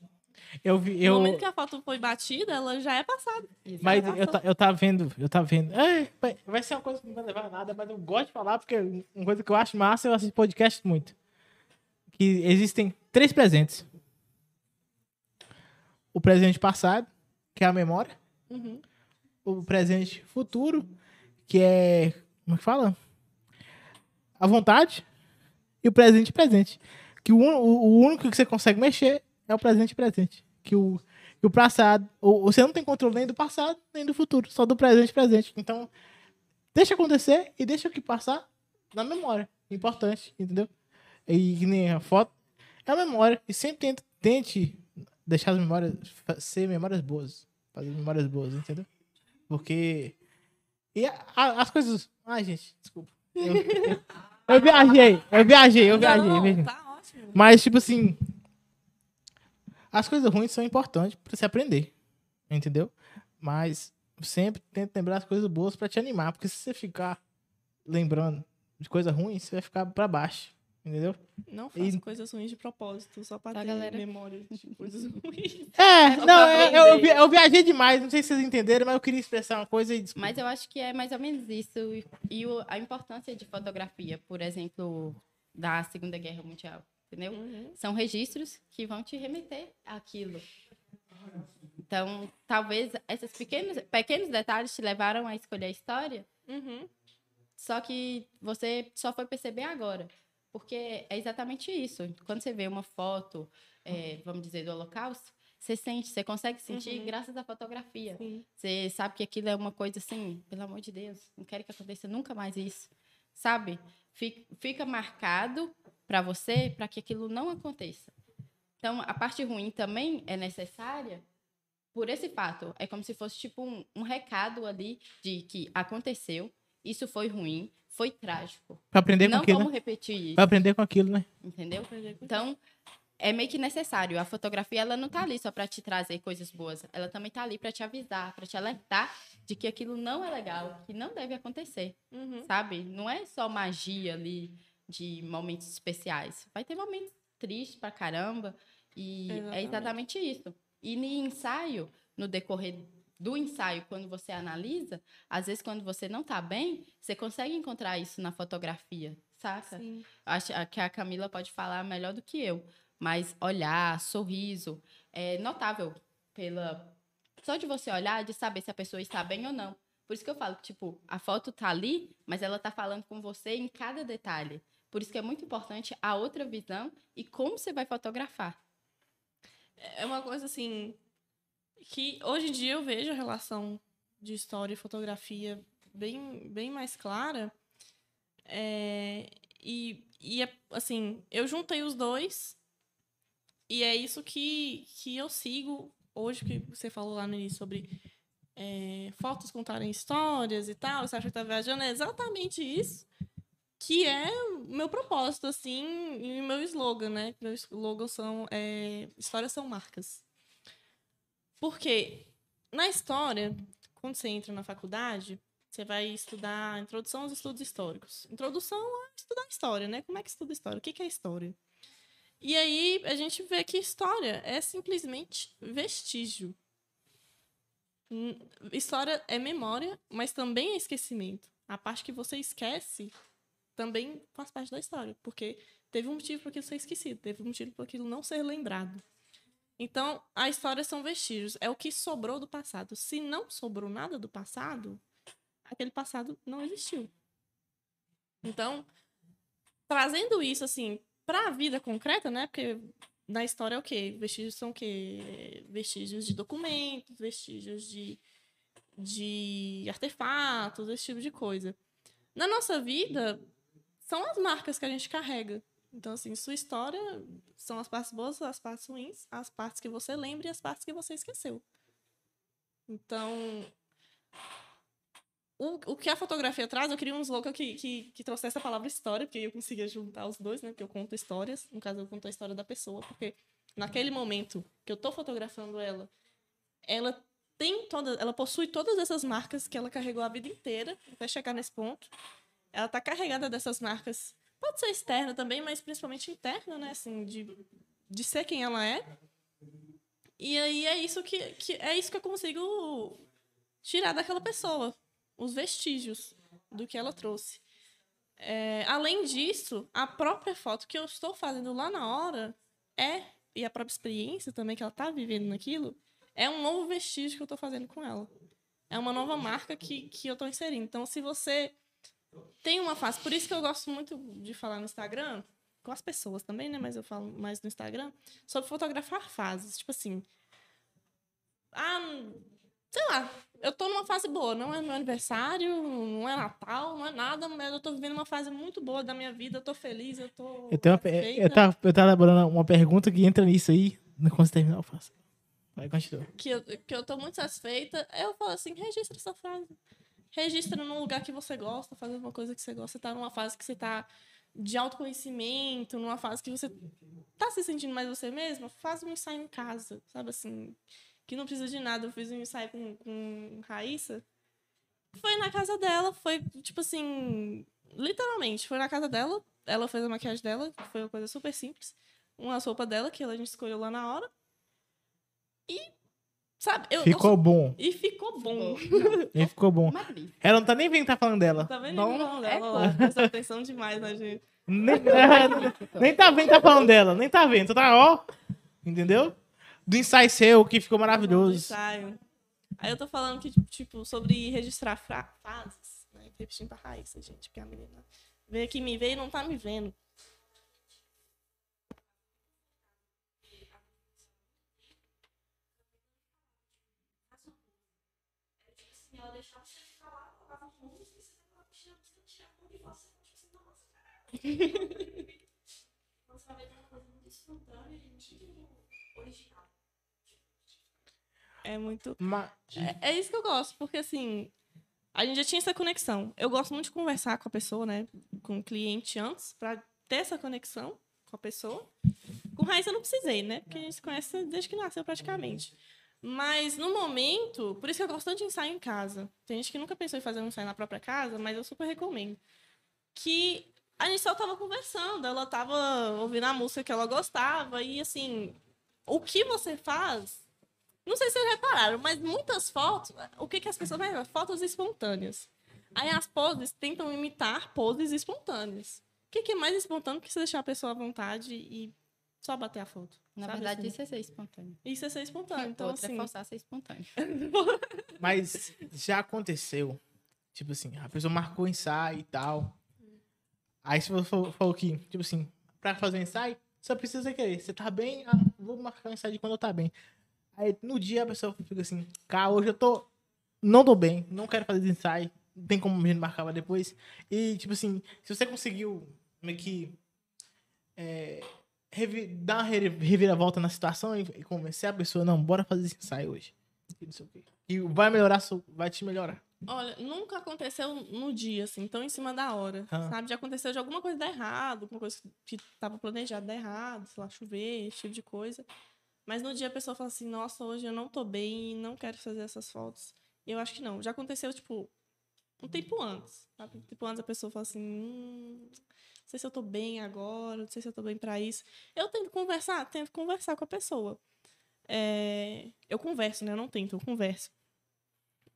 [0.63, 1.13] Eu vi, No eu.
[1.15, 3.47] momento que a foto foi batida, ela já é passado.
[3.81, 4.37] Mas Exato.
[4.37, 5.73] eu, eu tava vendo, eu tava vendo.
[5.73, 8.31] É, vai- ser uma coisa que não vai levar a nada, mas eu gosto de
[8.33, 8.77] falar porque
[9.13, 11.15] uma coisa que eu acho massa, eu assisto podcast muito.
[12.11, 13.85] Que existem três presentes.
[16.13, 17.05] O presente passado,
[17.53, 18.17] que é a memória.
[18.49, 18.81] Uhum.
[19.45, 20.87] O presente futuro,
[21.45, 22.13] que é.
[22.45, 22.95] Como é que fala?
[24.39, 25.05] A vontade.
[25.83, 26.79] E o presente presente.
[27.23, 30.43] Que o, o, o único que você consegue mexer é o presente presente.
[30.63, 30.99] Que o,
[31.39, 32.07] que o passado.
[32.21, 34.49] o- você não tem controle nem do passado, nem do futuro.
[34.51, 35.53] Só do presente presente.
[35.55, 35.89] Então,
[36.75, 38.45] deixa acontecer e deixa o que passar
[38.93, 39.47] na memória.
[39.71, 40.67] Importante, entendeu?
[41.27, 42.31] E nem a foto.
[42.85, 43.41] É a memória.
[43.47, 44.79] E sempre tente, tente
[45.25, 45.93] deixar as memórias.
[46.39, 47.45] ser memórias boas.
[47.73, 48.85] Fazer memórias boas, entendeu?
[49.47, 50.15] Porque.
[50.95, 52.09] E a- a- as coisas.
[52.25, 53.09] Ai, gente, desculpa.
[53.35, 54.01] Eu, eu-
[54.47, 56.55] eu viajei, eu viajei, eu viajei.
[56.55, 57.31] Não, tá ótimo.
[57.33, 58.17] Mas, tipo assim.
[59.91, 61.93] As coisas ruins são importantes pra você aprender.
[62.49, 62.91] Entendeu?
[63.39, 66.31] Mas sempre tenta lembrar as coisas boas pra te animar.
[66.31, 67.21] Porque se você ficar
[67.85, 68.43] lembrando
[68.79, 70.55] de coisa ruim, você vai ficar pra baixo.
[70.85, 71.13] Entendeu?
[71.51, 73.97] Não faça E- coisas ruins de propósito, só pra Tá, ter galera?
[73.97, 75.67] memória de coisas ruins.
[75.77, 78.01] É, Só não, eu, eu, vi- eu viajei demais.
[78.01, 80.25] Não sei se vocês entenderam, mas eu queria expressar uma coisa e desculpa.
[80.25, 81.77] Mas eu acho que é mais ou menos isso.
[81.93, 85.13] E, e o- a importância de fotografia, por exemplo,
[85.53, 87.33] da Segunda Guerra Mundial, entendeu?
[87.33, 87.71] Uhum.
[87.75, 90.41] São registros que vão te remeter àquilo.
[91.79, 96.87] Então, talvez esses pequenos, pequenos detalhes te levaram a escolher a história, Uhum.
[97.55, 100.07] só que você só foi perceber agora.
[100.51, 102.03] Porque é exatamente isso.
[102.25, 103.49] Quando você vê uma foto,
[103.85, 107.05] é, vamos dizer, do Holocausto, você sente, você consegue sentir Uhum.
[107.05, 108.15] graças à fotografia.
[108.17, 108.45] Sim.
[108.55, 111.71] Você sabe que aquilo é uma coisa assim, pelo amor de Deus, não quero que
[111.71, 112.89] aconteça nunca mais isso.
[113.33, 113.79] Sabe?
[114.13, 115.75] Fica, fica marcado
[116.07, 118.11] para você para que aquilo não aconteça.
[118.77, 121.21] Então, a parte ruim também é necessária
[121.93, 122.73] por esse fato.
[122.79, 126.51] É como se fosse tipo um, um recado ali de que aconteceu,
[126.85, 128.79] isso foi ruim, foi trágico.
[128.91, 129.79] Pra aprender com não aquilo, vamos né?
[129.79, 131.25] repetir isso, Pra aprender com aquilo, né?
[131.43, 131.83] entendeu?
[132.21, 132.55] Então,
[133.19, 134.19] é meio que necessário.
[134.19, 136.85] A fotografia, ela não tá ali só para te trazer coisas boas.
[136.93, 139.11] Ela também tá ali para te avisar, para te alertar
[139.47, 142.43] de que aquilo não é legal, que não deve acontecer, Uhum.
[142.43, 142.83] sabe?
[142.83, 144.53] Não é só magia ali
[144.87, 146.47] de momentos especiais.
[146.53, 148.55] Vai ter momentos tristes pra caramba.
[148.95, 149.65] E é Exatamente.
[149.65, 150.55] exatamente isso.
[150.81, 152.87] E no ensaio, no decorrer
[153.19, 157.97] do ensaio, quando você analisa, às vezes quando você não tá bem, você consegue encontrar
[157.97, 159.79] isso na fotografia, saca?
[159.79, 160.03] Sim.
[160.25, 162.63] Acho que a Camila pode falar melhor do que eu.
[162.99, 164.81] Mas olhar, sorriso,
[165.11, 165.93] é notável
[166.33, 166.95] pela.
[167.43, 169.75] Só de você olhar, de saber se a pessoa está bem ou não.
[170.07, 173.21] Por isso que eu falo tipo, a foto tá ali, mas ela tá falando com
[173.21, 174.61] você em cada detalhe.
[174.97, 178.59] Por isso que é muito importante a outra visão e como você vai fotografar.
[179.95, 180.95] É uma coisa assim
[181.81, 183.79] que hoje em dia eu vejo a relação
[184.19, 185.63] de história e fotografia
[185.93, 187.53] bem, bem mais clara.
[188.43, 189.29] É,
[189.61, 192.57] e, e é, assim, eu juntei os dois
[193.69, 197.87] e é isso que, que eu sigo hoje, que você falou lá no início sobre
[198.55, 203.06] é, fotos contarem histórias e tal, você acha que tá viajando, é exatamente isso
[203.79, 205.85] que é o meu propósito, assim,
[206.21, 207.35] e meu slogan, né?
[207.39, 210.23] Meu slogan são é, histórias são marcas.
[211.59, 212.27] Porque
[212.71, 213.55] na história,
[213.95, 215.39] quando você entra na faculdade,
[215.69, 218.25] você vai estudar introdução aos estudos históricos.
[218.31, 220.01] Introdução a estudar história, né?
[220.01, 220.79] Como é que estuda história?
[220.79, 221.55] O que é história?
[222.41, 226.55] E aí a gente vê que história é simplesmente vestígio.
[228.09, 228.39] Hum,
[228.71, 231.49] História é memória, mas também é esquecimento.
[231.67, 233.11] A parte que você esquece
[233.77, 235.57] também faz parte da história, porque
[235.91, 239.01] teve um motivo para aquilo ser esquecido, teve um motivo para aquilo não ser lembrado.
[239.79, 242.95] Então, a história são vestígios, é o que sobrou do passado.
[242.95, 244.99] Se não sobrou nada do passado,
[245.63, 247.09] aquele passado não existiu.
[248.43, 248.83] Então,
[249.87, 252.47] trazendo isso assim para a vida concreta, né?
[252.47, 252.81] Porque
[253.27, 254.15] na história é o quê?
[254.17, 255.63] Vestígios são o quê?
[255.69, 258.19] Vestígios de documentos, vestígios de,
[258.97, 261.75] de artefatos, esse tipo de coisa.
[262.33, 263.39] Na nossa vida,
[264.07, 265.61] são as marcas que a gente carrega.
[265.93, 266.99] Então, assim, sua história
[267.55, 270.85] são as partes boas, as partes ruins, as partes que você lembra e as partes
[270.85, 271.61] que você esqueceu.
[272.87, 273.33] Então,
[275.59, 278.61] o, o que a fotografia traz, eu queria um slogan que, que, que trouxesse a
[278.61, 280.69] palavra história, porque eu conseguia juntar os dois, né?
[280.69, 283.35] Porque eu conto histórias, no caso, eu conto a história da pessoa, porque
[283.75, 286.09] naquele momento que eu tô fotografando ela,
[286.87, 287.25] ela
[287.57, 291.53] tem toda, ela possui todas essas marcas que ela carregou a vida inteira até chegar
[291.53, 292.07] nesse ponto.
[292.71, 294.35] Ela tá carregada dessas marcas.
[294.59, 296.91] Pode ser externa também, mas principalmente interna, né?
[296.91, 297.47] Assim, de,
[298.09, 299.05] de ser quem ela é.
[300.39, 303.19] E aí é isso que, que é isso que eu consigo
[303.81, 304.95] tirar daquela pessoa,
[305.37, 306.35] os vestígios
[306.71, 307.59] do que ela trouxe.
[308.37, 312.55] É, além disso, a própria foto que eu estou fazendo lá na hora
[312.95, 313.23] é
[313.55, 315.97] e a própria experiência também que ela tá vivendo naquilo
[316.35, 318.29] é um novo vestígio que eu estou fazendo com ela.
[318.89, 320.83] É uma nova marca que, que eu estou inserindo.
[320.83, 321.73] Então, se você
[322.63, 325.43] tem uma fase, por isso que eu gosto muito de falar no Instagram,
[325.83, 326.77] com as pessoas também, né?
[326.77, 328.11] Mas eu falo mais no Instagram,
[328.45, 329.77] sobre fotografar fases.
[329.77, 330.21] Tipo assim.
[331.71, 331.99] Ah,
[332.91, 333.31] sei lá,
[333.61, 337.47] eu tô numa fase boa, não é meu aniversário, não é Natal, não é nada,
[337.47, 340.29] mas eu tô vivendo uma fase muito boa da minha vida, eu tô feliz, eu
[340.29, 340.69] tô.
[340.71, 343.97] Eu, tenho uma, eu, tava, eu tava elaborando uma pergunta que entra nisso aí.
[344.29, 345.13] Quando você terminar, eu faço.
[345.75, 346.25] Vai, continua.
[346.35, 349.67] que eu, que eu tô muito satisfeita, eu falo assim, registra essa frase.
[350.31, 352.97] Registra num lugar que você gosta, fazendo uma coisa que você gosta.
[352.97, 354.07] Você tá numa fase que você tá
[354.55, 356.69] de autoconhecimento, numa fase que você
[357.37, 360.75] tá se sentindo mais você mesma, faz um ensaio em casa, sabe assim?
[361.27, 362.07] Que não precisa de nada.
[362.07, 364.25] Eu fiz um ensaio com, com Raíssa.
[365.17, 369.43] Foi na casa dela, foi tipo assim, literalmente, foi na casa dela.
[369.65, 371.95] Ela fez a maquiagem dela, que foi uma coisa super simples.
[372.37, 374.31] Uma roupa dela, que a gente escolheu lá na hora.
[375.69, 375.91] E,
[376.59, 376.99] sabe, eu.
[376.99, 377.73] eu Ficou bom.
[377.77, 378.75] e ficou bom.
[379.33, 379.91] E ficou bom.
[380.41, 381.65] Ela não tá nem vendo que tá falando dela.
[381.65, 381.95] Tá vendo?
[381.95, 382.93] Não, é dela lá.
[382.93, 384.43] Presta atenção demais na gente.
[384.67, 384.95] Nem,
[385.99, 387.15] nem tá vendo que tá falando dela.
[387.15, 387.73] Nem tá vendo.
[387.73, 388.23] Tá, ó.
[388.85, 389.35] Entendeu?
[389.85, 391.55] Do ensaio seu, que ficou Do maravilhoso.
[391.55, 392.19] ensaio.
[392.77, 396.23] Aí eu tô falando que, tipo, sobre registrar fra- fases, né?
[396.37, 398.03] Repetindo pra Raíssa, gente, porque a menina
[398.47, 399.93] veio aqui me ver e não tá me vendo.
[408.91, 412.69] Assim, ela deixava você falar, colocava música e você tava tirando, você tirava a mão
[412.71, 413.09] de você.
[413.35, 413.87] Tipo assim,
[414.33, 415.27] nossa, cara.
[416.29, 418.39] Nossa, vai ver uma coisa muito espontânea, muito
[419.17, 419.69] original.
[421.63, 422.15] É muito.
[422.19, 422.51] Ma-
[423.01, 424.51] É, é isso que eu gosto, porque assim,
[425.13, 426.33] a gente já tinha essa conexão.
[426.37, 428.07] Eu gosto muito de conversar com a pessoa, né?
[428.41, 429.77] Com o cliente antes, pra
[430.07, 431.89] ter essa conexão com a pessoa.
[432.55, 433.61] Com Raíssa eu não precisei, né?
[433.61, 435.75] Porque a gente se conhece desde que nasceu praticamente.
[436.21, 439.29] Mas no momento, por isso que eu gosto tanto de ensaio em casa.
[439.45, 441.85] Tem gente que nunca pensou em fazer um ensaio na própria casa, mas eu super
[441.85, 442.39] recomendo.
[443.13, 447.99] Que a gente só tava conversando, ela tava ouvindo a música que ela gostava, e
[447.99, 448.55] assim,
[449.05, 450.47] o que você faz
[451.07, 454.61] não sei se vocês repararam, mas muitas fotos, o que, que as pessoas vai Fotos
[454.61, 455.49] espontâneas.
[455.95, 459.01] Aí as poses tentam imitar poses espontâneas.
[459.27, 461.93] O que, que é mais espontâneo que você deixar a pessoa à vontade e
[462.41, 463.17] só bater a foto?
[463.35, 463.87] Na sabe verdade, assim?
[463.87, 464.77] isso é ser espontâneo.
[464.83, 465.69] Isso é ser espontâneo.
[465.69, 467.05] Então, Outra assim, é forçar a ser espontâneo.
[468.19, 469.99] Mas já aconteceu.
[470.53, 472.76] Tipo assim, a pessoa marcou o ensaio e tal.
[473.87, 475.47] Aí você falou, que, tipo assim,
[475.79, 477.59] pra fazer um ensaio, só precisa querer.
[477.59, 478.25] Você tá bem?
[478.27, 479.91] Ah, vou marcar um ensaio quando eu tá bem.
[480.57, 483.07] Aí no dia a pessoa fica assim, cara, hoje eu tô.
[483.61, 485.31] Não tô bem, não quero fazer ensaio.
[485.55, 486.95] Não tem como a gente marcar depois.
[487.31, 489.07] E, tipo assim, se você conseguiu
[489.41, 489.93] meio que.
[490.95, 491.41] é,
[492.39, 495.97] dar uma re- reviravolta na situação e, e convencer a pessoa, não, bora fazer esse
[495.97, 496.53] ensaio hoje.
[497.01, 497.43] E não sei o quê.
[497.69, 499.41] E vai melhorar, vai te melhorar.
[499.65, 503.09] Olha, nunca aconteceu no dia, assim, tão em cima da hora, Ah.
[503.09, 503.27] sabe?
[503.29, 507.21] Já aconteceu de alguma coisa dar errado, alguma coisa que tava planejada dar errado, sei
[507.21, 508.65] lá, chover, esse tipo de coisa.
[509.25, 512.17] Mas no dia a pessoa fala assim, nossa, hoje eu não tô bem, não quero
[512.17, 513.13] fazer essas fotos.
[513.45, 514.01] Eu acho que não.
[514.01, 514.89] Já aconteceu, tipo,
[515.61, 516.77] um tempo antes, sabe?
[516.77, 520.57] Um tempo antes a pessoa fala assim, hum, não sei se eu tô bem agora,
[520.57, 521.63] não sei se eu tô bem pra isso.
[521.95, 524.19] Eu tento conversar, tento conversar com a pessoa.
[524.87, 526.53] É, eu converso, né?
[526.53, 527.51] Eu não tento, eu converso.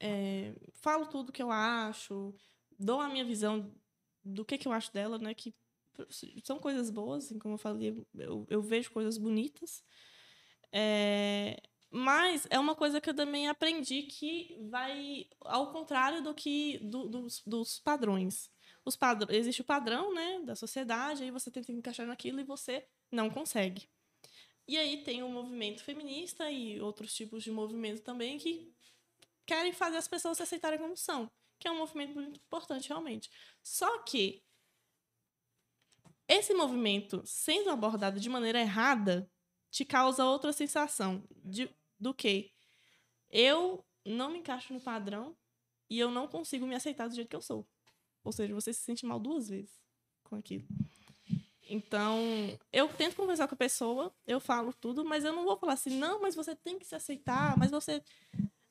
[0.01, 2.33] É, falo tudo que eu acho,
[2.79, 3.71] dou a minha visão
[4.23, 5.33] do que, que eu acho dela, né?
[5.35, 5.53] Que
[6.43, 9.83] são coisas boas, assim, como eu falei, eu, eu vejo coisas bonitas.
[10.71, 11.61] É,
[11.91, 17.07] mas é uma coisa que eu também aprendi que vai ao contrário do que do-
[17.09, 18.49] dos, dos padrões.
[18.85, 22.87] Os padr existe o padrão, né, da sociedade, aí você tenta encaixar naquilo e você
[23.11, 23.87] não consegue.
[24.67, 28.73] E aí tem o movimento feminista e outros tipos de movimento também que
[29.51, 31.29] querem fazer as pessoas se aceitarem como são,
[31.59, 33.29] que é um movimento muito importante realmente.
[33.61, 34.41] Só que
[36.25, 39.29] esse movimento sendo abordado de maneira errada
[39.69, 41.69] te causa outra sensação de,
[41.99, 42.53] do que
[43.29, 45.35] eu não me encaixo no padrão
[45.89, 47.67] e eu não consigo me aceitar do jeito que eu sou.
[48.23, 49.83] Ou seja, você se sente mal duas vezes
[50.23, 50.65] com aquilo.
[51.69, 52.17] Então,
[52.71, 55.97] eu tento conversar com a pessoa, eu falo tudo, mas eu não vou falar assim,
[55.97, 58.01] não, mas você tem que se aceitar, mas você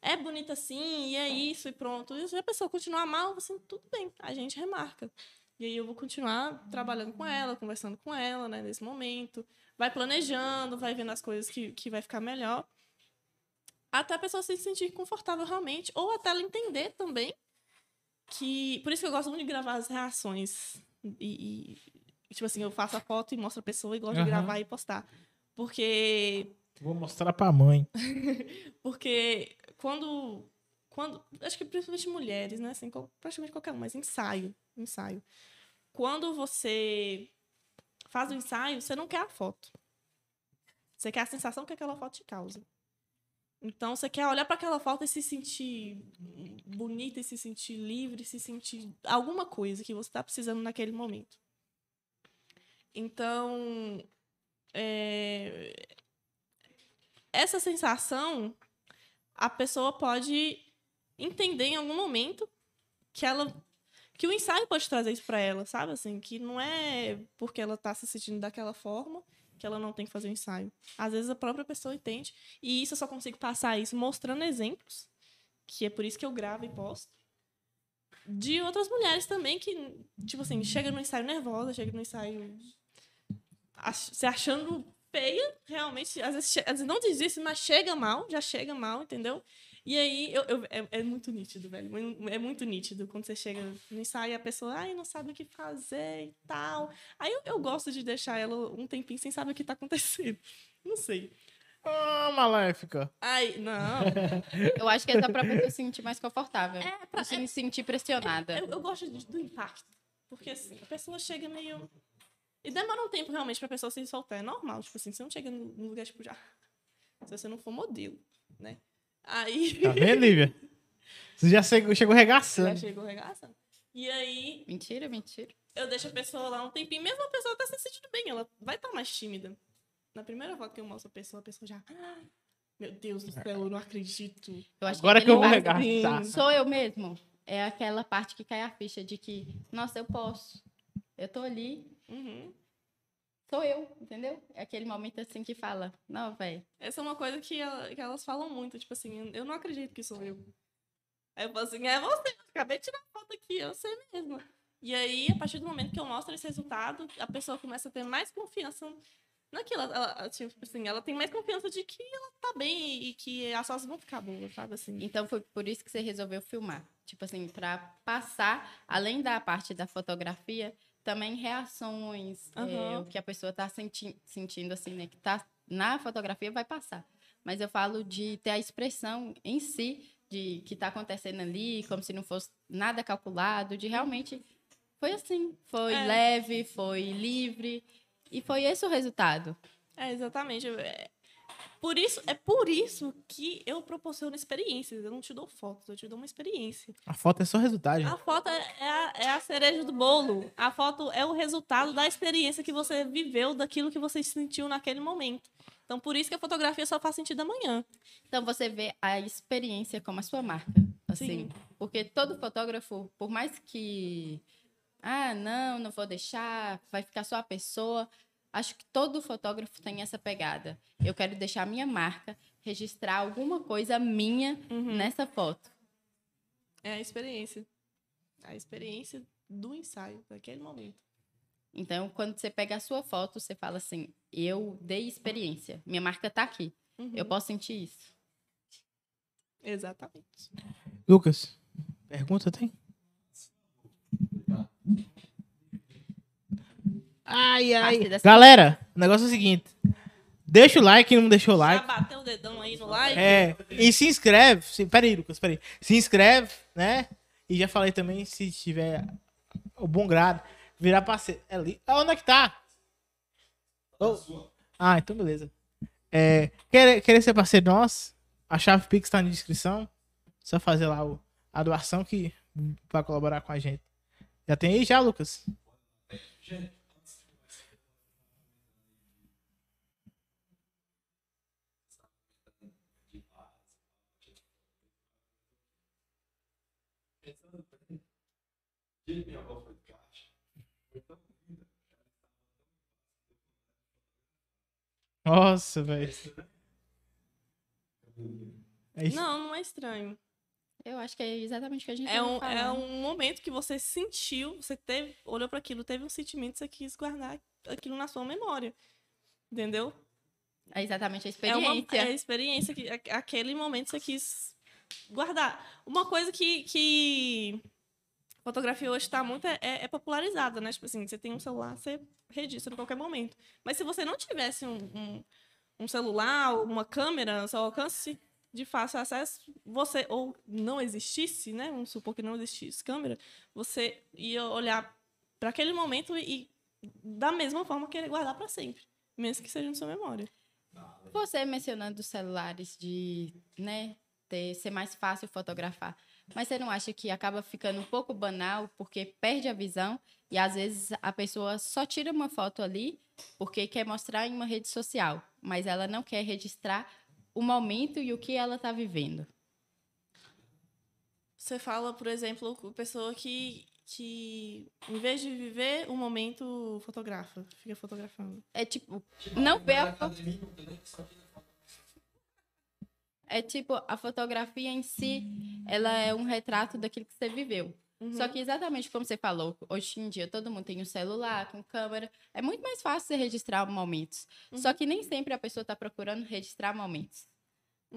[0.02, 2.14] é bonita assim, e é isso, e pronto.
[2.16, 5.10] E se a pessoa continuar mal, assim, tudo bem, a gente remarca.
[5.58, 9.44] E aí eu vou continuar trabalhando com ela, conversando com ela, né, nesse momento.
[9.76, 12.66] Vai planejando, vai vendo as coisas que, que vai ficar melhor.
[13.92, 17.34] Até a pessoa se sentir confortável realmente, ou até ela entender também
[18.30, 18.80] que.
[18.80, 20.82] Por isso que eu gosto muito de gravar as reações.
[21.18, 21.76] E,
[22.30, 24.24] e, tipo assim, eu faço a foto e mostro a pessoa e gosto Aham.
[24.24, 25.06] de gravar e postar.
[25.54, 27.86] Porque Vou mostrar pra mãe.
[28.82, 30.46] porque quando.
[30.90, 32.70] quando acho que principalmente mulheres, né?
[32.70, 32.90] Assim,
[33.20, 34.54] praticamente qualquer um, mas ensaio.
[34.76, 35.22] Ensaio.
[35.92, 37.30] Quando você
[38.08, 39.72] faz o ensaio, você não quer a foto.
[40.96, 42.64] Você quer a sensação que aquela foto te causa.
[43.62, 46.02] Então, você quer olhar para aquela foto e se sentir
[46.66, 51.38] bonita, e se sentir livre, se sentir alguma coisa que você está precisando naquele momento.
[52.94, 54.02] Então,
[54.72, 55.72] é,
[57.32, 58.56] essa sensação
[59.40, 60.58] a pessoa pode
[61.18, 62.48] entender em algum momento
[63.12, 63.52] que ela
[64.16, 67.78] que o ensaio pode trazer isso para ela, sabe assim, que não é porque ela
[67.78, 69.24] tá se sentindo daquela forma
[69.58, 70.70] que ela não tem que fazer o ensaio.
[70.96, 75.08] Às vezes a própria pessoa entende, e isso eu só consigo passar isso mostrando exemplos,
[75.66, 77.10] que é por isso que eu gravo e posto.
[78.26, 79.74] De outras mulheres também que,
[80.26, 82.58] tipo assim, chega no ensaio nervosa, chega no ensaio
[83.92, 88.74] se achando feia, realmente, às vezes, às vezes não desiste, mas chega mal, já chega
[88.74, 89.42] mal, entendeu?
[89.84, 91.90] E aí eu, eu- é, é muito nítido, velho.
[92.30, 93.60] É muito nítido quando você chega
[93.90, 96.90] no ensaio e a pessoa, ai, não sabe o que fazer e tal.
[97.18, 100.38] Aí eu, eu gosto de deixar ela um tempinho sem saber o que tá acontecendo.
[100.84, 101.32] Não sei.
[101.82, 103.10] Ah, maléfica.
[103.22, 104.02] Ai, não.
[104.78, 106.80] Eu acho que é só pra pessoa se sentir mais confortável.
[106.80, 108.58] É, pra, se sentir pressionada.
[108.58, 109.86] Eu, eu gosto de- do impacto.
[110.28, 111.88] Porque assim, a pessoa chega meio.
[112.62, 114.38] E demora um tempo realmente pra pessoa se soltar.
[114.38, 114.82] É normal.
[114.82, 116.34] Tipo assim, você não chega num lugar, tipo, já.
[117.26, 118.18] Se você não for modelo,
[118.58, 118.78] né?
[119.24, 119.80] Aí.
[119.80, 120.54] Tá vendo, Lívia?
[121.36, 122.78] Você já chegou, chegou já regaçando.
[122.78, 123.54] chegou regaçando.
[123.94, 125.52] E aí, Mentira, mentira.
[125.74, 128.48] eu deixo a pessoa lá um tempinho, mesmo a pessoa tá se sentindo bem, ela
[128.60, 129.56] vai estar mais tímida.
[130.14, 131.82] Na primeira foto que eu mostro a pessoa, a pessoa já.
[131.88, 132.20] "Ah,
[132.78, 134.52] Meu Deus do céu, eu não acredito.
[134.80, 136.24] Eu acho Agora que eu vou regaçar.
[136.24, 137.18] Sou eu mesmo.
[137.46, 140.62] É aquela parte que cai a ficha de que, nossa, eu posso.
[141.18, 142.52] Eu tô ali, Uhum.
[143.50, 144.42] sou eu, entendeu?
[144.54, 146.64] É aquele momento assim que fala, não, velho.
[146.78, 149.92] Essa é uma coisa que, ela- que elas falam muito, tipo assim, eu não acredito
[149.94, 150.38] que sou eu.
[151.36, 154.40] Aí eu falo assim, é você, eu acabei de tirar foto aqui, eu sei mesmo.
[154.82, 157.92] E aí, a partir do momento que eu mostro esse resultado, a pessoa começa a
[157.92, 158.86] ter mais confiança
[159.52, 159.82] naquilo.
[159.82, 163.52] Ela, ela, tipo assim, ela tem mais confiança de que ela tá bem e que
[163.54, 164.98] as fotos vão ficar boas, sabe assim?
[165.02, 166.86] Então foi por isso que você resolveu filmar.
[167.06, 173.00] Tipo assim, pra passar, além da parte da fotografia, também reações, é, Aham.
[173.00, 175.06] o que a pessoa tá senti sentindo, assim, né?
[175.06, 177.04] Que tá na fotografia vai passar.
[177.44, 182.02] Mas eu falo de ter a expressão em si, de que tá acontecendo ali, como
[182.02, 184.44] se não fosse nada calculado, de realmente
[184.98, 185.56] Foi assim.
[185.68, 186.04] Foi É.
[186.06, 187.82] leve, foi livre.
[188.30, 189.56] E foi esse o resultado.
[189.96, 190.66] É, exatamente.
[191.80, 195.02] É por isso, é por isso que eu proporciono experiências.
[195.02, 196.94] Eu não te dou fotos, eu te dou uma experiência.
[197.06, 198.06] A foto é só resultado.
[198.06, 200.50] A foto é a, é a cereja do bolo.
[200.56, 205.00] A foto é o resultado da experiência que você viveu, daquilo que você sentiu naquele
[205.00, 205.50] momento.
[205.86, 207.82] Então, por isso que a fotografia só faz sentido amanhã.
[208.28, 210.72] Então você vê a experiência como a sua marca.
[211.08, 211.48] Assim, Sim.
[211.78, 214.40] porque todo fotógrafo, por mais que
[215.02, 218.08] ah, não, não vou deixar, vai ficar só a pessoa.
[218.52, 220.78] Acho que todo fotógrafo tem essa pegada.
[221.04, 224.96] Eu quero deixar a minha marca, registrar alguma coisa minha Uhum.
[224.96, 225.70] nessa foto.
[226.82, 227.64] É a experiência.
[228.42, 230.98] A experiência do ensaio, daquele momento.
[231.72, 236.28] Então, quando você pega a sua foto, você fala assim: eu dei experiência, minha marca
[236.28, 236.74] tá aqui.
[236.98, 237.12] Uhum.
[237.14, 238.12] Eu posso sentir isso.
[239.62, 240.50] Exatamente.
[241.06, 241.56] Lucas,
[242.08, 242.72] pergunta tem?
[247.30, 247.98] Ai, ai.
[248.22, 249.64] Galera, o negócio é o seguinte.
[250.46, 251.86] Deixa o like, não deixou o Já like.
[251.86, 253.18] bateu o dedão aí no like?
[253.18, 254.62] É, e se inscreve.
[254.62, 255.60] Se, peraí, Lucas, peraí.
[255.80, 257.08] Se inscreve, né?
[257.48, 259.04] E já falei também, se tiver
[259.76, 260.42] o bom grado,
[260.78, 261.40] virar parceiro.
[261.48, 261.80] É ali.
[261.86, 262.56] Ah, onde é que tá?
[264.00, 264.16] Oh.
[264.78, 265.50] Ah, então beleza.
[266.10, 268.14] É, querer, querer ser parceiro nosso?
[268.48, 269.88] A chave Pix tá na descrição.
[270.42, 271.20] Só fazer lá o,
[271.52, 272.32] a doação que
[272.90, 273.82] vai colaborar com a gente.
[274.48, 275.46] Já tem aí já, Lucas?
[289.14, 290.26] Dia minha avó foi de caixa,
[290.92, 291.18] foi tão
[291.48, 291.66] linda.
[295.24, 296.12] Nossa, velho.
[298.96, 299.16] É isso.
[299.16, 300.18] Não, não é estranho.
[300.84, 302.78] Eu acho que é exatamente o que a gente É um, é falando.
[302.80, 306.96] um momento que você sentiu, você teve, olhou para aquilo, teve um sentimento, você quis
[306.96, 307.38] guardar
[307.68, 308.74] aquilo na sua memória.
[309.52, 309.92] Entendeu?
[310.72, 311.96] É exatamente a É uma experiência.
[311.96, 314.56] é a experiência que a- aquele momento você quis
[315.10, 315.82] guardar.
[315.84, 317.62] Uma coisa que, que
[318.42, 320.72] fotografia hoje está muito é, é popularizada, né?
[320.72, 323.36] Tipo assim, você tem um celular, você registra em qualquer momento.
[323.64, 325.24] Mas se você não tivesse um, um,
[325.80, 328.18] um celular, uma câmera ao seu alcance
[328.52, 331.70] de fácil acesso, você, ou não existisse, né?
[331.70, 333.18] Vamos supor que não existisse câmera,
[333.54, 334.96] você ia olhar
[335.38, 336.50] para aquele momento e,
[336.82, 338.82] da mesma forma, querer guardar para sempre.
[339.16, 340.28] Mesmo que seja na sua memória.
[341.12, 343.96] Você mencionando os celulares de, né,
[344.28, 345.96] ter, ser mais fácil fotografar.
[346.34, 349.98] Mas você não acha que acaba ficando um pouco banal porque perde a visão
[350.30, 353.00] e às vezes a pessoa só tira uma foto ali
[353.38, 356.90] porque quer mostrar em uma rede social, mas ela não quer registrar
[357.34, 359.26] o momento e o que ela está vivendo.
[361.36, 367.44] Você fala, por exemplo, com pessoa que, que em vez de viver o momento, fotografa,
[367.56, 368.42] fica fotografando.
[368.52, 369.02] É tipo,
[369.36, 371.14] não vê a fo- academia, não tem nem só que
[373.30, 375.24] é tipo a fotografia em si,
[375.66, 377.74] ela é um retrato daquilo que você viveu.
[378.00, 378.14] Uhum.
[378.14, 381.62] Só que exatamente como você falou, hoje em dia todo mundo tem um celular com
[381.62, 384.26] câmera, é muito mais fácil você registrar momentos.
[384.54, 387.28] Só que nem sempre a pessoa está procurando registrar momentos.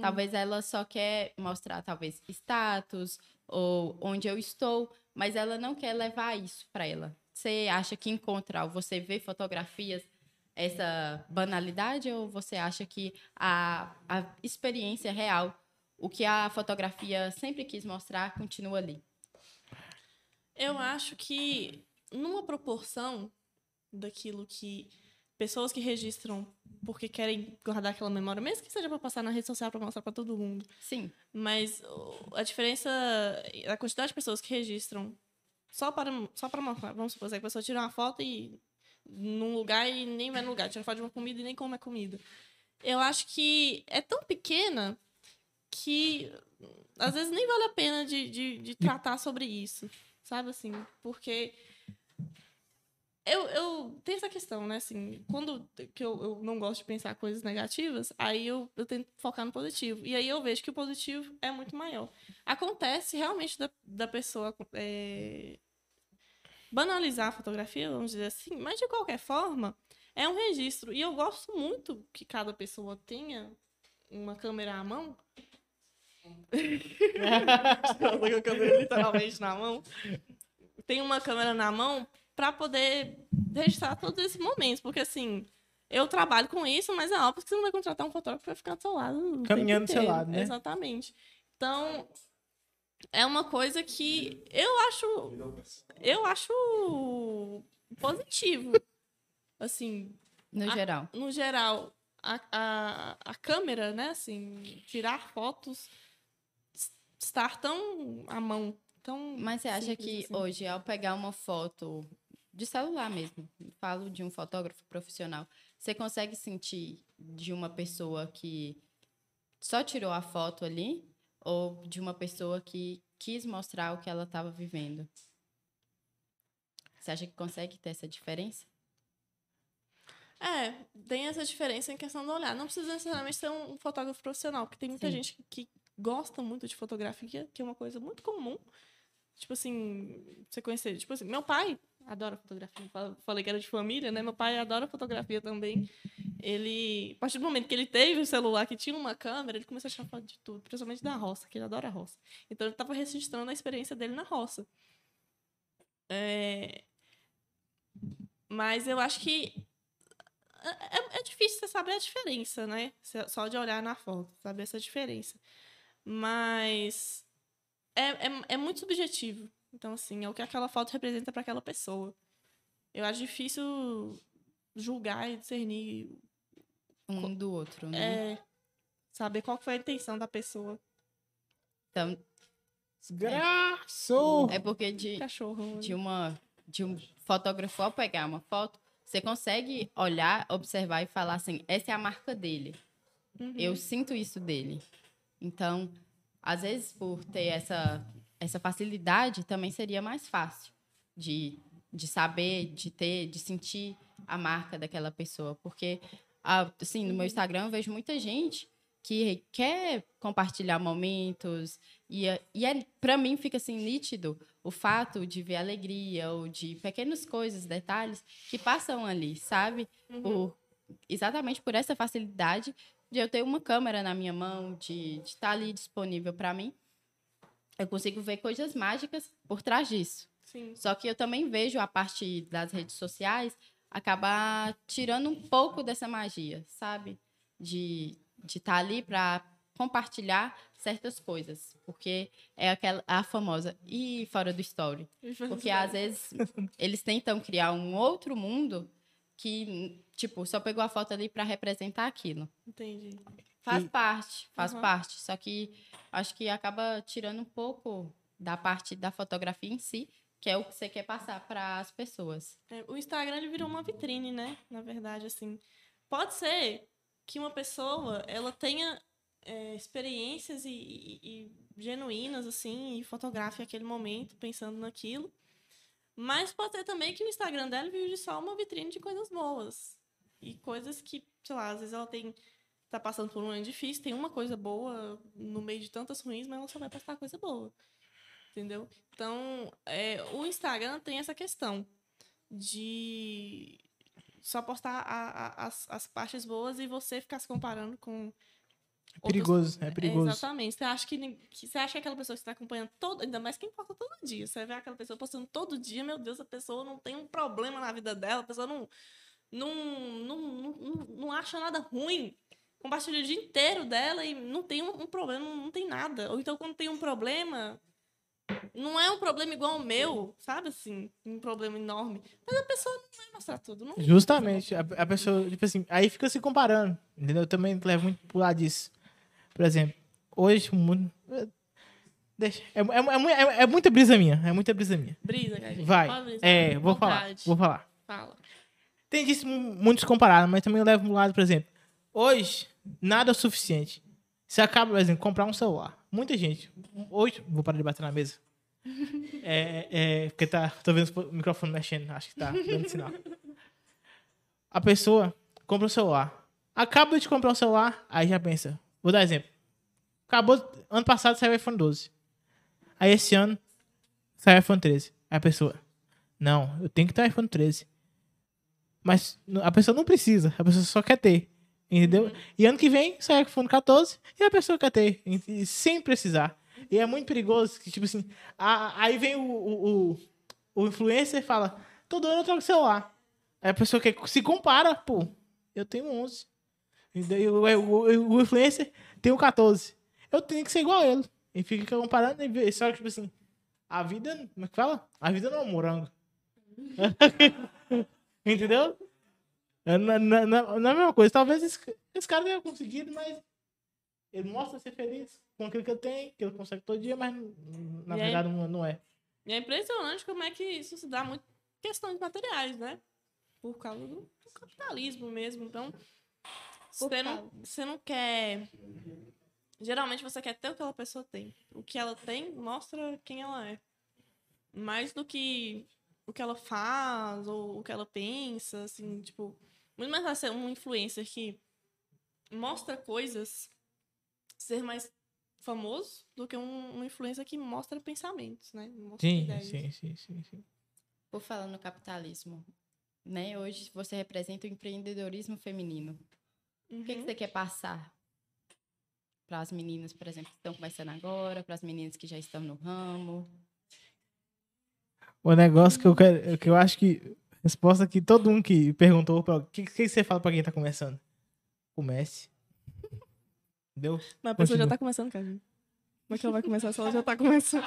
[0.01, 5.93] Talvez ela só quer mostrar, talvez, status ou onde eu estou, mas ela não quer
[5.93, 7.15] levar isso para ela.
[7.31, 10.03] Você acha que encontra, ao você ver fotografias,
[10.55, 15.57] essa banalidade ou você acha que a, a experiência real,
[15.97, 19.03] o que a fotografia sempre quis mostrar, continua ali?
[20.55, 23.31] Eu acho que numa proporção
[23.91, 24.89] daquilo que
[25.37, 26.47] pessoas que registram
[26.85, 30.01] porque querem guardar aquela memória, mesmo que seja para passar na rede social para mostrar
[30.01, 31.11] para todo mundo, Sim.
[31.31, 31.81] mas
[32.33, 32.89] a diferença,
[33.67, 35.17] a quantidade de pessoas que registram
[35.71, 38.59] só para só para mostrar, vamos supor, que a pessoa tira uma foto e
[39.05, 41.75] num lugar e nem vai no lugar, tira foto de uma comida e nem come
[41.75, 42.19] a comida.
[42.83, 44.97] Eu acho que é tão pequena
[45.71, 46.31] que
[46.99, 49.89] às vezes nem vale a pena de, de, de tratar sobre isso,
[50.23, 50.73] sabe assim?
[51.01, 51.53] Porque
[53.25, 54.75] eu, eu tenho essa questão, né?
[54.75, 59.07] Assim, quando que eu, eu não gosto de pensar coisas negativas, aí eu, eu tento
[59.17, 60.05] focar no positivo.
[60.05, 62.09] E aí eu vejo que o positivo é muito maior.
[62.45, 65.57] Acontece realmente da, da pessoa é,
[66.73, 69.77] banalizar a fotografia, vamos dizer assim, mas de qualquer forma,
[70.15, 70.91] é um registro.
[70.91, 73.51] E eu gosto muito que cada pessoa tenha
[74.09, 75.15] uma câmera à mão.
[76.23, 79.83] Com a câmera literalmente na mão.
[80.87, 83.19] Tem uma câmera na mão para poder
[83.55, 84.81] registrar todos esses momentos.
[84.81, 85.45] Porque, assim,
[85.91, 88.55] eu trabalho com isso, mas é óbvio que você não vai contratar um fotógrafo para
[88.55, 89.43] ficar do seu lado.
[89.45, 90.41] Caminhando do seu lado, né?
[90.41, 91.13] Exatamente.
[91.55, 92.07] Então,
[93.11, 95.05] é uma coisa que eu acho
[96.01, 97.63] eu acho
[97.99, 98.73] positivo.
[99.59, 100.13] Assim,
[100.51, 101.09] No Ah, geral.
[101.13, 105.89] no geral, a, a, a câmera, né, assim, tirar fotos,
[107.19, 110.33] estar tão à mão, tão Mas você acha que assim.
[110.35, 112.07] hoje, ao pegar uma foto
[112.53, 113.49] de celular mesmo,
[113.79, 115.47] falo de um fotógrafo profissional,
[115.79, 118.77] você consegue sentir de uma pessoa que
[119.59, 121.03] só tirou a foto ali
[121.45, 125.07] ou de uma pessoa que quis mostrar o que ela estava vivendo?
[126.99, 128.65] Você acha que consegue ter essa diferença?
[130.39, 130.71] É,
[131.07, 132.53] tem essa diferença em questão do olhar.
[132.55, 135.17] Não precisa necessariamente ser um fotógrafo profissional, porque tem muita Sim.
[135.17, 138.57] gente que gosta muito de fotografia, que é uma coisa muito comum.
[139.37, 140.97] Tipo assim, você conhecer.
[140.97, 142.89] Tipo assim, meu pai adora fotografia.
[142.89, 144.21] Fal- Falei que era de família, né?
[144.21, 145.89] Meu pai adora fotografia também.
[146.43, 149.65] Ele, a partir do momento que ele teve o celular que tinha uma câmera, ele
[149.65, 152.17] começou a tirar foto de tudo, principalmente da roça, que ele adora a roça.
[152.51, 154.67] Então ele estava registrando a experiência dele na roça.
[156.09, 156.83] É,
[158.49, 159.53] Mas eu acho que
[160.63, 162.93] é, é- é difícil você saber a diferença, né?
[163.27, 165.37] Só de olhar na foto, saber essa diferença.
[166.05, 167.25] Mas
[167.95, 169.51] é, é, é muito subjetivo.
[169.73, 172.15] Então, assim, é o que aquela foto representa para aquela pessoa.
[172.93, 174.19] Eu acho difícil
[174.75, 176.19] julgar e discernir,
[177.09, 178.33] Um do outro, né?
[178.33, 178.43] é,
[179.11, 180.79] saber qual foi a intenção da pessoa.
[181.91, 182.17] Então,
[183.01, 184.49] Desgraçou!
[184.49, 185.79] é porque de, Cachorro.
[185.79, 191.35] de uma de um fotógrafo ao pegar uma foto, você consegue olhar, observar e falar
[191.35, 192.73] assim, essa é a marca dele.
[193.37, 193.53] Uhum.
[193.57, 194.81] Eu sinto isso dele.
[195.41, 195.91] Então,
[196.41, 198.05] às vezes por ter essa
[198.43, 200.73] essa facilidade, também seria mais fácil
[201.15, 201.59] de,
[201.91, 203.97] de saber, de ter, de sentir
[204.27, 206.01] a marca daquela pessoa, porque
[206.43, 208.67] assim, no meu Instagram eu vejo muita gente
[209.01, 211.79] que quer compartilhar momentos
[212.09, 216.47] e, é- e é, para mim fica assim nítido o fato de ver alegria ou
[216.47, 219.87] de pequenas coisas, detalhes que passam ali, sabe?
[220.21, 220.57] Por,
[221.09, 222.73] exatamente por essa facilidade
[223.11, 226.73] de eu ter uma câmera na minha mão, de estar ali disponível para mim.
[227.77, 230.29] Eu consigo ver coisas mágicas por trás disso.
[230.45, 230.73] Sim.
[230.75, 233.57] Só que eu também vejo a parte das redes sociais
[233.93, 237.19] acabar tirando um pouco dessa magia, sabe?
[237.59, 239.41] De de estar ali para
[239.77, 245.07] compartilhar certas coisas, porque é aquela a famosa e fora do story,
[245.47, 246.29] porque às vezes
[246.77, 248.91] eles tentam criar um outro mundo
[249.37, 252.49] que tipo só pegou a foto ali para representar aquilo.
[252.67, 253.17] Entendi.
[253.61, 254.81] Faz E- parte, faz Uhum.
[254.81, 255.13] parte.
[255.21, 255.73] Só que
[256.11, 260.09] acho que acaba tirando um pouco da parte da fotografia em si,
[260.43, 262.59] que é o que você quer passar para as pessoas.
[262.69, 264.57] É, o Instagram ele virou uma vitrine, né?
[264.69, 265.57] Na verdade, assim.
[266.09, 266.85] Pode ser
[267.25, 269.01] que uma pessoa ela tenha
[269.43, 271.19] é, experiências e, e-
[271.77, 275.31] e genuínas, assim, e fotografe aquele momento pensando naquilo.
[276.15, 279.97] Mas pode ser também que o Instagram dela vive só uma vitrine de coisas boas.
[280.41, 282.35] E coisas que, sei lá, às vezes ela tem.
[282.91, 286.47] tá passando por um ano difícil, tem uma coisa boa no meio de tantas ruins,
[286.47, 287.73] mas ela só vai postar coisa boa.
[288.55, 288.87] Entendeu?
[289.13, 291.85] Então, é, o Instagram tem essa questão
[292.51, 293.79] de
[294.41, 298.31] só postar a- a- as, as partes boas e você ficar se comparando com.
[299.23, 300.29] É perigoso, é perigoso.
[300.29, 300.75] exatamente.
[300.75, 301.17] Você acha que,
[301.49, 304.19] que- você acha que aquela pessoa que está acompanhando todo, ainda mais quem posta todo
[304.23, 304.45] dia.
[304.45, 307.79] Você vê aquela pessoa postando todo dia, meu Deus, a pessoa não tem um problema
[307.79, 308.87] na vida dela, a pessoa não
[309.51, 309.73] não,
[310.25, 312.35] não, não, não, não acha nada ruim.
[312.79, 316.31] Compartilha o dia inteiro dela e não tem um, um problema, não tem nada.
[316.31, 317.79] Ou então, quando tem um problema,
[318.73, 321.09] não é um problema igual ao meu, sabe assim?
[321.25, 322.21] Um problema enorme.
[322.45, 323.85] Mas a pessoa não vai mostrar tudo.
[323.85, 324.75] Não Justamente.
[324.75, 326.97] A, a pessoa, tipo assim, aí fica se comparando.
[327.17, 327.43] Entendeu?
[327.43, 328.91] Eu também levo muito pro lado disso.
[329.53, 329.93] Por exemplo,
[330.35, 331.11] hoje o mundo.
[332.37, 334.41] Deixa, é, é, é, é, é muita brisa minha.
[334.43, 335.15] É muita brisa minha.
[335.23, 335.73] Brisa, cara.
[335.75, 335.85] gente.
[335.85, 336.07] Vai.
[336.07, 336.49] Pode brisar.
[336.49, 337.19] É, vou falar.
[337.21, 337.43] Vontade.
[337.45, 337.89] Vou falar.
[338.07, 338.35] Fala.
[339.09, 341.69] Tem disso mu- muitos comparados, mas também eu levo pro lado, por exemplo.
[342.11, 342.67] Hoje,
[342.99, 344.01] nada é o suficiente.
[344.47, 345.97] Você acaba, por exemplo, comprar um celular.
[346.13, 346.71] Muita gente.
[347.09, 348.35] Hoje, vou parar de bater na mesa.
[349.45, 353.11] É, é, porque tá, tô vendo o microfone mexendo, acho que tá dando sinal.
[354.71, 355.35] A pessoa
[355.67, 356.47] compra um celular.
[356.73, 358.79] Acaba de comprar um celular, aí já pensa.
[359.01, 359.49] Vou dar exemplo.
[360.25, 360.55] Acabou,
[360.89, 362.09] ano passado saiu o iPhone 12.
[362.97, 363.57] Aí esse ano
[364.37, 365.11] saiu o iPhone 13.
[365.29, 365.75] Aí a pessoa,
[366.39, 367.85] não, eu tenho que ter o iPhone 13.
[369.03, 371.52] Mas a pessoa não precisa, a pessoa só quer ter.
[371.91, 372.31] Entendeu?
[372.57, 375.21] E ano que vem sai o iPhone 14 e a pessoa quer ter,
[375.65, 376.57] sem precisar.
[376.89, 378.25] E é muito perigoso que, tipo assim,
[378.57, 380.17] a- aí vem o, o, o,
[380.75, 381.79] o influencer e fala:
[382.09, 383.15] todo ano eu troco celular.
[383.61, 385.27] Aí a pessoa que se compara, pô,
[385.75, 386.45] eu tenho 11.
[387.13, 388.91] E o, o- o influencer
[389.21, 389.95] tem o 14.
[390.31, 391.23] Eu tenho que ser igual a ele.
[391.53, 392.71] e fica comparando e vê.
[392.71, 393.29] Só que, tipo assim,
[393.87, 394.49] a vida.
[394.53, 395.07] Como é que fala?
[395.21, 396.09] A vida não é um morango.
[398.45, 398.97] Entendeu?
[399.85, 401.31] É, Não, não, não, não é a mesma coisa.
[401.31, 401.79] Talvez esse,
[402.13, 403.41] esse cara tenha conseguido, mas
[404.31, 407.33] ele mostra ser feliz com aquilo que ele tem, que ele consegue todo dia, mas
[408.07, 408.99] na E verdade não, não é.
[409.45, 412.99] E é impressionante como é que isso se dá muito em questões materiais, né?
[413.61, 415.65] Por causa do, do capitalismo mesmo.
[415.65, 415.91] Então,
[416.91, 418.69] você não, você não quer.
[419.81, 421.53] Geralmente você quer ter o que aquela pessoa tem.
[421.71, 423.79] O que ela tem mostra quem ela é.
[424.71, 425.85] Mais do que
[426.25, 429.55] o que ela faz ou o que ela pensa, assim, tipo.
[429.97, 431.59] Muito mais fácil ser um influencer que
[432.51, 433.71] mostra coisas
[434.57, 435.13] ser mais
[435.61, 438.87] famoso do que um, um influencer que mostra pensamentos, né?
[438.87, 439.69] Mostra Sim, ideias.
[439.69, 440.63] sim, sim, sim, sim.
[441.29, 442.65] Por falar no capitalismo,
[443.25, 443.57] né?
[443.59, 446.13] Hoje você representa o empreendedorismo feminino.
[446.13, 447.25] O que, que Uhum.
[447.25, 448.13] você quer passar
[449.47, 452.61] para as meninas, por exemplo, que estão começando agora, para as meninas que já estão
[452.61, 453.49] no ramo?
[455.43, 459.39] O negócio que eu quero, que eu acho que resposta que todo mundo que perguntou
[459.39, 461.19] o que, que você fala pra quem tá começando?
[461.95, 462.49] Comece.
[463.95, 464.19] Entendeu?
[464.41, 464.87] Mas a pessoa já Continua.
[464.89, 465.45] tá começando, cara.
[465.45, 467.85] Como é que ela vai começar se ela já tá começando?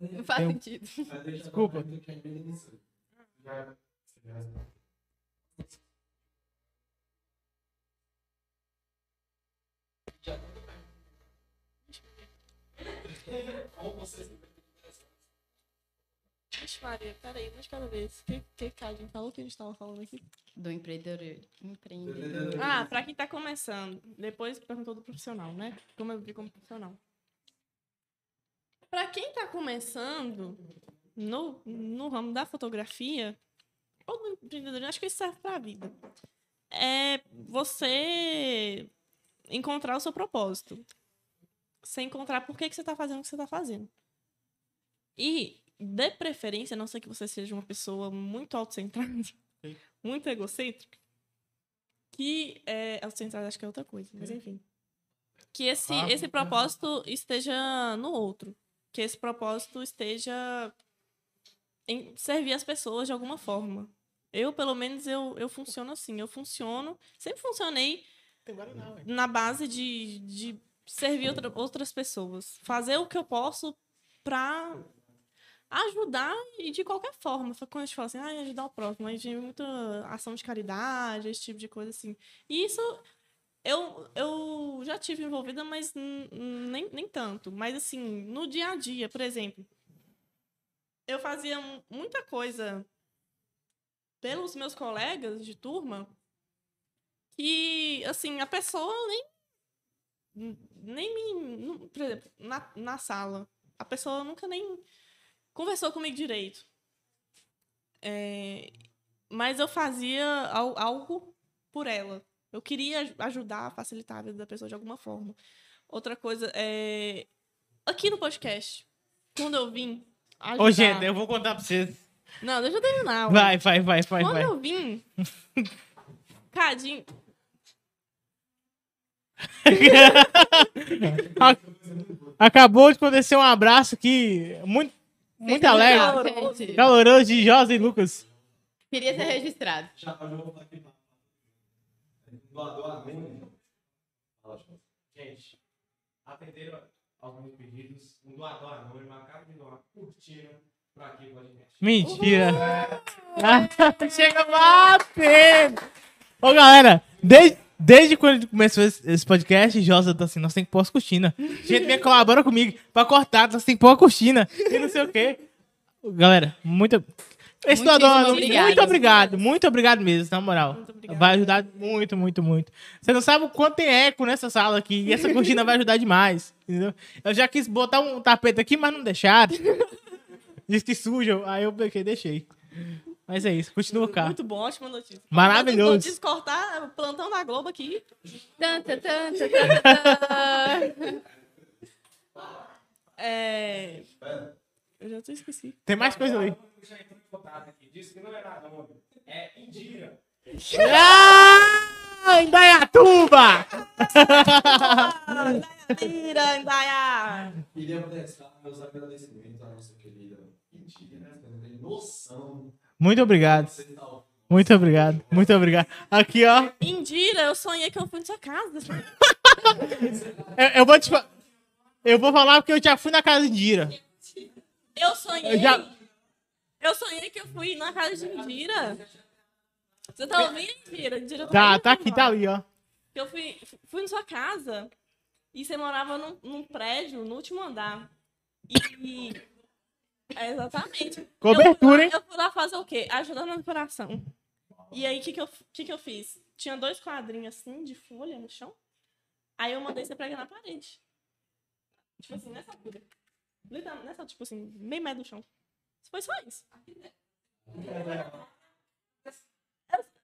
[0.00, 0.86] Não faz Eu- sentido.
[1.24, 1.84] Desculpa.
[16.60, 18.20] Vixe, Maria, peraí, de cada vez.
[18.20, 20.22] O que, que, que a gente falou que a gente tava falando aqui?
[20.56, 22.60] Do empreendedor, empreendedor.
[22.60, 24.00] Ah, pra quem tá começando.
[24.16, 25.76] Depois perguntou do profissional, né?
[25.96, 26.96] Como eu vi como profissional.
[28.90, 30.58] Pra quem tá começando
[31.14, 33.38] no, no ramo da fotografia,
[34.06, 35.92] ou do empreendedorismo, acho que isso serve pra vida.
[36.70, 38.88] É você
[39.48, 40.84] encontrar o seu propósito.
[41.82, 43.88] Você encontrar por que, que você tá fazendo o que você tá fazendo.
[45.16, 49.10] E, de preferência, a não ser que você seja uma pessoa muito autocentrada,
[50.02, 50.98] muito egocêntrica,
[52.12, 54.60] que é autocentrada acho que é outra coisa, mas enfim.
[55.52, 56.10] Que esse, Ah.
[56.10, 58.54] esse propósito esteja no outro.
[58.92, 60.72] Que esse propósito esteja
[61.88, 63.88] em servir as pessoas de alguma forma.
[64.32, 66.18] Eu, pelo menos, eu, eu funciono assim.
[66.20, 68.04] Eu funciono, sempre funcionei
[69.06, 72.58] na base de, de servir outra- outras pessoas.
[72.62, 73.76] Fazer o que eu posso
[74.24, 74.74] pra
[75.88, 77.54] ajudar e de qualquer forma.
[77.54, 79.64] Foi Quando a gente fala assim, ah, ajudar o próximo, a gente muita
[80.08, 82.16] ação de caridade, esse tipo de coisa assim.
[82.48, 82.80] E isso
[83.64, 87.52] eu, eu já tive envolvida, mas nem, nem tanto.
[87.52, 89.66] Mas assim, no dia a dia, por exemplo,
[91.06, 92.84] eu fazia mu- muita coisa
[94.20, 96.06] pelos meus colegas de turma
[97.36, 99.24] que, assim, a pessoa nem.
[100.82, 101.88] Nem me.
[101.88, 103.48] Por exemplo, na, na sala,
[103.78, 104.78] a pessoa nunca nem
[105.56, 106.64] conversou comigo direito.
[108.02, 108.70] É,
[109.30, 111.34] mas eu fazia al- algo
[111.72, 112.22] por ela.
[112.52, 115.34] Eu queria aj- ajudar, facilitar a vida da pessoa de alguma forma.
[115.88, 117.26] Outra coisa é.
[117.86, 118.86] Aqui no podcast,
[119.36, 120.04] quando eu vim.
[120.38, 120.62] Ajudar...
[120.64, 121.96] Ô, gente, eu vou contar pra vocês.
[122.42, 123.30] Não, deixa eu terminar.
[123.30, 124.44] Vai, vai, vai, vai, Quando vai.
[124.44, 125.02] eu vim.
[126.50, 127.04] Cadinho.
[132.38, 134.92] Acabou de acontecer um abraço aqui muito,
[135.38, 135.98] muito alegre.
[135.98, 136.54] Caloroso.
[136.58, 136.74] gente.
[136.74, 138.26] Caloroso de Josa e Lucas.
[138.90, 139.88] Queria ser registrado.
[139.96, 140.82] Já, vou aqui.
[142.50, 143.52] Doador João.
[145.14, 145.58] Gente,
[146.24, 146.80] atenderam
[147.20, 148.20] alguns pedidos.
[148.24, 150.50] Um doador anônimo acaba de doar uma cortina
[150.94, 151.84] para aqui o podcast.
[151.84, 152.52] Mentira.
[154.10, 155.82] Chega batendo.
[156.40, 160.80] Ô, galera, desde, desde quando começou esse, podcast, Josa tá assim, nós tem que pôr
[160.80, 161.32] as cortinas.
[161.64, 162.76] Gente, vem colabora comigo.
[162.92, 164.48] Pra cortar, nós tem que pôr a cortina.
[164.58, 165.38] E não sei o quê.
[166.04, 167.02] Galera, muito...
[167.66, 168.66] Esse anônimo, obrigada.
[168.66, 169.38] muito obrigado.
[169.38, 170.74] Muito obrigado mesmo, na moral.
[170.74, 171.14] Muito.
[171.18, 172.72] Vai ajudar muito, muito, muito.
[173.00, 175.02] Você não sabe o quanto tem eco nessa sala aqui.
[175.02, 176.54] E essa cortina vai ajudar demais.
[176.68, 176.94] Entendeu?
[177.24, 179.56] Eu já quis botar um tapete aqui, mas não deixaram.
[180.68, 181.42] Diz que suja.
[181.46, 182.46] Aí eu peguei, deixei.
[183.26, 184.26] Mas é isso, continua cá.
[184.26, 185.20] Muito bom, ótima notícia.
[185.28, 185.94] Maravilhoso.
[185.94, 188.02] Notícia cortar o plantão da Globo aqui.
[188.58, 191.22] Tan, tan, tan, tan, tan, tan.
[193.16, 194.02] É.
[195.00, 195.74] Eu já tô esqueci.
[195.84, 196.54] Tem mais coisa ali.
[196.82, 197.90] Já entrou em contato aqui.
[197.92, 198.88] Disse que não é nada, não.
[199.26, 200.20] É Indira.
[200.88, 203.66] Ah, Indaiatuba!
[205.96, 207.52] Tira, Indaiá!
[207.74, 210.38] Queria prestar meus agradecimentos à nossa querida
[210.72, 211.38] Indira, né?
[211.40, 212.72] Você não tem noção.
[212.98, 213.66] Muito obrigado.
[213.68, 214.06] Tá
[214.48, 215.24] Muito obrigado.
[215.30, 215.86] Muito obrigado.
[216.10, 216.70] Aqui, ó.
[216.80, 218.78] Indira, eu sonhei que eu fui na sua casa.
[220.56, 221.28] Eu, eu vou te falar.
[222.04, 223.90] Eu vou falar porque eu já fui na casa de Indira.
[224.94, 225.54] Eu sonhei.
[225.54, 225.90] Eu já-
[226.80, 228.96] Eu sonhei que eu fui na casa de Indira.
[230.14, 231.18] Você tá ouvindo, Indira?
[231.18, 232.60] Indira Tá, aí, tá aqui, tá ali, ó.
[233.14, 233.56] Eu fui,
[233.86, 234.88] fui na sua casa
[235.54, 238.10] e você morava num, num prédio no último andar.
[238.68, 239.32] E.
[240.34, 241.24] É, exatamente.
[241.38, 242.10] Cobertura, hein?
[242.12, 243.06] Eu lá, eu fui lá fazer o quê?
[243.10, 244.08] Ajudando na decoração.
[244.92, 246.40] E aí, o que, que, eu, que, que eu fiz?
[246.56, 248.74] Tinha dois quadrinhos assim de folha no chão.
[249.58, 251.00] Aí eu mandei você pregar na parede.
[252.20, 253.02] Tipo assim, nessa altura.
[254.04, 255.44] Nessa, tipo assim, bem médio do chão.
[256.10, 256.64] Foi só isso.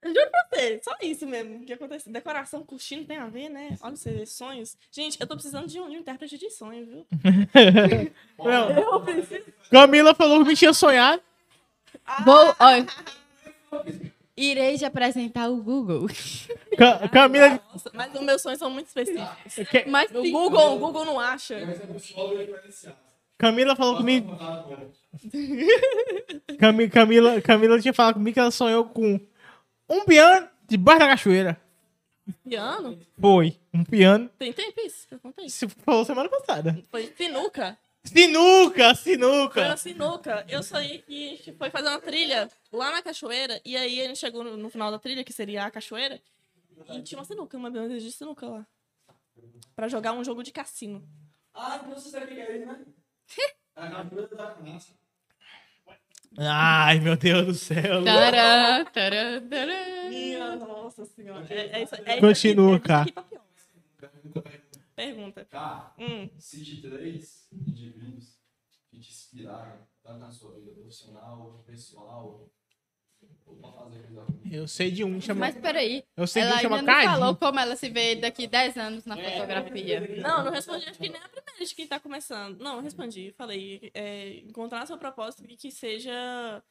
[0.03, 2.13] Eu juro pra você, só isso mesmo que aconteceu.
[2.13, 3.77] Decoração com Chino tem a ver, né?
[3.81, 4.77] Olha você, sonhos.
[4.91, 7.07] Gente, eu tô precisando de um, de um intérprete de sonho, viu?
[8.39, 9.45] Não, Eu preciso.
[9.71, 11.23] Camila falou que me tinha sonhado.
[12.25, 12.87] Vou, olha,
[14.37, 16.09] irei te apresentar o Google.
[16.77, 17.61] Ca- Camila.
[17.73, 19.69] Nossa, mas os meus sonhos são muito específicos.
[19.71, 21.61] que- Mas O Google, o Google não acha.
[23.39, 24.37] Camila falou comigo.
[26.59, 29.21] Cami- Camila, Camila tinha falado comigo que ela sonhou com
[29.89, 31.61] um piano debaixo da cachoeira.
[32.45, 32.99] Piano?
[33.21, 33.59] Foi.
[33.75, 34.29] Um piano.
[34.39, 35.49] Tem tempo isso que eu contei?
[35.49, 36.81] Se falou semana passada.
[36.91, 37.77] Foi sinuca.
[38.05, 39.61] Sinuca, Foi sinuca.
[39.65, 40.45] uma sinuca.
[40.49, 43.61] Eu sonhei que a gente foi fazer uma trilha lá na cachoeira.
[43.65, 46.21] E aí a gente chegou no, no final da trilha, que seria a cachoeira.
[46.91, 48.67] E tinha uma sinuca, uma mesa de sinuca lá.
[49.77, 51.07] Pra jogar um jogo de cassino.
[51.55, 52.85] Ah, então você sabe o que é isso, né?
[53.77, 54.95] A captura da canastra.
[56.39, 58.05] Ai, meu Deus do céu.
[58.05, 60.09] Tará, tará, tará.
[60.09, 61.47] Minha nossa senhora.
[61.51, 63.07] É, é isso, é Continua, cara.
[64.95, 65.45] Pergunta.
[65.45, 66.29] Cá, Hum.
[66.39, 68.39] cite três indivíduos
[68.91, 72.49] que te inspiraram, tanto na sua vida profissional, pessoal,
[74.51, 75.41] Eu sei de um, chama.
[75.41, 78.17] Mas peraí, Eu sei de ela um, chama ainda não falou como ela se vê
[78.17, 80.01] daqui 10 anos na fotografia.
[80.21, 82.61] Não, não respondi, acho que nem a primeira de quem tá começando.
[82.61, 83.33] Não, respondi.
[83.33, 86.63] Falei, é, encontrar seu propósito e que seja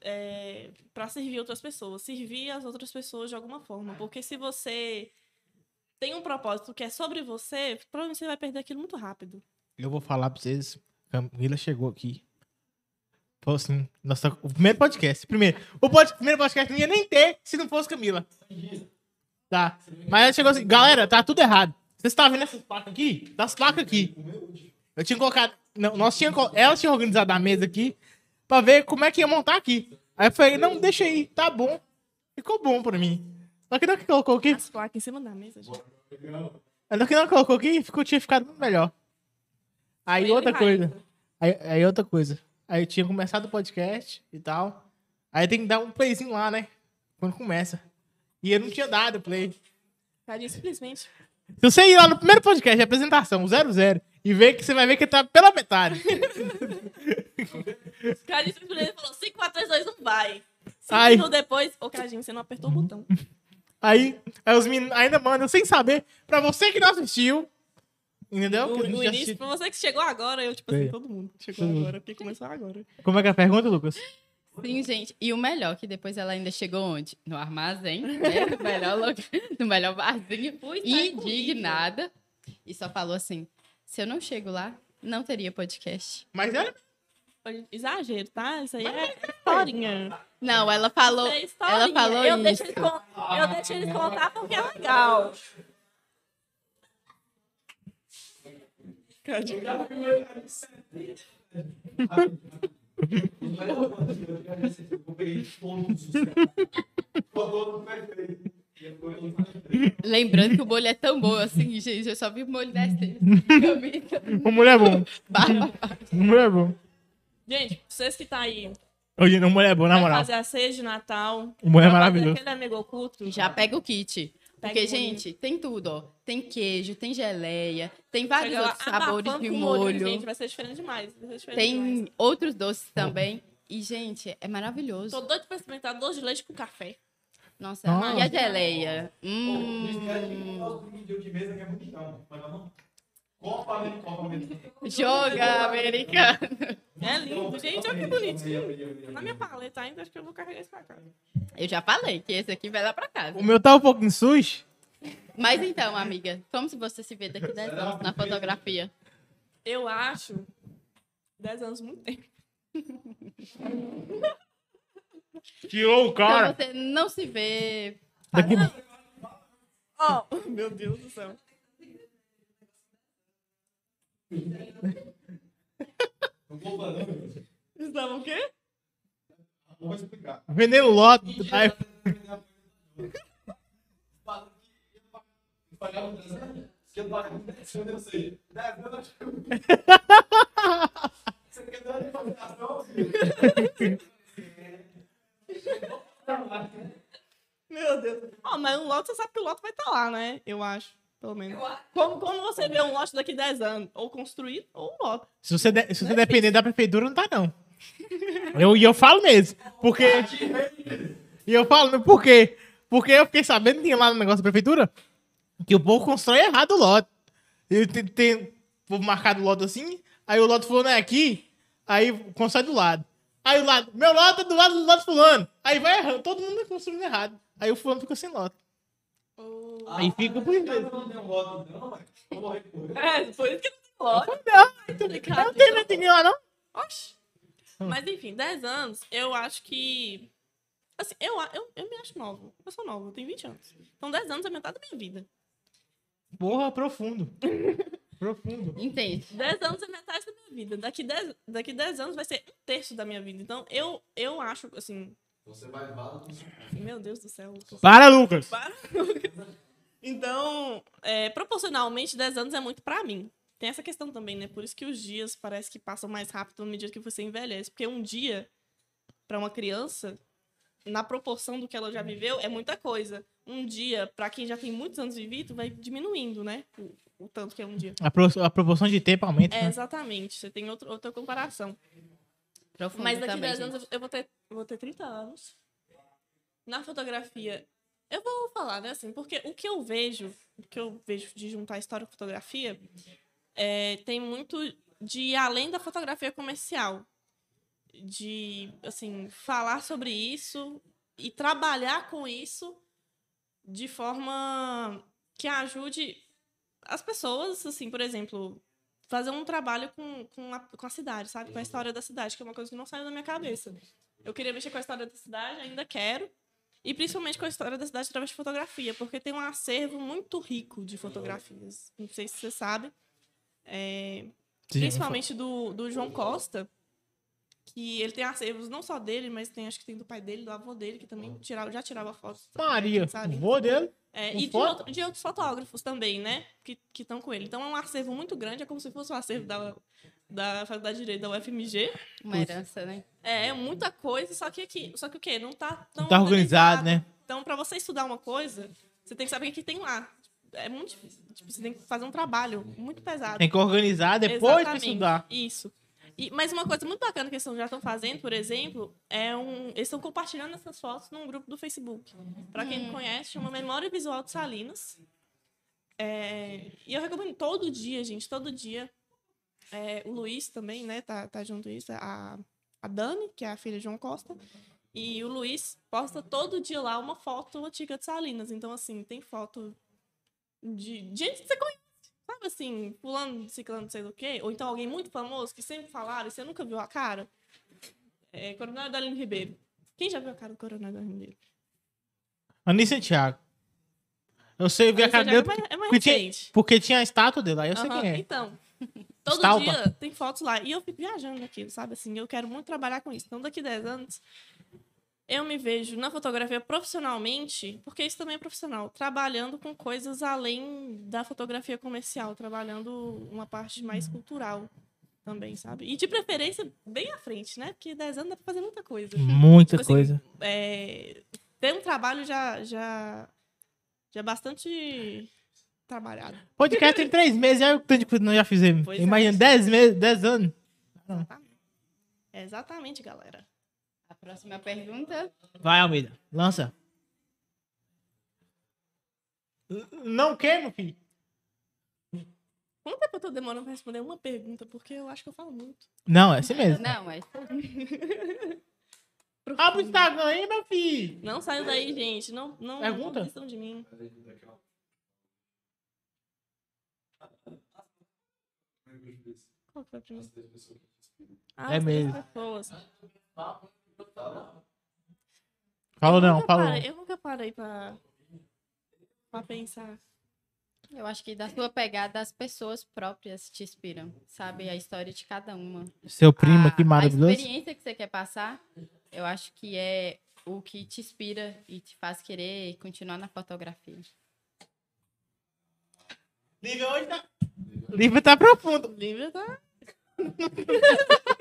[0.00, 2.02] é, para servir outras pessoas.
[2.02, 3.94] Servir as outras pessoas de alguma forma.
[3.94, 5.12] Porque se você
[6.00, 9.40] tem um propósito que é sobre você, provavelmente você vai perder aquilo muito rápido.
[9.76, 10.78] Eu vou falar pra vocês.
[11.10, 12.27] Camila chegou aqui.
[13.46, 15.26] Assim, nossa, o primeiro podcast.
[15.26, 15.58] Primeiro.
[15.80, 18.26] O pod- primeiro podcast não ia nem ter se não fosse Camila.
[19.48, 19.78] Tá.
[20.08, 21.74] Mas ela chegou assim, galera, tá tudo errado.
[21.96, 23.32] Vocês estão vendo essas placas aqui?
[23.36, 24.14] Das placas aqui.
[24.94, 25.52] Eu tinha colocado.
[25.76, 27.96] Não, nós tinha, ela tinha organizado a mesa aqui
[28.46, 29.98] pra ver como é que ia montar aqui.
[30.16, 31.80] Aí eu falei, não, deixa aí, tá bom.
[32.34, 33.24] Ficou bom pra mim.
[33.68, 34.50] Só que não que colocou aqui.
[34.52, 35.80] As placas em cima da mesa, gente.
[36.90, 38.92] Ainda que não colocou aqui, ficou, tinha ficado muito melhor.
[40.04, 40.92] Aí outra coisa.
[41.40, 42.38] Aí, aí outra coisa.
[42.68, 44.84] Aí eu tinha começado o podcast e tal.
[45.32, 46.68] Aí tem que dar um playzinho lá, né?
[47.18, 47.82] Quando começa.
[48.42, 49.58] E eu não tinha dado play.
[50.26, 51.00] Tadinho, simplesmente.
[51.00, 54.86] Se você ir lá no primeiro podcast de apresentação, 00, e ver que você vai
[54.86, 56.02] ver que tá pela metade.
[58.26, 60.34] Cadinho simplesmente falou: 5, 4, 3, 2, 1, vai.
[60.34, 60.44] Cinco
[60.90, 61.10] Ai.
[61.12, 63.06] minutos depois, ô Cadinho, você não apertou o botão.
[63.80, 66.04] Aí, aí os meninos ainda mandam sem saber.
[66.26, 67.48] Pra você que não assistiu.
[68.30, 68.68] Entendeu?
[68.68, 71.58] No já início, assisti- pra você que chegou agora, eu, tipo assim, todo mundo chegou
[71.64, 71.80] Todo mundo.
[71.82, 72.84] agora, porque começou agora.
[73.02, 73.96] Como é que é a pergunta, Lucas?
[74.62, 75.16] Sim, gente.
[75.20, 77.16] E o melhor, que depois ela ainda chegou onde?
[77.24, 78.18] No armazém, né?
[78.58, 79.14] No melhor, lugar,
[79.58, 80.58] no melhor barzinho.
[80.58, 82.10] Com Indignada.
[82.66, 83.46] E só falou assim,
[83.86, 86.26] se eu não chego lá, não teria podcast.
[86.32, 86.74] Mas é.
[87.72, 88.62] Exagero, tá?
[88.62, 90.18] Isso aí é historinha.
[90.40, 92.42] Não, ela falou, é ela falou eu isso.
[92.44, 95.32] Deixo eles eu deixo eles contar porque é legal.
[95.32, 95.64] Cadinho.
[98.44, 99.17] Eu peguei todos os caras.
[99.17, 99.17] Ficou todo perfeito.
[99.17, 101.24] E eu fui todo perfeito.
[110.04, 112.08] Lembrando que o molho é tão bom assim, gente.
[112.08, 113.18] Eu só vi o molho descendo.
[114.44, 115.04] O mulher é bom.
[115.28, 115.72] Barba.
[116.12, 116.74] O mulher é bom.
[117.46, 118.70] Gente, vocês que tá aí,
[119.20, 120.18] Hoje não, mulher é bom, na moral.
[120.18, 121.52] fazer a ceia de Natal.
[121.60, 122.34] O mulher é maravilhoso.
[122.34, 123.28] Aquele amigo oculto.
[123.32, 124.32] Já pega o kit.
[124.60, 126.04] Porque, gente, tem tudo, ó.
[126.24, 130.06] Tem queijo, tem geleia, tem vários lá, outros sabores de molho.
[130.06, 131.14] Gente, vai ser diferente demais.
[131.14, 131.98] Vai ser diferente demais.
[132.00, 133.42] Tem outros doces também.
[133.68, 135.10] E, gente, é maravilhoso.
[135.10, 136.96] Tô doido pra experimentar doce de leite com café.
[137.58, 139.12] Nossa, e a geleia?
[139.20, 139.98] Eles Hum,
[143.40, 144.02] Copa americana.
[144.02, 144.60] Copa americana.
[144.90, 146.38] joga americano.
[147.00, 147.88] É lindo, gente.
[147.88, 149.12] Olha que bonitinho.
[149.12, 150.96] Na minha paleta ainda, acho que eu vou carregar isso pra cá.
[151.56, 153.38] Eu já falei que esse aqui vai lá pra casa.
[153.38, 154.64] O meu tá um pouquinho sujo.
[155.36, 158.90] Mas então, amiga, como se você se vê daqui 10 anos na fotografia?
[159.64, 160.44] Eu acho
[161.38, 162.24] 10 anos muito tempo.
[165.68, 166.52] Tirou o Então cara.
[166.52, 167.96] você não se vê.
[168.32, 168.54] Daqui...
[170.00, 171.28] Oh, meu Deus do céu.
[171.28, 172.56] Não vou falar, não.
[172.58, 174.17] Vocês
[177.78, 178.52] estavam o quê?
[179.80, 180.42] Vou explicar.
[180.48, 181.36] Vendendo lote.
[181.52, 181.72] Aí,
[185.78, 186.66] Pagava 10 anos?
[186.92, 188.40] Que eu pagava 10 anos, eu sei.
[188.50, 189.32] 10 anos, eu
[191.50, 192.86] Você quer dar uma informação?
[197.70, 198.34] Meu Deus.
[198.42, 200.40] Ó, mas um lote, você sabe que o lote vai estar lá, né?
[200.44, 201.58] Eu acho, pelo menos.
[201.92, 203.88] Como, como você vê um lote daqui 10 anos?
[203.94, 205.26] Ou construído, ou um lote.
[205.42, 207.52] se você, de- se você depender da prefeitura, não tá, não.
[208.58, 209.58] Eu, e eu falo mesmo.
[209.80, 210.04] Porque.
[211.46, 212.56] E eu falo, por quê?
[212.90, 214.90] Porque eu fiquei sabendo, tinha lá no negócio da prefeitura,
[215.66, 217.08] que o povo constrói errado o lote.
[217.70, 218.52] E tem, tem o
[218.88, 221.50] povo marcado o lote assim, aí o lote fulano é aqui,
[221.86, 223.04] aí constrói do lado.
[223.44, 225.48] Aí o lado, meu lote é do lado do lote fulano.
[225.64, 227.38] Aí vai errando, todo mundo construindo errado.
[227.60, 228.56] Aí o fulano fica sem lote.
[229.88, 230.70] Aí fica por isso.
[230.70, 232.98] Eu não tenho voto, não, mas vou morrer por ele.
[232.98, 234.30] É, por isso que não tem lote.
[234.46, 236.34] Não, não tem netinho lá, não?
[236.74, 237.16] Oxi.
[237.78, 240.30] Mas enfim, 10 anos, eu acho que.
[240.98, 242.52] Assim, eu, eu, eu me acho nova.
[242.64, 243.74] Eu sou nova, eu tenho 20 anos.
[243.96, 245.26] Então 10 anos é metade da minha vida.
[246.36, 247.32] Porra, profundo.
[248.18, 248.74] profundo.
[248.76, 249.26] Entende?
[249.32, 250.76] 10 anos é metade da minha vida.
[250.76, 253.40] Daqui 10, daqui 10 anos vai ser um terço da minha vida.
[253.40, 255.16] Então eu, eu acho, assim.
[255.48, 255.88] Você vai
[256.74, 257.50] Meu Deus do céu.
[257.52, 257.80] Lucas.
[257.80, 258.48] Para, Lucas.
[258.48, 259.32] Para, Lucas.
[260.02, 263.30] Então, é, proporcionalmente, 10 anos é muito pra mim.
[263.58, 264.46] Tem essa questão também, né?
[264.46, 267.70] Por isso que os dias parece que passam mais rápido à medida que você envelhece.
[267.70, 268.48] Porque um dia,
[269.26, 270.18] pra uma criança,
[270.84, 273.24] na proporção do que ela já viveu, é muita coisa.
[273.46, 276.64] Um dia, pra quem já tem muitos anos vivido, vai diminuindo, né?
[276.78, 277.94] O, o tanto que é um dia.
[278.00, 279.56] A, pro- a proporção de tempo aumenta.
[279.56, 279.68] É, né?
[279.68, 280.34] exatamente.
[280.34, 281.76] Você tem outro, outra comparação.
[282.78, 283.68] Profundo Mas daqui a também, 10 gente.
[283.70, 285.58] anos eu- eu vou ter, eu vou ter 30 anos.
[286.64, 287.68] Na fotografia,
[288.08, 291.50] eu vou falar, né, assim, porque o que eu vejo, o que eu vejo de
[291.50, 292.80] juntar história com fotografia,
[293.54, 294.56] é, tem muito
[295.00, 297.04] de ir além da fotografia comercial.
[297.92, 300.80] De, assim, falar sobre isso
[301.16, 302.80] e trabalhar com isso
[303.64, 305.02] de forma
[305.34, 306.22] que ajude
[306.82, 308.62] as pessoas, assim, por exemplo,
[309.08, 311.50] fazer um trabalho com, com, a, com a cidade, sabe?
[311.50, 313.74] Com a história da cidade, que é uma coisa que não saiu da minha cabeça.
[314.24, 316.30] Eu queria mexer com a história da cidade, ainda quero.
[316.84, 320.38] E principalmente com a história da cidade através de fotografia, porque tem um acervo muito
[320.38, 321.92] rico de fotografias.
[321.98, 322.92] Não sei se você sabe.
[323.64, 324.26] É,
[324.68, 326.70] principalmente do, do João Costa,
[327.72, 330.44] que ele tem acervos não só dele, mas tem acho que tem do pai dele,
[330.44, 332.48] do avô dele, que também tirava, já tirava fotos.
[332.56, 333.36] Maria, sabe?
[333.36, 333.90] o vô dele.
[334.12, 336.44] É, e de, outro- de outros fotógrafos também, né?
[336.64, 337.44] Que estão com ele.
[337.44, 339.74] Então é um acervo muito grande, é como se fosse um acervo da,
[340.28, 341.92] da Faculdade de Direito da UFMG.
[342.24, 343.04] Uma herança, né?
[343.22, 344.92] É, é muita coisa, só que aqui.
[344.96, 345.38] Só que o quê?
[345.38, 346.02] Não tá tão.
[346.04, 347.04] Não tá organizado, né?
[347.24, 348.70] Então, pra você estudar uma coisa,
[349.04, 350.10] você tem que saber o que tem lá.
[350.54, 351.22] É muito difícil.
[351.34, 353.36] Tipo, você tem que fazer um trabalho muito pesado.
[353.38, 355.26] Tem que organizar depois pra Exatamente, estudar.
[355.28, 355.70] Isso.
[356.18, 359.68] E, mas uma coisa muito bacana que eles já estão fazendo, por exemplo, é um.
[359.68, 362.12] Eles estão compartilhando essas fotos num grupo do Facebook.
[362.52, 364.98] Para quem não conhece, chama Memória Visual de Salinas.
[365.96, 368.90] É, e eu recomendo todo dia, gente, todo dia.
[369.70, 371.92] É, o Luiz também, né, tá, tá junto isso.
[371.92, 372.36] A,
[372.82, 374.36] a Dani, que é a filha de João Costa.
[374.92, 378.50] E o Luiz posta todo dia lá uma foto antiga de Salinas.
[378.50, 379.72] Então, assim, tem foto
[380.60, 381.87] de de gente que você conhece.
[382.30, 384.38] Sabe assim, fulano, ciclano, não sei do quê?
[384.42, 387.26] Ou então alguém muito famoso que sempre falaram e você nunca viu a cara?
[388.30, 389.56] É, Coronel Dalino Ribeiro.
[389.96, 391.36] Quem já viu a cara do Coronel Dalino Ribeiro?
[392.66, 393.38] Anísio Thiago.
[394.58, 396.98] Eu sei, eu vi a cara dele é mais- é mais porque, tinha, porque tinha
[396.98, 398.16] a estátua dele lá, eu sei Aham, quem é.
[398.18, 398.58] Então,
[399.24, 399.64] todo Stalpa.
[399.64, 400.60] dia tem fotos lá.
[400.60, 401.94] E eu fico viajando naquilo, sabe?
[401.94, 403.24] Assim, eu quero muito trabalhar com isso.
[403.26, 404.20] Então, daqui a 10 anos,
[405.28, 410.98] eu me vejo na fotografia profissionalmente, porque isso também é profissional, trabalhando com coisas além
[411.02, 414.68] da fotografia comercial, trabalhando uma parte mais cultural
[415.22, 415.84] também, sabe?
[415.84, 417.74] E de preferência, bem à frente, né?
[417.74, 419.18] Porque 10 anos dá pra fazer muita coisa.
[419.18, 420.22] Muita Tipo assim, coisa.
[420.40, 421.22] É,
[421.60, 423.28] ter um trabalho já, já,
[424.10, 425.28] já é bastante
[425.86, 426.38] trabalhado.
[426.56, 428.84] Podcast tem três meses, olha o tanto de coisa que nós já fizemos.
[428.86, 429.02] Pois é.
[429.02, 430.50] Imagina, dez meses, dez anos.
[432.32, 433.46] Exatamente, galera.
[434.28, 435.32] Próxima pergunta.
[435.58, 436.70] Vai, Almeida, lança.
[440.04, 440.94] Não quer, meu filho?
[442.82, 444.66] Quanto tempo eu tô demorando pra responder uma pergunta?
[444.66, 445.88] Porque eu acho que eu falo muito.
[446.06, 446.84] Não, é assim mesmo.
[446.84, 447.24] Não, mas
[449.56, 451.20] Abre o Instagram aí, meu filho.
[451.24, 452.30] Não saiu daí, gente.
[452.30, 453.32] Não, não, Pergunta?
[453.34, 453.86] não de mim.
[459.72, 460.30] Qual foi a primeira?
[461.56, 462.12] Ah, É mesmo.
[462.12, 462.70] pessoas.
[465.98, 466.66] Falou Eu não, falou.
[466.66, 467.96] parei- Eu nunca parei pra,
[469.30, 469.98] pra pensar.
[470.90, 474.70] Eu acho que da sua pegada, as pessoas próprias te inspiram, sabe?
[474.70, 475.84] A história de cada uma.
[476.06, 477.26] Seu primo, a, que maravilhoso.
[477.28, 478.58] A experiência que você quer passar,
[479.12, 483.98] eu acho que é o que te inspira e te faz querer continuar na fotografia.
[486.62, 487.24] Lívia hoje tá...
[487.90, 488.94] Lívia tá profundo.
[488.96, 489.60] Lívia tá.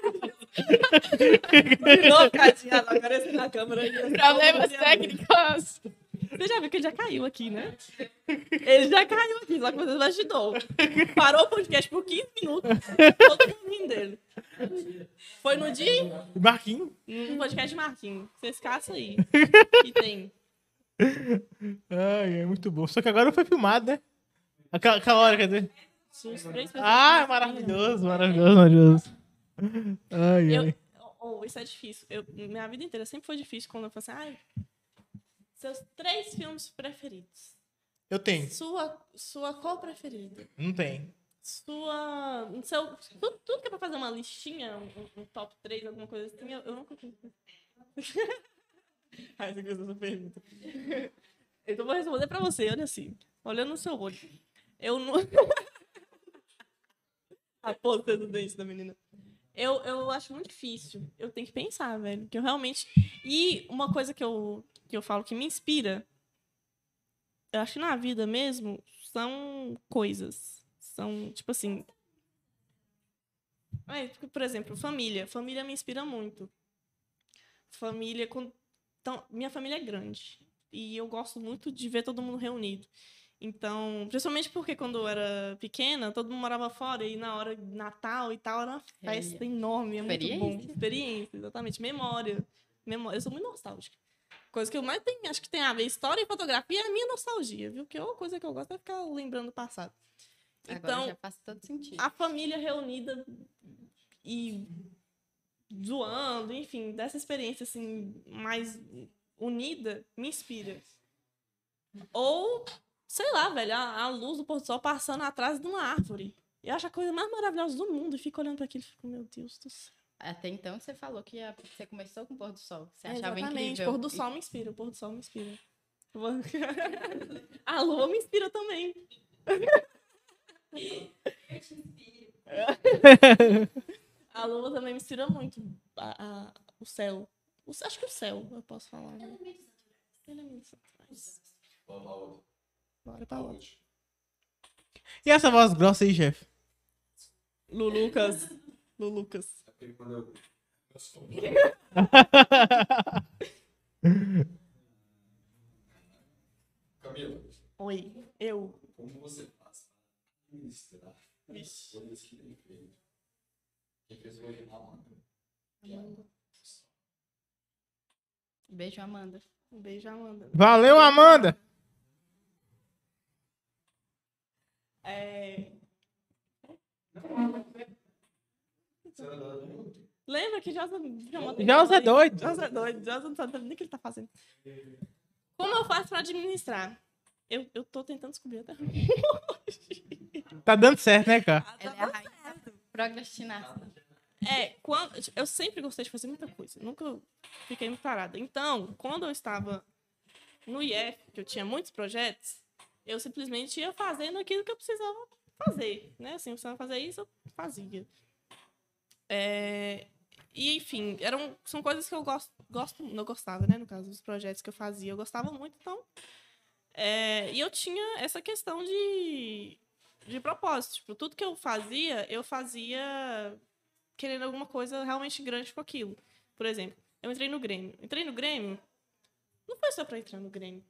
[2.09, 3.81] Não aparece na câmera.
[3.91, 5.81] Problemas técnicos.
[6.29, 7.73] Você já viu que ele já caiu aqui, né?
[8.27, 10.53] Ele já caiu aqui, só que você ajudou.
[11.15, 12.69] Parou o podcast por 15 minutos.
[13.17, 14.19] Todo mundo rindo dele.
[15.41, 16.89] Foi no dia, Marquinhos.
[17.07, 18.27] no podcast de Marquinhos.
[18.39, 19.15] Vocês caçam aí.
[19.83, 20.31] Que tem.
[21.89, 22.87] Ai, é muito bom.
[22.87, 23.99] Só que agora foi filmado, né?
[24.71, 25.69] Aquela, aquela hora, quer dizer.
[26.83, 29.17] Ah, maravilhoso, maravilhoso, maravilhoso.
[30.11, 30.75] Ai, Eu, ai.
[31.19, 32.05] oh, isso é difícil.
[32.09, 34.39] Eu, minha vida inteira sempre foi difícil quando eu falo assim, ai,
[35.53, 37.55] seus três filmes preferidos.
[38.09, 38.49] Eu tenho.
[38.49, 40.47] Sua, sua cor preferida.
[40.55, 41.13] Não tem.
[41.41, 42.49] Sua.
[42.63, 46.27] Seu, tudo, tudo que é pra fazer uma listinha, um, um top 3, alguma coisa
[46.27, 47.13] assim, eu, eu nunca fiz.
[49.39, 50.41] Ai, essa coisa pergunta.
[51.65, 53.17] Então vou responder pra você, olha assim.
[53.43, 54.17] Olhando no seu olho.
[54.79, 55.13] Eu não.
[57.63, 58.95] A pose do dente da menina.
[59.57, 61.11] Eu, eu acho muito difícil.
[61.17, 62.27] Eu tenho que pensar, velho.
[62.27, 62.87] Que eu realmente.
[63.25, 66.07] E uma coisa que eu, que eu falo que me inspira,
[67.51, 68.81] eu acho que na vida mesmo,
[69.11, 70.63] são coisas.
[70.79, 71.83] São, tipo assim.
[73.87, 75.25] É, por exemplo, família.
[75.25, 76.47] Família me inspira muito.
[77.71, 78.29] Família.
[79.01, 80.39] Então, minha família é grande.
[80.71, 82.87] E eu gosto muito de ver todo mundo reunido.
[83.39, 87.63] Então, principalmente porque quando eu era pequena, todo mundo morava fora e na hora de
[87.63, 90.33] Natal e tal, era uma festa enorme, é muito bom.
[90.49, 90.71] Experiência.
[90.71, 91.81] Experiência, exatamente.
[91.81, 92.43] Memória.
[92.85, 93.17] Memória.
[93.17, 93.95] Eu sou muito nostálgica.
[94.51, 96.91] Coisa que eu mais tenho, acho que tem a ver história e fotografia é a
[96.91, 97.85] minha nostalgia, viu?
[97.85, 99.93] Que é uma coisa que eu gosto é ficar lembrando do passado.
[100.67, 101.99] Agora Então, já faz todo sentido.
[102.01, 103.23] a família reunida
[104.25, 104.65] e
[105.85, 108.81] zoando, enfim, dessa experiência assim mais
[109.37, 110.81] unida me inspira.
[112.11, 112.65] Ou,
[113.07, 116.35] sei lá, velho, a, a luz do pôr do sol passando atrás de uma árvore.
[116.63, 119.07] Eu acho a coisa mais maravilhosa do mundo e fico olhando para aquilo e fico,
[119.07, 119.93] meu Deus do céu.
[120.19, 122.89] Até então você falou que ia- você começou com o pôr do sol.
[122.95, 123.89] Você É, achava exatamente, incrível.
[123.89, 125.57] o pôr do sol me inspira, o pôr do sol me inspira.
[126.13, 126.21] Eu
[127.65, 128.93] a lua me inspira também.
[134.33, 135.61] A lua também me inspira muito.
[135.95, 137.29] A, a- o céu.
[137.65, 139.11] O- acho que o céu, eu posso falar.
[139.17, 139.37] Né?
[140.27, 141.41] Elementos naturais.
[141.87, 142.43] Vamos pra outra.
[143.07, 143.37] Bora pra.
[143.37, 143.79] Saúde.
[145.25, 146.45] E essa voz grossa aí, chefe?
[147.69, 148.49] Lulucas.
[148.99, 149.63] Lulucas.
[149.65, 150.33] É porque quando eu.
[150.93, 151.27] Eu sou.
[157.01, 157.41] Camila,
[157.79, 158.79] Oi, eu.
[158.95, 161.13] como você faz para administrar
[161.49, 162.95] as coisas que tem feito?
[164.07, 165.17] Quem fez foi a Amanda.
[168.69, 169.41] Beijo, Amanda.
[169.71, 170.49] Um beijo, Amanda.
[170.53, 171.57] Valeu, Amanda!
[175.07, 175.71] É.
[180.27, 180.99] Lembra que Josa
[181.65, 182.41] Josa é doido.
[182.41, 183.05] Josa é doido.
[183.05, 184.29] Josa não sabe nem o que ele tá fazendo.
[185.55, 187.01] Como eu faço pra administrar?
[187.49, 189.07] Eu, eu tô tentando descobrir até hoje.
[190.65, 191.65] Tá dando certo, né, cara?
[191.79, 192.31] Ela é a rainha.
[194.45, 196.79] É, quando, eu sempre gostei de fazer muita coisa.
[196.81, 197.19] Nunca
[197.67, 198.37] fiquei muito parada.
[198.37, 199.83] Então, quando eu estava
[200.65, 202.61] no IF, que eu tinha muitos projetos,
[203.07, 205.27] eu simplesmente ia fazendo aquilo que eu precisava
[205.57, 206.13] fazer.
[206.19, 206.33] Né?
[206.35, 208.05] Assim, eu precisava fazer isso, eu fazia.
[209.29, 210.07] É,
[210.53, 213.77] e, enfim, eram, são coisas que eu gosto, gosto, não gostava, né?
[213.77, 216.03] No caso, dos projetos que eu fazia, eu gostava muito, então.
[216.93, 219.77] é, e eu tinha essa questão de,
[220.27, 220.95] de propósito.
[220.95, 223.59] Tipo, tudo que eu fazia, eu fazia
[224.17, 226.17] querendo alguma coisa realmente grande com aquilo.
[226.57, 227.95] Por exemplo, eu entrei no Grêmio.
[228.01, 228.79] Entrei no Grêmio,
[229.67, 230.83] não foi só pra entrar no Grêmio.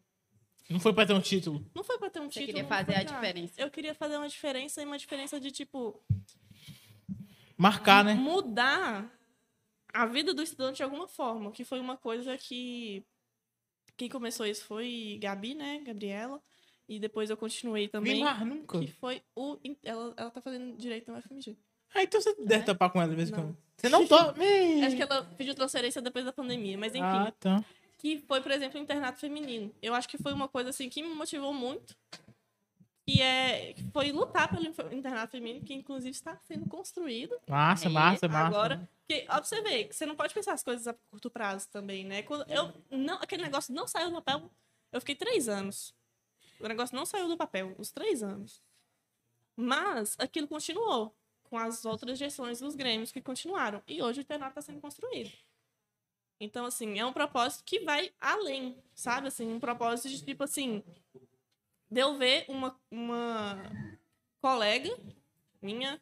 [0.70, 1.66] Não foi pra ter um título.
[1.74, 2.48] Não foi pra ter um Você título.
[2.48, 3.54] queria fazer a diferença.
[3.62, 6.02] Eu queria fazer uma diferença e uma diferença de, tipo,
[7.58, 8.14] Marcar, né?
[8.14, 9.12] mudar
[9.94, 13.04] a vida do estudante de alguma forma, que foi uma coisa que
[13.96, 16.40] quem começou isso foi Gabi, né, Gabriela,
[16.88, 18.80] e depois eu continuei Vim também, lá, nunca.
[18.80, 21.58] que foi o ela, ela tá fazendo direito no FMG.
[21.96, 23.40] Ah, então você deve topar com ela de vez em Não.
[23.40, 23.58] quando.
[23.78, 24.40] Você não topa.
[24.86, 27.66] Acho que ela pediu transferência depois da pandemia, mas enfim, Ah, tá.
[27.98, 29.74] Que foi, por exemplo, o internato feminino.
[29.82, 31.96] Eu acho que foi uma coisa assim que me motivou muito.
[33.06, 37.90] Que é que foi lutar pelo internato feminino, que inclusive está sendo construído Massa, É,
[37.90, 38.48] massa, massa.
[38.48, 38.90] agora.
[39.30, 42.22] Ó, pra você que você não pode pensar as coisas a curto prazo também, né?
[42.24, 44.52] Quando eu não, aquele negócio não saiu do papel,
[44.92, 45.96] eu fiquei três anos
[46.60, 48.62] O negócio não saiu do papel, os três anos.
[49.56, 53.82] Mas aquilo continuou com as outras gestões dos grêmios que continuaram.
[53.88, 55.32] E hoje o internato está sendo construído.
[56.40, 59.28] Então, assim, é um propósito que vai além, sabe?
[59.28, 60.84] Assim, um propósito de tipo assim.
[61.90, 63.58] De eu ver uma, uma
[64.42, 64.96] colega
[65.62, 66.00] minha,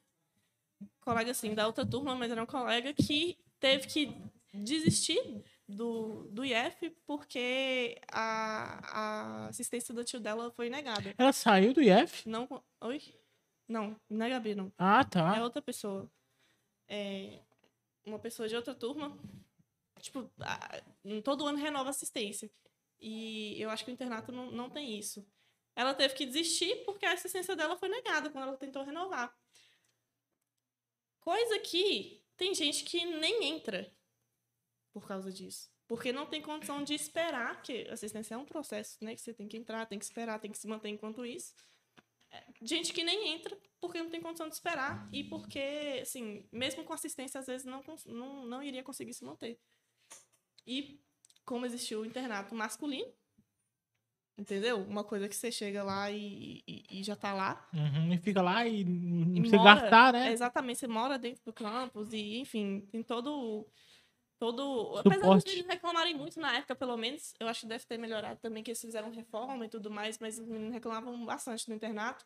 [1.00, 4.16] colega assim, da outra turma, mas era uma colega que teve que
[4.54, 11.14] desistir do, do IF porque a, a assistência do tio dela foi negada.
[11.18, 12.28] Ela saiu do IF?
[12.28, 12.48] Não.
[12.82, 13.02] Oi?
[13.68, 14.72] Não, não é Gabi, não.
[14.78, 15.44] Ah, É tá.
[15.44, 16.10] outra pessoa.
[16.88, 17.40] É
[18.06, 19.18] uma pessoa de outra turma.
[20.06, 20.32] Tipo,
[21.24, 22.52] todo ano renova assistência.
[23.00, 25.28] E eu acho que o internato não, não tem isso.
[25.76, 29.36] Ela teve que desistir porque a assistência dela foi negada quando ela tentou renovar.
[31.20, 33.92] Coisa que tem gente que nem entra
[34.94, 35.72] por causa disso.
[35.88, 39.16] Porque não tem condição de esperar, que assistência é um processo, né?
[39.16, 41.56] Que você tem que entrar, tem que esperar, tem que se manter enquanto isso.
[42.30, 46.84] É, Gente que nem entra porque não tem condição de esperar e porque, assim, mesmo
[46.84, 49.60] com assistência, às vezes não, não, não iria conseguir se manter.
[50.66, 51.00] E
[51.46, 53.12] como existiu o internato masculino,
[54.38, 54.78] entendeu?
[54.80, 57.68] Uma coisa que você chega lá e, e- e já tá lá.
[57.74, 60.32] Uhum, e fica lá e não precisa gastar, né?
[60.32, 63.66] Exatamente, você mora dentro do campus e, enfim, tem todo.
[64.40, 65.46] todo Apesar Suporte.
[65.46, 68.64] de eles reclamarem muito na época, pelo menos, eu acho que deve ter melhorado também,
[68.64, 72.26] que eles fizeram reforma e tudo mais, mas os meninos reclamavam bastante no internato.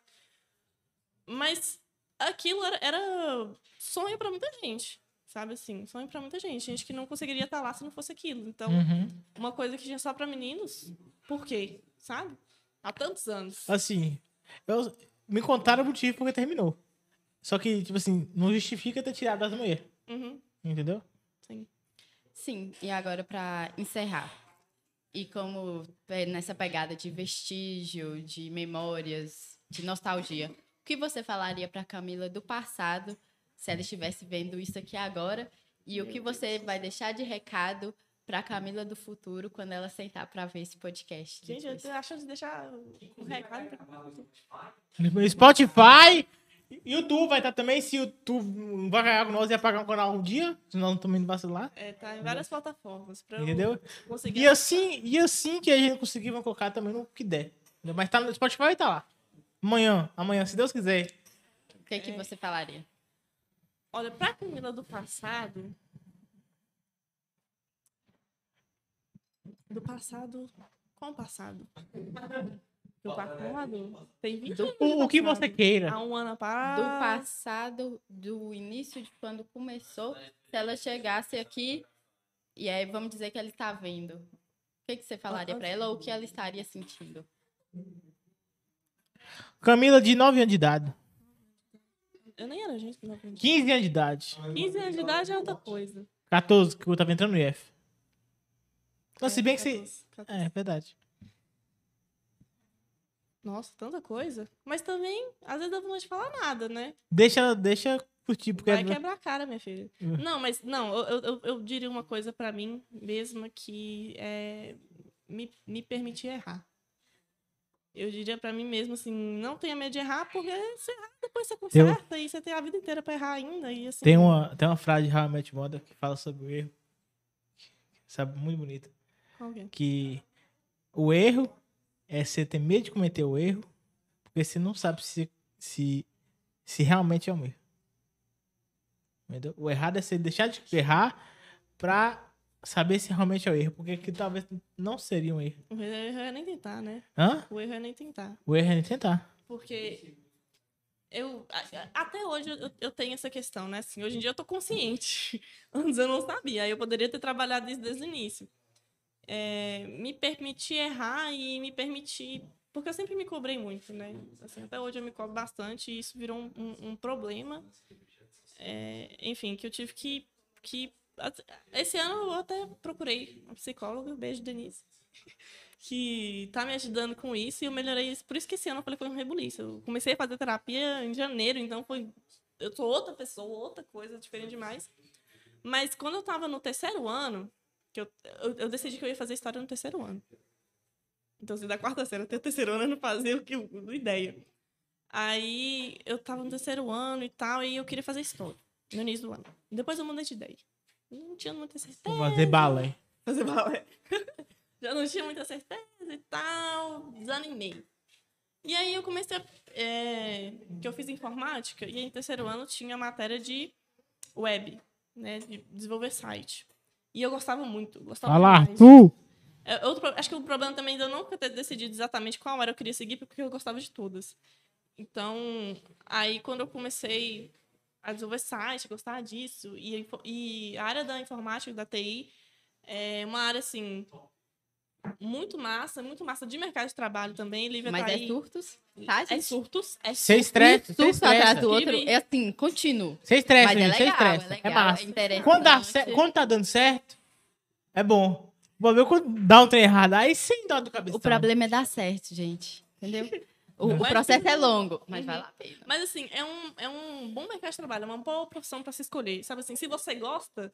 [1.26, 1.80] Mas
[2.18, 5.00] aquilo era, era sonho pra muita gente,
[5.30, 5.86] sabe assim?
[5.86, 6.64] Sonho pra muita gente.
[6.66, 8.48] Gente que não conseguiria estar lá se não fosse aquilo.
[8.48, 9.10] Então, Uhum.
[9.38, 10.92] uma coisa que tinha só pra meninos,
[11.28, 11.80] por quê?
[11.98, 12.36] Sabe?
[12.82, 13.68] Há tantos anos.
[13.68, 14.18] Assim,
[14.66, 14.94] eu,
[15.28, 16.76] me contaram o motivo porque terminou.
[17.42, 19.84] Só que, tipo assim, não justifica ter tirado das mulheres.
[20.08, 21.02] Uhum, Entendeu?
[21.40, 21.66] sim.
[22.32, 24.32] Sim, e agora para encerrar.
[25.12, 31.68] E como é nessa pegada de vestígio, de memórias, de nostalgia, o que você falaria
[31.68, 33.16] para Camila do passado,
[33.60, 35.50] se ela estivesse vendo isso aqui agora?
[35.86, 37.94] E o que você vai deixar de recado
[38.26, 41.46] para Camila do futuro quando ela sentar para ver esse podcast?
[41.46, 41.82] Gente, eu depois?
[41.82, 42.72] tô achando de deixar
[43.16, 46.26] o recado pra No Spotify,
[46.86, 47.82] YouTube vai estar também.
[47.82, 50.92] Se o YouTube não vai ganhar com nós, ia pagar um canal um dia, senão
[50.92, 51.70] não também não vacilar.
[51.76, 53.20] É, tá em várias plataformas.
[53.20, 53.78] Pra eu Entendeu?
[54.08, 57.52] conseguir E assim, e assim que a gente conseguir, vai colocar também no que der.
[57.78, 57.94] Entendeu?
[57.94, 59.06] Mas tá no Spotify vai tá lá.
[59.62, 61.10] Amanhã, amanhã, se Deus quiser.
[61.74, 62.86] O que, que você falaria?
[63.92, 65.74] Olha, pra Camila do passado.
[69.68, 70.50] Do passado.
[70.94, 71.68] Qual passado?
[73.02, 74.08] Do passado?
[74.20, 74.76] Tem 20 anos.
[74.78, 75.92] O, o que você queira.
[75.92, 76.76] Há um ano para.
[76.76, 81.84] Do passado, do início de quando começou, se ela chegasse aqui,
[82.56, 84.16] e aí vamos dizer que ela está vendo.
[84.16, 87.24] O que, que você falaria para ela ou o que ela estaria sentindo?
[89.60, 90.94] Camila, de 9 anos de idade.
[92.40, 93.38] Eu nem era gente que não aprendi.
[93.38, 94.38] 15 anos de idade.
[94.54, 96.06] 15 anos de idade é outra coisa.
[96.30, 97.70] 14, que eu tava entrando no IF.
[99.14, 99.72] Então, se bem que você.
[99.76, 100.40] 14, 14.
[100.40, 100.96] É, verdade.
[103.44, 104.48] Nossa, tanta coisa.
[104.64, 106.94] Mas também, às vezes dá vontade de falar nada, né?
[107.10, 108.70] Deixa, deixa curtir, porque.
[108.70, 109.90] Vai quebrar a cara, minha filha.
[110.00, 110.16] Hum.
[110.16, 114.76] Não, mas não, eu, eu, eu diria uma coisa pra mim mesma que é
[115.28, 116.66] me, me permitir errar.
[117.94, 121.46] Eu diria pra mim mesma assim, não tenha medo de errar, porque você errar, depois
[121.48, 123.72] você conserta e você tem a vida inteira pra errar ainda.
[123.72, 126.16] E assim, Tem uma, tem uma frase de How I Met Your Mother que fala
[126.16, 126.70] sobre o erro.
[128.06, 128.90] Sabe, muito bonita.
[129.52, 129.68] que é?
[129.70, 130.22] Que
[130.92, 131.48] o erro
[132.08, 133.62] é você ter medo de cometer o erro,
[134.22, 136.06] porque você não sabe se, se,
[136.64, 137.54] se realmente é um erro.
[139.28, 139.54] Entendeu?
[139.56, 141.20] O errado é você deixar de errar
[141.78, 142.29] pra
[142.62, 144.46] saber se realmente é o erro, porque que talvez
[144.76, 145.64] não seria um erro.
[145.70, 147.02] O erro é nem tentar, né?
[147.16, 147.46] Hã?
[147.50, 148.38] O erro é nem tentar.
[148.46, 149.36] O erro é nem tentar.
[149.46, 150.16] Porque
[151.10, 151.46] eu
[151.92, 153.78] até hoje eu, eu tenho essa questão, né?
[153.78, 155.42] Assim, hoje em dia eu tô consciente.
[155.72, 156.62] Antes eu não sabia.
[156.62, 158.48] Aí eu poderia ter trabalhado isso desde o início.
[159.26, 162.44] É, me permitir errar e me permitir.
[162.72, 164.14] Porque eu sempre me cobrei muito, né?
[164.40, 167.64] Assim, até hoje eu me cobro bastante e isso virou um, um- um problema.
[168.58, 170.28] É, enfim, que eu tive que,
[170.62, 170.94] que.
[171.72, 174.84] Esse ano eu até procurei uma psicóloga, beijo, Denise
[175.80, 178.24] que tá me ajudando com isso e eu melhorei isso.
[178.24, 179.62] Por isso que esse ano eu falei foi um rebuliço.
[179.62, 182.08] Eu comecei a fazer terapia em janeiro, então foi.
[182.58, 184.90] Eu sou outra pessoa, outra coisa, diferente demais.
[185.62, 187.50] Mas quando eu tava no terceiro ano,
[187.92, 190.22] que eu, eu, eu decidi que eu ia fazer história no terceiro ano.
[191.42, 193.68] Então, assim, da quarta série até o terceiro ano eu não fazia o que eu,
[193.94, 194.36] ideia.
[195.08, 198.56] Aí eu tava no terceiro ano e tal, e eu queria fazer história
[198.92, 199.44] no início do ano.
[199.72, 200.56] Depois eu mudei de ideia.
[201.10, 202.96] Não tinha muita certeza fazer balé.
[203.24, 203.86] fazer balé.
[204.80, 207.84] Já não tinha muita certeza e tal, desanimei.
[208.64, 209.44] E aí eu comecei a.
[209.68, 213.72] é, que eu fiz informática, e em terceiro ano tinha matéria de
[214.36, 214.80] web,
[215.16, 215.38] né?
[215.40, 216.66] De desenvolver site.
[217.14, 218.02] E eu gostava muito.
[218.02, 218.48] Gostava Fala.
[218.48, 219.12] Arthur!
[219.64, 222.70] É, outro acho que o problema também de eu nunca ter decidido exatamente qual era
[222.70, 224.36] eu queria seguir, porque eu gostava de todas.
[224.98, 225.36] Então,
[226.06, 227.52] aí quando eu comecei
[228.02, 232.30] a desenvolver site, gostar disso, e, e a área da informática, da TI,
[232.86, 234.06] é uma área, assim,
[235.20, 237.68] muito massa, muito massa de mercado de trabalho também.
[237.68, 238.26] Lívia Mas tá é aí.
[238.26, 240.46] surtos, tá, É surtos, é Você surtos.
[240.46, 243.18] estressa, você surto atrás do outro, é assim, contínuo.
[243.22, 244.54] Você estressa, Mas é gente, você legal, estressa.
[244.54, 245.20] é É, massa.
[245.20, 245.40] é.
[245.42, 245.82] Quando, dá
[246.14, 247.16] quando tá dando certo,
[247.94, 248.50] é bom.
[248.78, 251.16] Vou ver quando dá um trem errado, aí sem dó do cabeça.
[251.16, 252.84] O problema é dar certo, gente.
[252.96, 253.28] Entendeu?
[253.80, 255.26] O, o Mas- processo é longo, mas Uhum.
[255.32, 255.78] vale a pena.
[255.86, 258.92] Mas assim, é um, é um bom mercado de trabalho, é uma boa profissão pra
[258.92, 259.42] se escolher.
[259.42, 260.72] Sabe assim, se você gosta,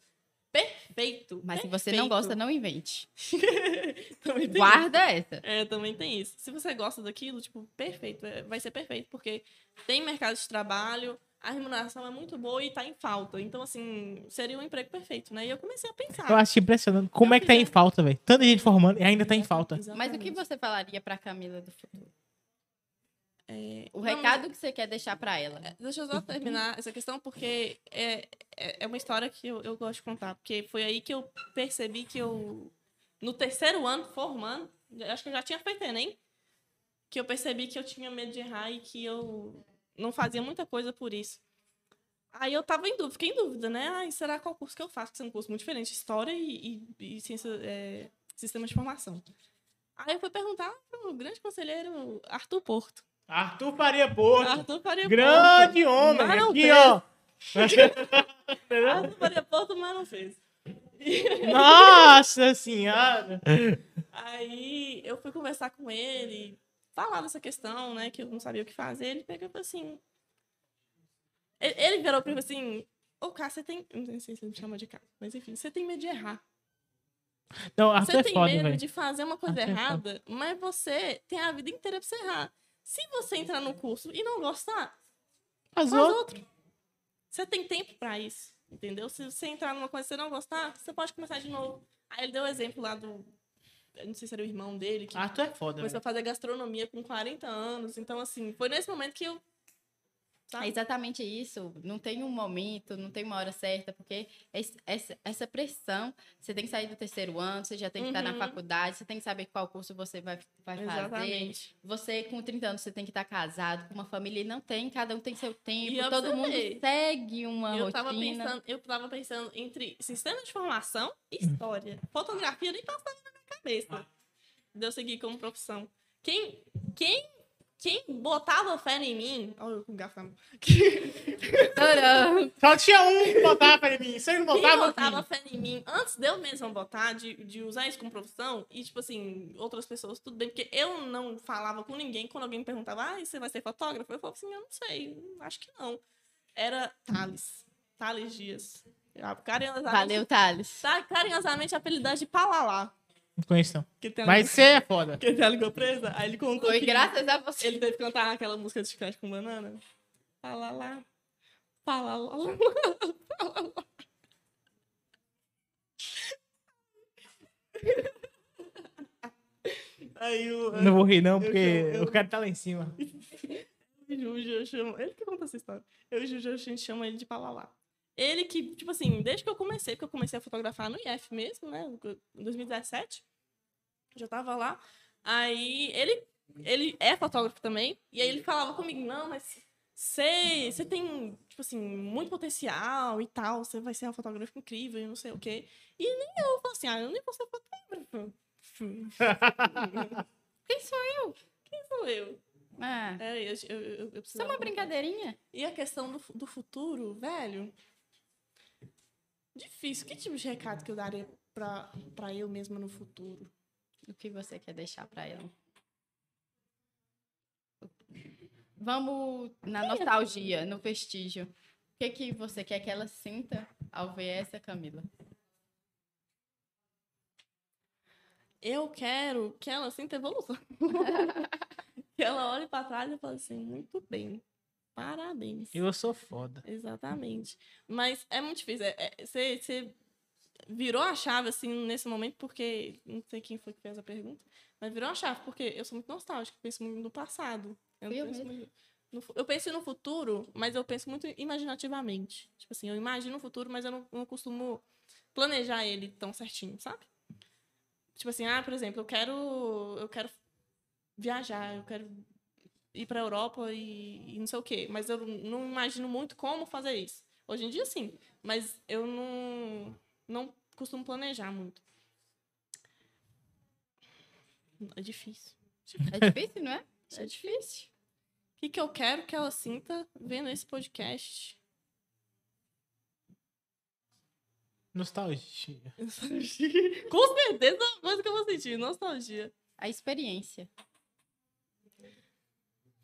[0.52, 1.40] perfeito.
[1.44, 2.08] Mas se você não perfeito.
[2.08, 3.08] gosta, não invente.
[4.22, 5.40] Também tem Guarda essa.
[5.42, 6.34] É, também tem isso.
[6.38, 8.24] Se você gosta daquilo, tipo, perfeito.
[8.26, 9.44] é- vai ser perfeito, porque
[9.86, 13.40] tem mercado de trabalho, a remuneração é muito boa e tá em falta.
[13.40, 15.46] Então, assim, seria um emprego perfeito, né?
[15.46, 16.28] E eu comecei a pensar.
[16.30, 17.10] Eu acho impressionante.
[17.10, 18.18] Como é que tá em falta, velho?
[18.24, 19.76] Tanta gente formando e ainda tá em falta.
[19.76, 20.34] Mas o que Exatamente.
[20.34, 22.10] você falaria pra Camila do futuro?
[23.48, 25.60] É, O não, recado que você quer deixar pra ela?
[25.64, 29.62] É, Deixa eu só terminar essa questão, porque é, é, é uma história que eu,
[29.62, 30.34] eu gosto de contar.
[30.34, 31.22] Porque foi aí que eu
[31.54, 32.72] percebi que eu,
[33.20, 34.70] no terceiro ano, formando,
[35.10, 36.18] acho que eu já tinha feito Enem,
[37.08, 39.64] que eu percebi que eu tinha medo de errar e que eu
[39.96, 41.40] não fazia muita coisa por isso.
[42.32, 43.88] Aí eu tava em dúvida, fiquei em dúvida, né?
[43.88, 45.12] Ai, será qual curso que eu faço?
[45.12, 49.22] Porque é um curso muito diferente, História e, e, e ciência, é, Sistema de Formação.
[49.96, 53.02] Aí eu fui perguntar pro grande conselheiro Arthur Porto.
[53.28, 54.48] Arthur Faria Porto.
[54.48, 55.94] Arthur Faria Grande Porto.
[55.94, 56.26] homem.
[56.26, 57.02] Mas Aqui, ó.
[58.92, 60.40] Arthur Faria Porto, mas não fez.
[61.52, 63.40] Nossa senhora.
[64.12, 66.58] Aí eu fui conversar com ele,
[66.94, 69.06] falar dessa questão, né, que eu não sabia o que fazer.
[69.06, 69.98] Ele pegou e assim.
[71.60, 72.86] Ele, ele virou pra mim assim:
[73.20, 73.86] Ô, Cá, você tem.
[73.94, 76.42] Não sei se ele me chama de Cá, mas enfim, você tem medo de errar.
[77.76, 78.76] Não, Você é tem foda, medo velho.
[78.76, 82.16] de fazer uma coisa Arthur é errada, mas você tem a vida inteira pra você
[82.16, 82.52] errar.
[82.86, 84.96] Se você entrar no curso e não gostar,
[85.74, 86.36] Faz faz outro.
[86.36, 86.46] outro.
[87.28, 89.08] Você tem tempo pra isso, entendeu?
[89.08, 91.84] Se você entrar numa coisa e você não gostar, você pode começar de novo.
[92.08, 93.26] Aí ele deu o exemplo lá do.
[93.96, 95.98] Eu não sei se era o irmão dele, que Arthur é foda, começou velho.
[95.98, 97.98] a fazer gastronomia com 40 anos.
[97.98, 99.42] Então, assim, foi nesse momento que eu.
[100.46, 100.68] É Sabe?
[100.68, 101.74] exatamente isso.
[101.82, 106.54] Não tem um momento, não tem uma hora certa, porque es- essa, essa pressão, você
[106.54, 108.38] tem que sair do terceiro ano, você já tem que estar na Uhum.
[108.38, 110.90] faculdade, você tem que saber qual curso você vai, vai fazer.
[111.00, 111.76] Exatamente.
[111.82, 114.88] Você, com 30 anos, você tem que estar casado com uma família e não tem,
[114.88, 118.44] cada um tem seu tempo, E todo mundo segue uma Eu tava, rotina.
[118.44, 121.98] pensando, eu tava pensando entre sistema de formação e história.
[122.12, 124.06] Fotografia nem passava na minha cabeça.
[124.72, 125.90] De eu seguir como profissão.
[126.22, 126.62] Quem,
[126.94, 127.28] quem,
[127.78, 129.54] quem botava fé em mim.
[129.58, 130.34] Olha o garfo na mão.
[131.74, 132.52] Tcharam!
[132.58, 134.18] Só tinha um que botava pra mim.
[134.18, 134.86] Você não Quem botava?
[134.86, 135.42] botava filho?
[135.42, 138.82] fé em mim antes de eu mesma botar, de, de usar isso como profissão, e
[138.82, 142.64] tipo assim, outras pessoas, tudo bem, porque eu não falava com ninguém quando alguém me
[142.64, 144.12] perguntava, ah, você vai ser fotógrafo?
[144.12, 145.98] Eu falava assim, eu não sei, acho que não.
[146.54, 147.64] Era Thales.
[147.98, 148.84] Thales Dias.
[149.14, 150.80] Eu, Carinhosamente, Valeu, Thales.
[150.80, 152.92] Tá carinhosamente apelidado de Palalá.
[153.36, 153.84] Não conheço, não.
[154.22, 155.18] A Mas você é foda.
[155.18, 156.12] que tem a língua presa.
[156.16, 157.66] Aí ele contou Foi que graças a você.
[157.66, 159.78] ele teve que cantar aquela música de chiclete com banana.
[160.40, 161.02] Palalá.
[161.84, 162.56] Palalá.
[163.38, 163.72] Palalá.
[170.16, 172.54] Aí o, Não vou rir, não, Eu porque chamo- eu- eu quero estar lá em
[172.54, 172.94] cima.
[174.08, 174.98] o Juju, eu chamo.
[174.98, 175.82] Ele que conta essa história.
[176.10, 177.70] Eu e o Juju, a gente chama ele de Palalá.
[178.16, 181.34] Ele que, tipo assim, desde que eu comecei, porque eu comecei a fotografar no IF
[181.34, 181.86] mesmo, né?
[182.34, 183.24] Em 2017.
[184.14, 184.80] Já tava lá.
[185.22, 186.24] Aí ele,
[186.64, 187.98] ele é fotógrafo também.
[188.10, 189.60] E aí ele falava comigo, não, mas
[189.94, 193.64] você você tem, tipo assim, muito potencial e tal.
[193.64, 195.66] Você vai ser uma fotógrafa incrível e não sei o quê.
[195.98, 198.32] E nem eu falei assim, ah, eu nem vou ser fotógrafa.
[200.66, 201.34] Quem sou eu?
[201.64, 202.38] Quem sou eu?
[202.78, 205.38] Ah, É, eu, eu, eu, eu isso é uma brincadeirinha?
[205.52, 207.72] E a questão do, do futuro, velho.
[209.56, 210.06] Difícil.
[210.06, 213.50] Que tipo de recado que eu daria pra, pra eu mesma no futuro?
[214.06, 215.50] O que você quer deixar pra ela?
[218.76, 221.44] Vamos na nostalgia, no vestígio.
[221.46, 225.02] O que, que você quer que ela sinta ao ver essa Camila?
[228.60, 230.56] Eu quero que ela sinta evolução.
[232.16, 234.42] que ela olhe pra trás e fale assim, muito bem.
[234.96, 235.68] Parabéns.
[235.74, 236.64] Eu sou foda.
[236.66, 237.58] Exatamente.
[237.86, 238.86] Mas é muito difícil.
[238.86, 239.92] É, é- cê-
[240.66, 242.98] virou a chave, assim, nesse momento, porque.
[243.04, 244.40] Não sei quem foi que fez a pergunta,
[244.80, 247.76] mas virou a chave, porque eu sou muito nostálgica, penso muito no passado.
[248.00, 248.70] Eu, eu penso muito
[249.12, 252.50] no eu penso no futuro, mas eu penso muito imaginativamente.
[252.56, 254.82] Tipo assim, eu imagino o futuro, mas eu não, não costumo
[255.34, 257.06] planejar ele tão certinho, sabe?
[258.14, 259.98] Tipo assim, ah, por exemplo, eu quero.
[260.00, 260.30] Eu quero
[261.18, 262.08] viajar, eu quero
[262.96, 264.86] ir pra Europa e, e não sei o quê.
[264.90, 267.24] Mas eu não imagino muito como fazer isso.
[267.46, 268.12] Hoje em dia, sim.
[268.42, 269.94] Mas eu não,
[270.26, 271.82] não costumo planejar muito.
[274.94, 275.54] É difícil.
[276.12, 276.84] É difícil, não é?
[277.16, 277.86] É difícil.
[278.56, 281.56] O que, que eu quero que ela sinta vendo esse podcast?
[284.92, 285.94] Nostalgia.
[285.98, 287.08] Nostalgia.
[287.10, 288.78] Com certeza é uma coisa que eu vou sentir.
[288.78, 289.52] Nostalgia.
[289.76, 290.68] A experiência.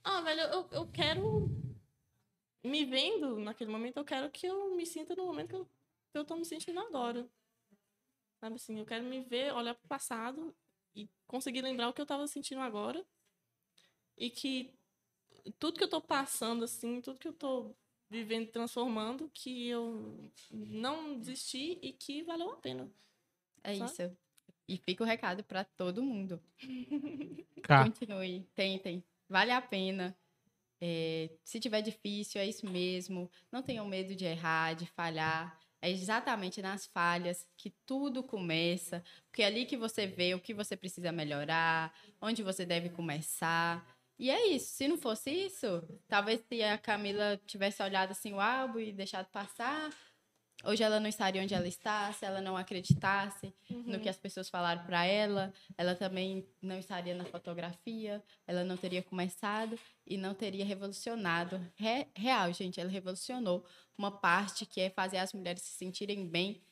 [0.05, 1.49] Ah, velho, eu, eu quero.
[2.65, 5.65] Me vendo naquele momento, eu quero que eu me sinta no momento que eu,
[6.12, 7.29] que eu tô me sentindo agora.
[8.39, 10.55] Sabe assim, eu quero me ver, olhar pro passado
[10.95, 13.05] e conseguir lembrar o que eu tava sentindo agora.
[14.16, 14.73] E que
[15.59, 17.74] tudo que eu tô passando, assim, tudo que eu tô
[18.09, 22.91] vivendo, transformando, que eu não desisti e que valeu a pena.
[23.65, 23.91] É Sabe?
[23.91, 24.16] isso.
[24.69, 26.41] E fica o recado pra todo mundo.
[27.62, 27.85] Cá.
[27.91, 29.03] Continue, tentem.
[29.33, 30.15] Vale a pena.
[30.79, 33.31] É, se tiver difícil, é isso mesmo.
[33.51, 35.59] Não tenham medo de errar, de falhar.
[35.81, 39.03] É exatamente nas falhas que tudo começa.
[39.25, 43.83] Porque é ali que você vê o que você precisa melhorar, onde você deve começar.
[44.19, 44.75] E é isso.
[44.75, 49.31] Se não fosse isso, talvez se a Camila tivesse olhado assim o álbum e deixado
[49.31, 49.89] passar,
[50.65, 54.49] hoje ela não estaria onde ela está, se ela não acreditasse no que as pessoas
[54.49, 60.35] falaram para ela, ela também não estaria na fotografia, ela não teria começado e não
[60.35, 61.61] teria revolucionado.
[61.77, 63.65] Re- real, gente, ela revolucionou
[63.97, 66.63] uma parte que é fazer as mulheres se sentirem bem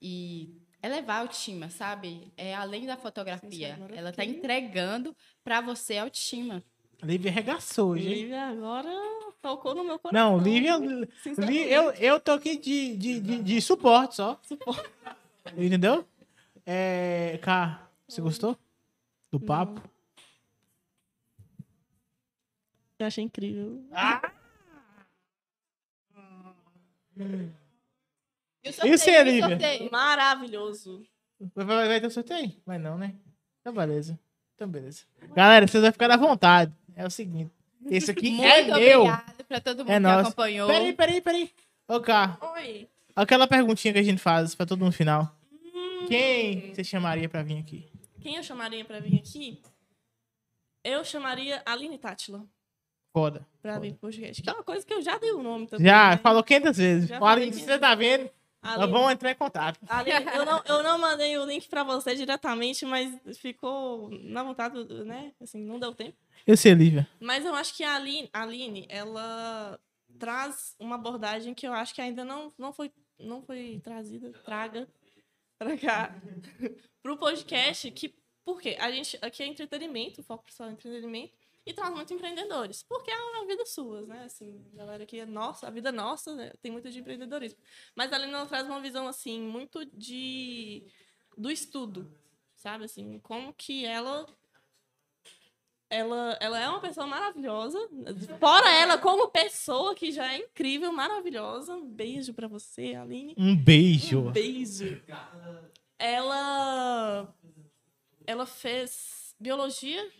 [0.00, 2.32] e elevar a autoestima, sabe?
[2.36, 3.78] É além da fotografia.
[3.94, 6.62] Ela está entregando para você a autoestima.
[7.02, 8.02] Lívia arregaçou hein?
[8.02, 8.90] Lívia agora
[9.44, 10.38] tocou no meu coração.
[10.38, 10.76] Não, Lívia.
[10.78, 14.40] Li- eu, eu tô aqui de, de, de, de suporte só.
[15.54, 16.06] Entendeu?
[16.64, 17.38] É.
[17.42, 18.58] Cá, você gostou?
[19.30, 19.82] Do papo?
[22.98, 23.84] Eu achei incrível.
[28.64, 29.48] E o sorteio, e e o Lívia?
[29.50, 29.90] sorteio?
[29.92, 31.06] Maravilhoso.
[31.54, 32.52] Vai, vai, vai ter sorteio?
[32.64, 33.14] Vai não, né?
[33.60, 34.18] Então, beleza.
[34.54, 35.02] Então, beleza.
[35.34, 36.72] Galera, vocês vão ficar à vontade.
[36.96, 37.50] É o seguinte.
[37.90, 39.04] Esse aqui Muito é meu.
[39.44, 40.20] Obrigada para todo mundo É que nosso.
[40.28, 40.68] acompanhou.
[40.68, 41.50] Peraí, peraí, peraí.
[41.88, 42.88] Ô, Cá, Oi.
[43.14, 45.34] aquela perguntinha que a gente faz pra todo mundo no final.
[45.74, 47.88] Hum, Quem você chamaria pra vir aqui?
[48.20, 49.60] Quem eu chamaria pra vir aqui?
[50.82, 52.44] Eu chamaria Aline Tátila
[53.12, 53.46] Foda.
[53.62, 53.80] pra Foda.
[53.86, 54.42] vir pro podcast.
[54.42, 55.86] Que é uma coisa que eu já dei o nome também.
[55.86, 56.16] Já, né?
[56.18, 57.08] falou 500 vezes.
[57.08, 58.28] Já Aline, você tá vendo,
[58.64, 59.78] Aline, vamos entrar em contato.
[59.86, 64.82] Aline, eu, não, eu não mandei o link pra você diretamente, mas ficou na vontade,
[65.04, 65.32] né?
[65.40, 66.16] Assim, não deu tempo.
[66.46, 67.06] Eu sei, Lívia.
[67.20, 69.78] Mas eu acho que a Aline, a Aline, ela
[70.18, 74.88] traz uma abordagem que eu acho que ainda não, não, foi, não foi trazida, traga
[75.58, 76.14] pra cá,
[77.02, 78.76] pro podcast, que, por quê?
[78.80, 81.34] A gente, aqui é entretenimento, o foco principal é entretenimento,
[81.66, 85.26] e traz muito empreendedores, porque é uma vida suas, né, assim, a galera aqui é
[85.26, 87.58] nossa, a vida nossa, né, tem muito de empreendedorismo.
[87.94, 90.84] Mas a Aline, ela traz uma visão, assim, muito de,
[91.36, 92.10] do estudo,
[92.54, 94.26] sabe, assim, como que ela
[95.90, 97.78] ela, ela é uma pessoa maravilhosa.
[98.40, 101.76] Fora ela, como pessoa, que já é incrível, maravilhosa.
[101.76, 103.34] Um beijo pra você, Aline.
[103.38, 104.18] Um beijo.
[104.18, 105.00] Um beijo.
[105.96, 107.32] Ela,
[108.26, 110.10] ela fez biologia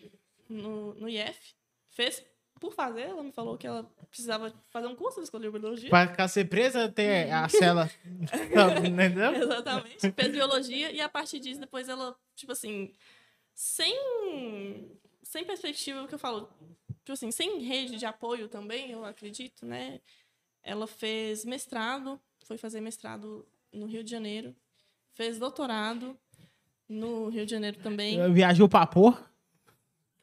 [0.49, 1.55] no, no IF.
[1.91, 2.25] Fez
[2.61, 3.03] por fazer.
[3.03, 5.91] Ela me falou que ela precisava fazer um curso, escolheu biologia.
[5.91, 7.91] Pra ficar ser presa, ter a cela.
[8.85, 9.35] Entendeu?
[9.35, 10.13] Exatamente.
[10.13, 12.93] Fez biologia e a partir disso, depois ela, tipo assim,
[13.55, 16.49] sem, sem perspectiva, o que eu falo,
[17.05, 20.01] tipo assim, sem rede de apoio também, eu acredito, né?
[20.63, 24.55] Ela fez mestrado, foi fazer mestrado no Rio de Janeiro,
[25.13, 26.19] fez doutorado
[26.89, 28.33] no Rio de Janeiro também.
[28.33, 29.34] Viajou pra porra.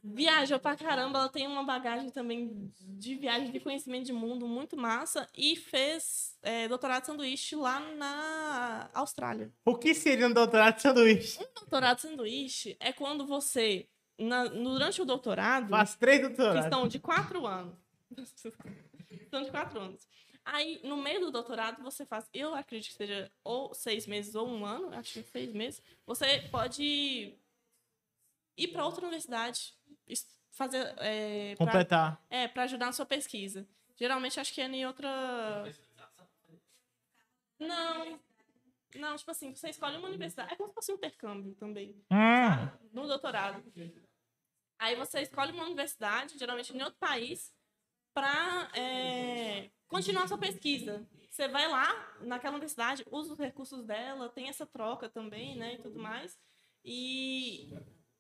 [0.03, 4.75] Viajou pra caramba, ela tem uma bagagem também de viagem, de conhecimento de mundo muito
[4.75, 9.53] massa e fez é, doutorado de sanduíche lá na Austrália.
[9.63, 11.37] O que seria um doutorado de sanduíche?
[11.55, 16.63] doutorado de sanduíche é quando você, na- durante o doutorado, Faz três que doutorados.
[16.65, 17.75] estão de quatro anos.
[19.11, 20.07] estão de quatro anos.
[20.43, 24.47] Aí, no meio do doutorado, você faz, eu acredito que seja ou seis meses ou
[24.47, 27.37] um ano, acho que seis meses, você pode
[28.57, 29.75] ir para outra universidade,
[30.51, 30.93] fazer.
[30.97, 32.25] É, pra- Completar.
[32.29, 33.67] é, para ajudar na sua pesquisa.
[33.95, 35.09] Geralmente acho que é em outra.
[37.59, 38.19] Não.
[38.95, 40.51] Não, tipo assim, você escolhe uma universidade.
[40.53, 41.95] É como se fosse um intercâmbio também.
[42.11, 42.89] Hum.
[42.91, 43.63] no doutorado.
[44.77, 47.53] Aí você escolhe uma universidade, geralmente em outro país,
[48.13, 48.67] para
[49.87, 51.07] continuar sua pesquisa.
[51.29, 55.77] Você vai lá naquela universidade, usa os recursos dela, tem essa troca também, né, e
[55.77, 56.37] tudo mais.
[56.83, 57.69] E,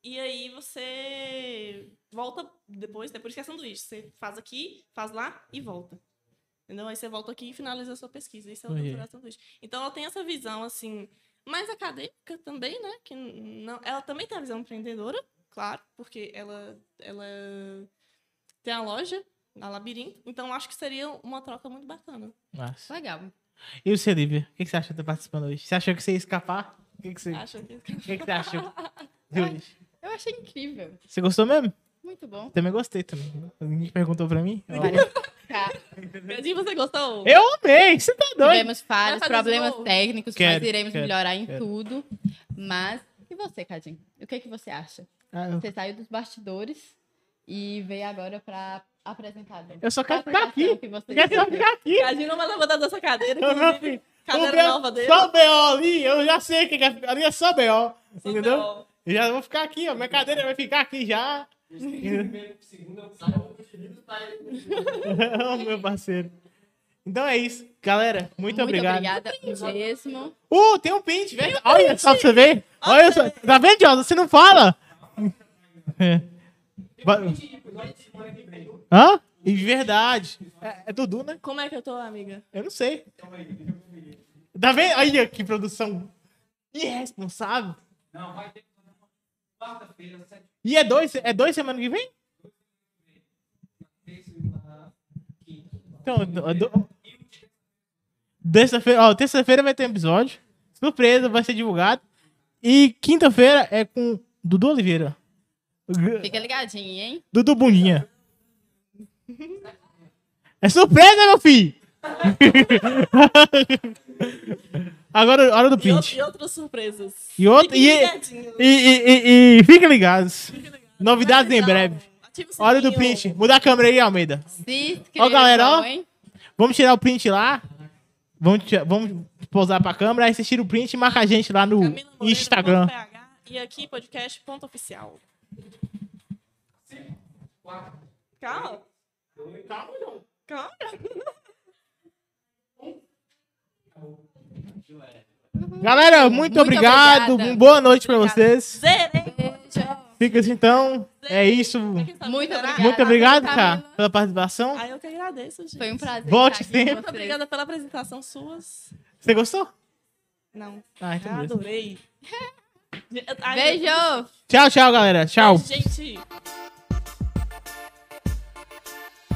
[0.03, 3.83] e aí você volta depois, depois que é sanduíche.
[3.83, 5.99] Você faz aqui, faz lá e volta.
[6.65, 6.87] Entendeu?
[6.87, 8.51] Aí você volta aqui e finaliza a sua pesquisa.
[8.51, 9.39] Isso é o doutorado sanduíche.
[9.61, 11.09] Então ela tem essa visão, assim,
[11.47, 12.91] mais acadêmica também, né?
[13.03, 17.25] Que não, ela também tem a visão empreendedora, claro, porque ela, ela
[18.63, 19.23] tem a loja
[19.55, 20.19] na Labirinto.
[20.25, 22.31] Então acho que seria uma troca muito bacana.
[22.55, 22.93] Massa.
[22.93, 23.21] Legal.
[23.85, 24.47] E você, Lívia?
[24.53, 25.65] O que você acha de estar participando hoje?
[25.65, 26.79] Você achou que você ia escapar?
[26.97, 27.33] O que, que, você...
[27.33, 27.75] Acho que.
[27.75, 28.73] o que, que você achou?
[30.01, 30.91] Eu achei incrível.
[31.07, 31.71] Você gostou mesmo?
[32.03, 32.49] Muito bom.
[32.49, 33.31] Também gostei também.
[33.59, 34.63] Ninguém perguntou pra mim.
[35.47, 37.27] Cadinho, você gostou?
[37.27, 38.51] Eu amei, você tá doido.
[38.51, 39.83] Tivemos falhas, de problemas novo?
[39.83, 41.59] técnicos, Quero, mas iremos quero, melhorar em quero.
[41.59, 42.03] tudo.
[42.57, 43.99] Mas, e você, Cadinho?
[44.21, 45.05] O que, que você acha?
[45.31, 46.95] Ah, eu- Você saiu dos bastidores
[47.47, 49.65] e veio agora pra apresentar.
[49.81, 50.77] Eu só quero ficar aqui.
[50.77, 51.99] que você Eu quero só ficar aqui.
[51.99, 53.79] Cadinho não vai levantar dessa cadeira, Ô, meu inclusive.
[53.79, 55.07] filho, Cadeira o nova dele.
[55.07, 55.67] Só o B.O.
[55.77, 57.91] ali, eu já sei que é- ali é só B.O.
[58.19, 58.87] Só Entendeu?
[59.05, 59.95] Já vou ficar aqui, ó.
[59.95, 61.47] Minha cadeira vai ficar aqui já.
[65.65, 66.31] Meu parceiro.
[67.05, 67.65] Então é isso.
[67.81, 68.97] Galera, muito, obrigado.
[68.97, 69.67] obrigada mesmo.
[70.51, 71.59] Uh, tem um print, velho.
[71.63, 72.63] Olha só pra você ver.
[72.81, 73.29] Olha só.
[73.29, 74.03] Tá vendo, Josa?
[74.03, 74.75] Você não fala?
[75.99, 76.21] É.
[78.91, 79.19] Hã?
[79.43, 80.39] E verdade.
[80.61, 81.39] É, é Dudu, né?
[81.41, 82.43] Como é que eu tô, amiga?
[82.53, 83.05] Eu não sei.
[84.59, 84.95] Tá vendo?
[84.97, 86.07] Olha que produção
[86.73, 87.75] irresponsável.
[88.13, 88.63] Não, vai ter
[89.61, 92.09] quarta-feira, sete E é dois, é dois semana que vem?
[96.01, 96.89] Então, do- do-
[98.51, 100.39] terça-feira, ó, terça-feira vai ter episódio.
[100.73, 102.01] Surpresa, vai ser divulgado.
[102.61, 105.15] E quinta-feira é com Dudu Oliveira.
[106.21, 107.23] Fica ligadinho, hein?
[107.31, 108.07] Dudu Bundinha.
[110.61, 111.73] É surpresa, meu filho!
[115.13, 116.15] Agora, hora do E, print.
[116.17, 117.13] e outras surpresas.
[117.37, 118.53] E outra- Fiquem e-.
[118.59, 118.99] E, e,
[119.57, 120.51] e, e fiquem ligados.
[120.99, 121.95] Novidades em breve.
[122.57, 123.33] Hora do print.
[123.33, 124.41] Muda a câmera aí, Almeida.
[124.47, 125.83] Se inscrevam, galera, ó.
[126.57, 127.61] Vamos tirar o print lá.
[128.39, 130.27] Vamos, vamos pousar pra câmera.
[130.27, 132.87] Aí você tira o print e marca a gente lá no Moreira, Instagram.
[132.87, 135.19] PH, E aqui, podcast ponto oficial.
[137.61, 137.99] Quatro.
[138.39, 138.79] Calma.
[140.47, 140.71] Calma.
[145.81, 147.31] Galera, muito, Muito obrigado.
[147.33, 147.51] obrigada.
[147.51, 148.41] Uma boa noite pra Obrigada.
[148.41, 148.81] vocês.
[150.17, 151.07] Fica assim então.
[151.23, 151.79] É isso.
[151.79, 152.71] Sabe Muito zerar?
[152.71, 152.81] obrigada.
[152.83, 153.55] Muito obrigado, Camila.
[153.55, 154.75] cara, pela participação.
[154.77, 155.77] Ah, eu que agradeço, gente.
[155.77, 156.29] Foi um prazer.
[156.29, 156.93] Volte sempre.
[156.93, 158.93] Muito obrigada pela apresentação suas.
[159.19, 159.67] Você gostou?
[160.53, 160.83] Não.
[160.99, 161.53] Ah, então beleza.
[161.55, 161.97] Adorei.
[163.55, 164.25] Beijo!
[164.47, 165.25] Tchau, tchau, galera.
[165.25, 165.57] Tchau.
[165.57, 166.19] Gente,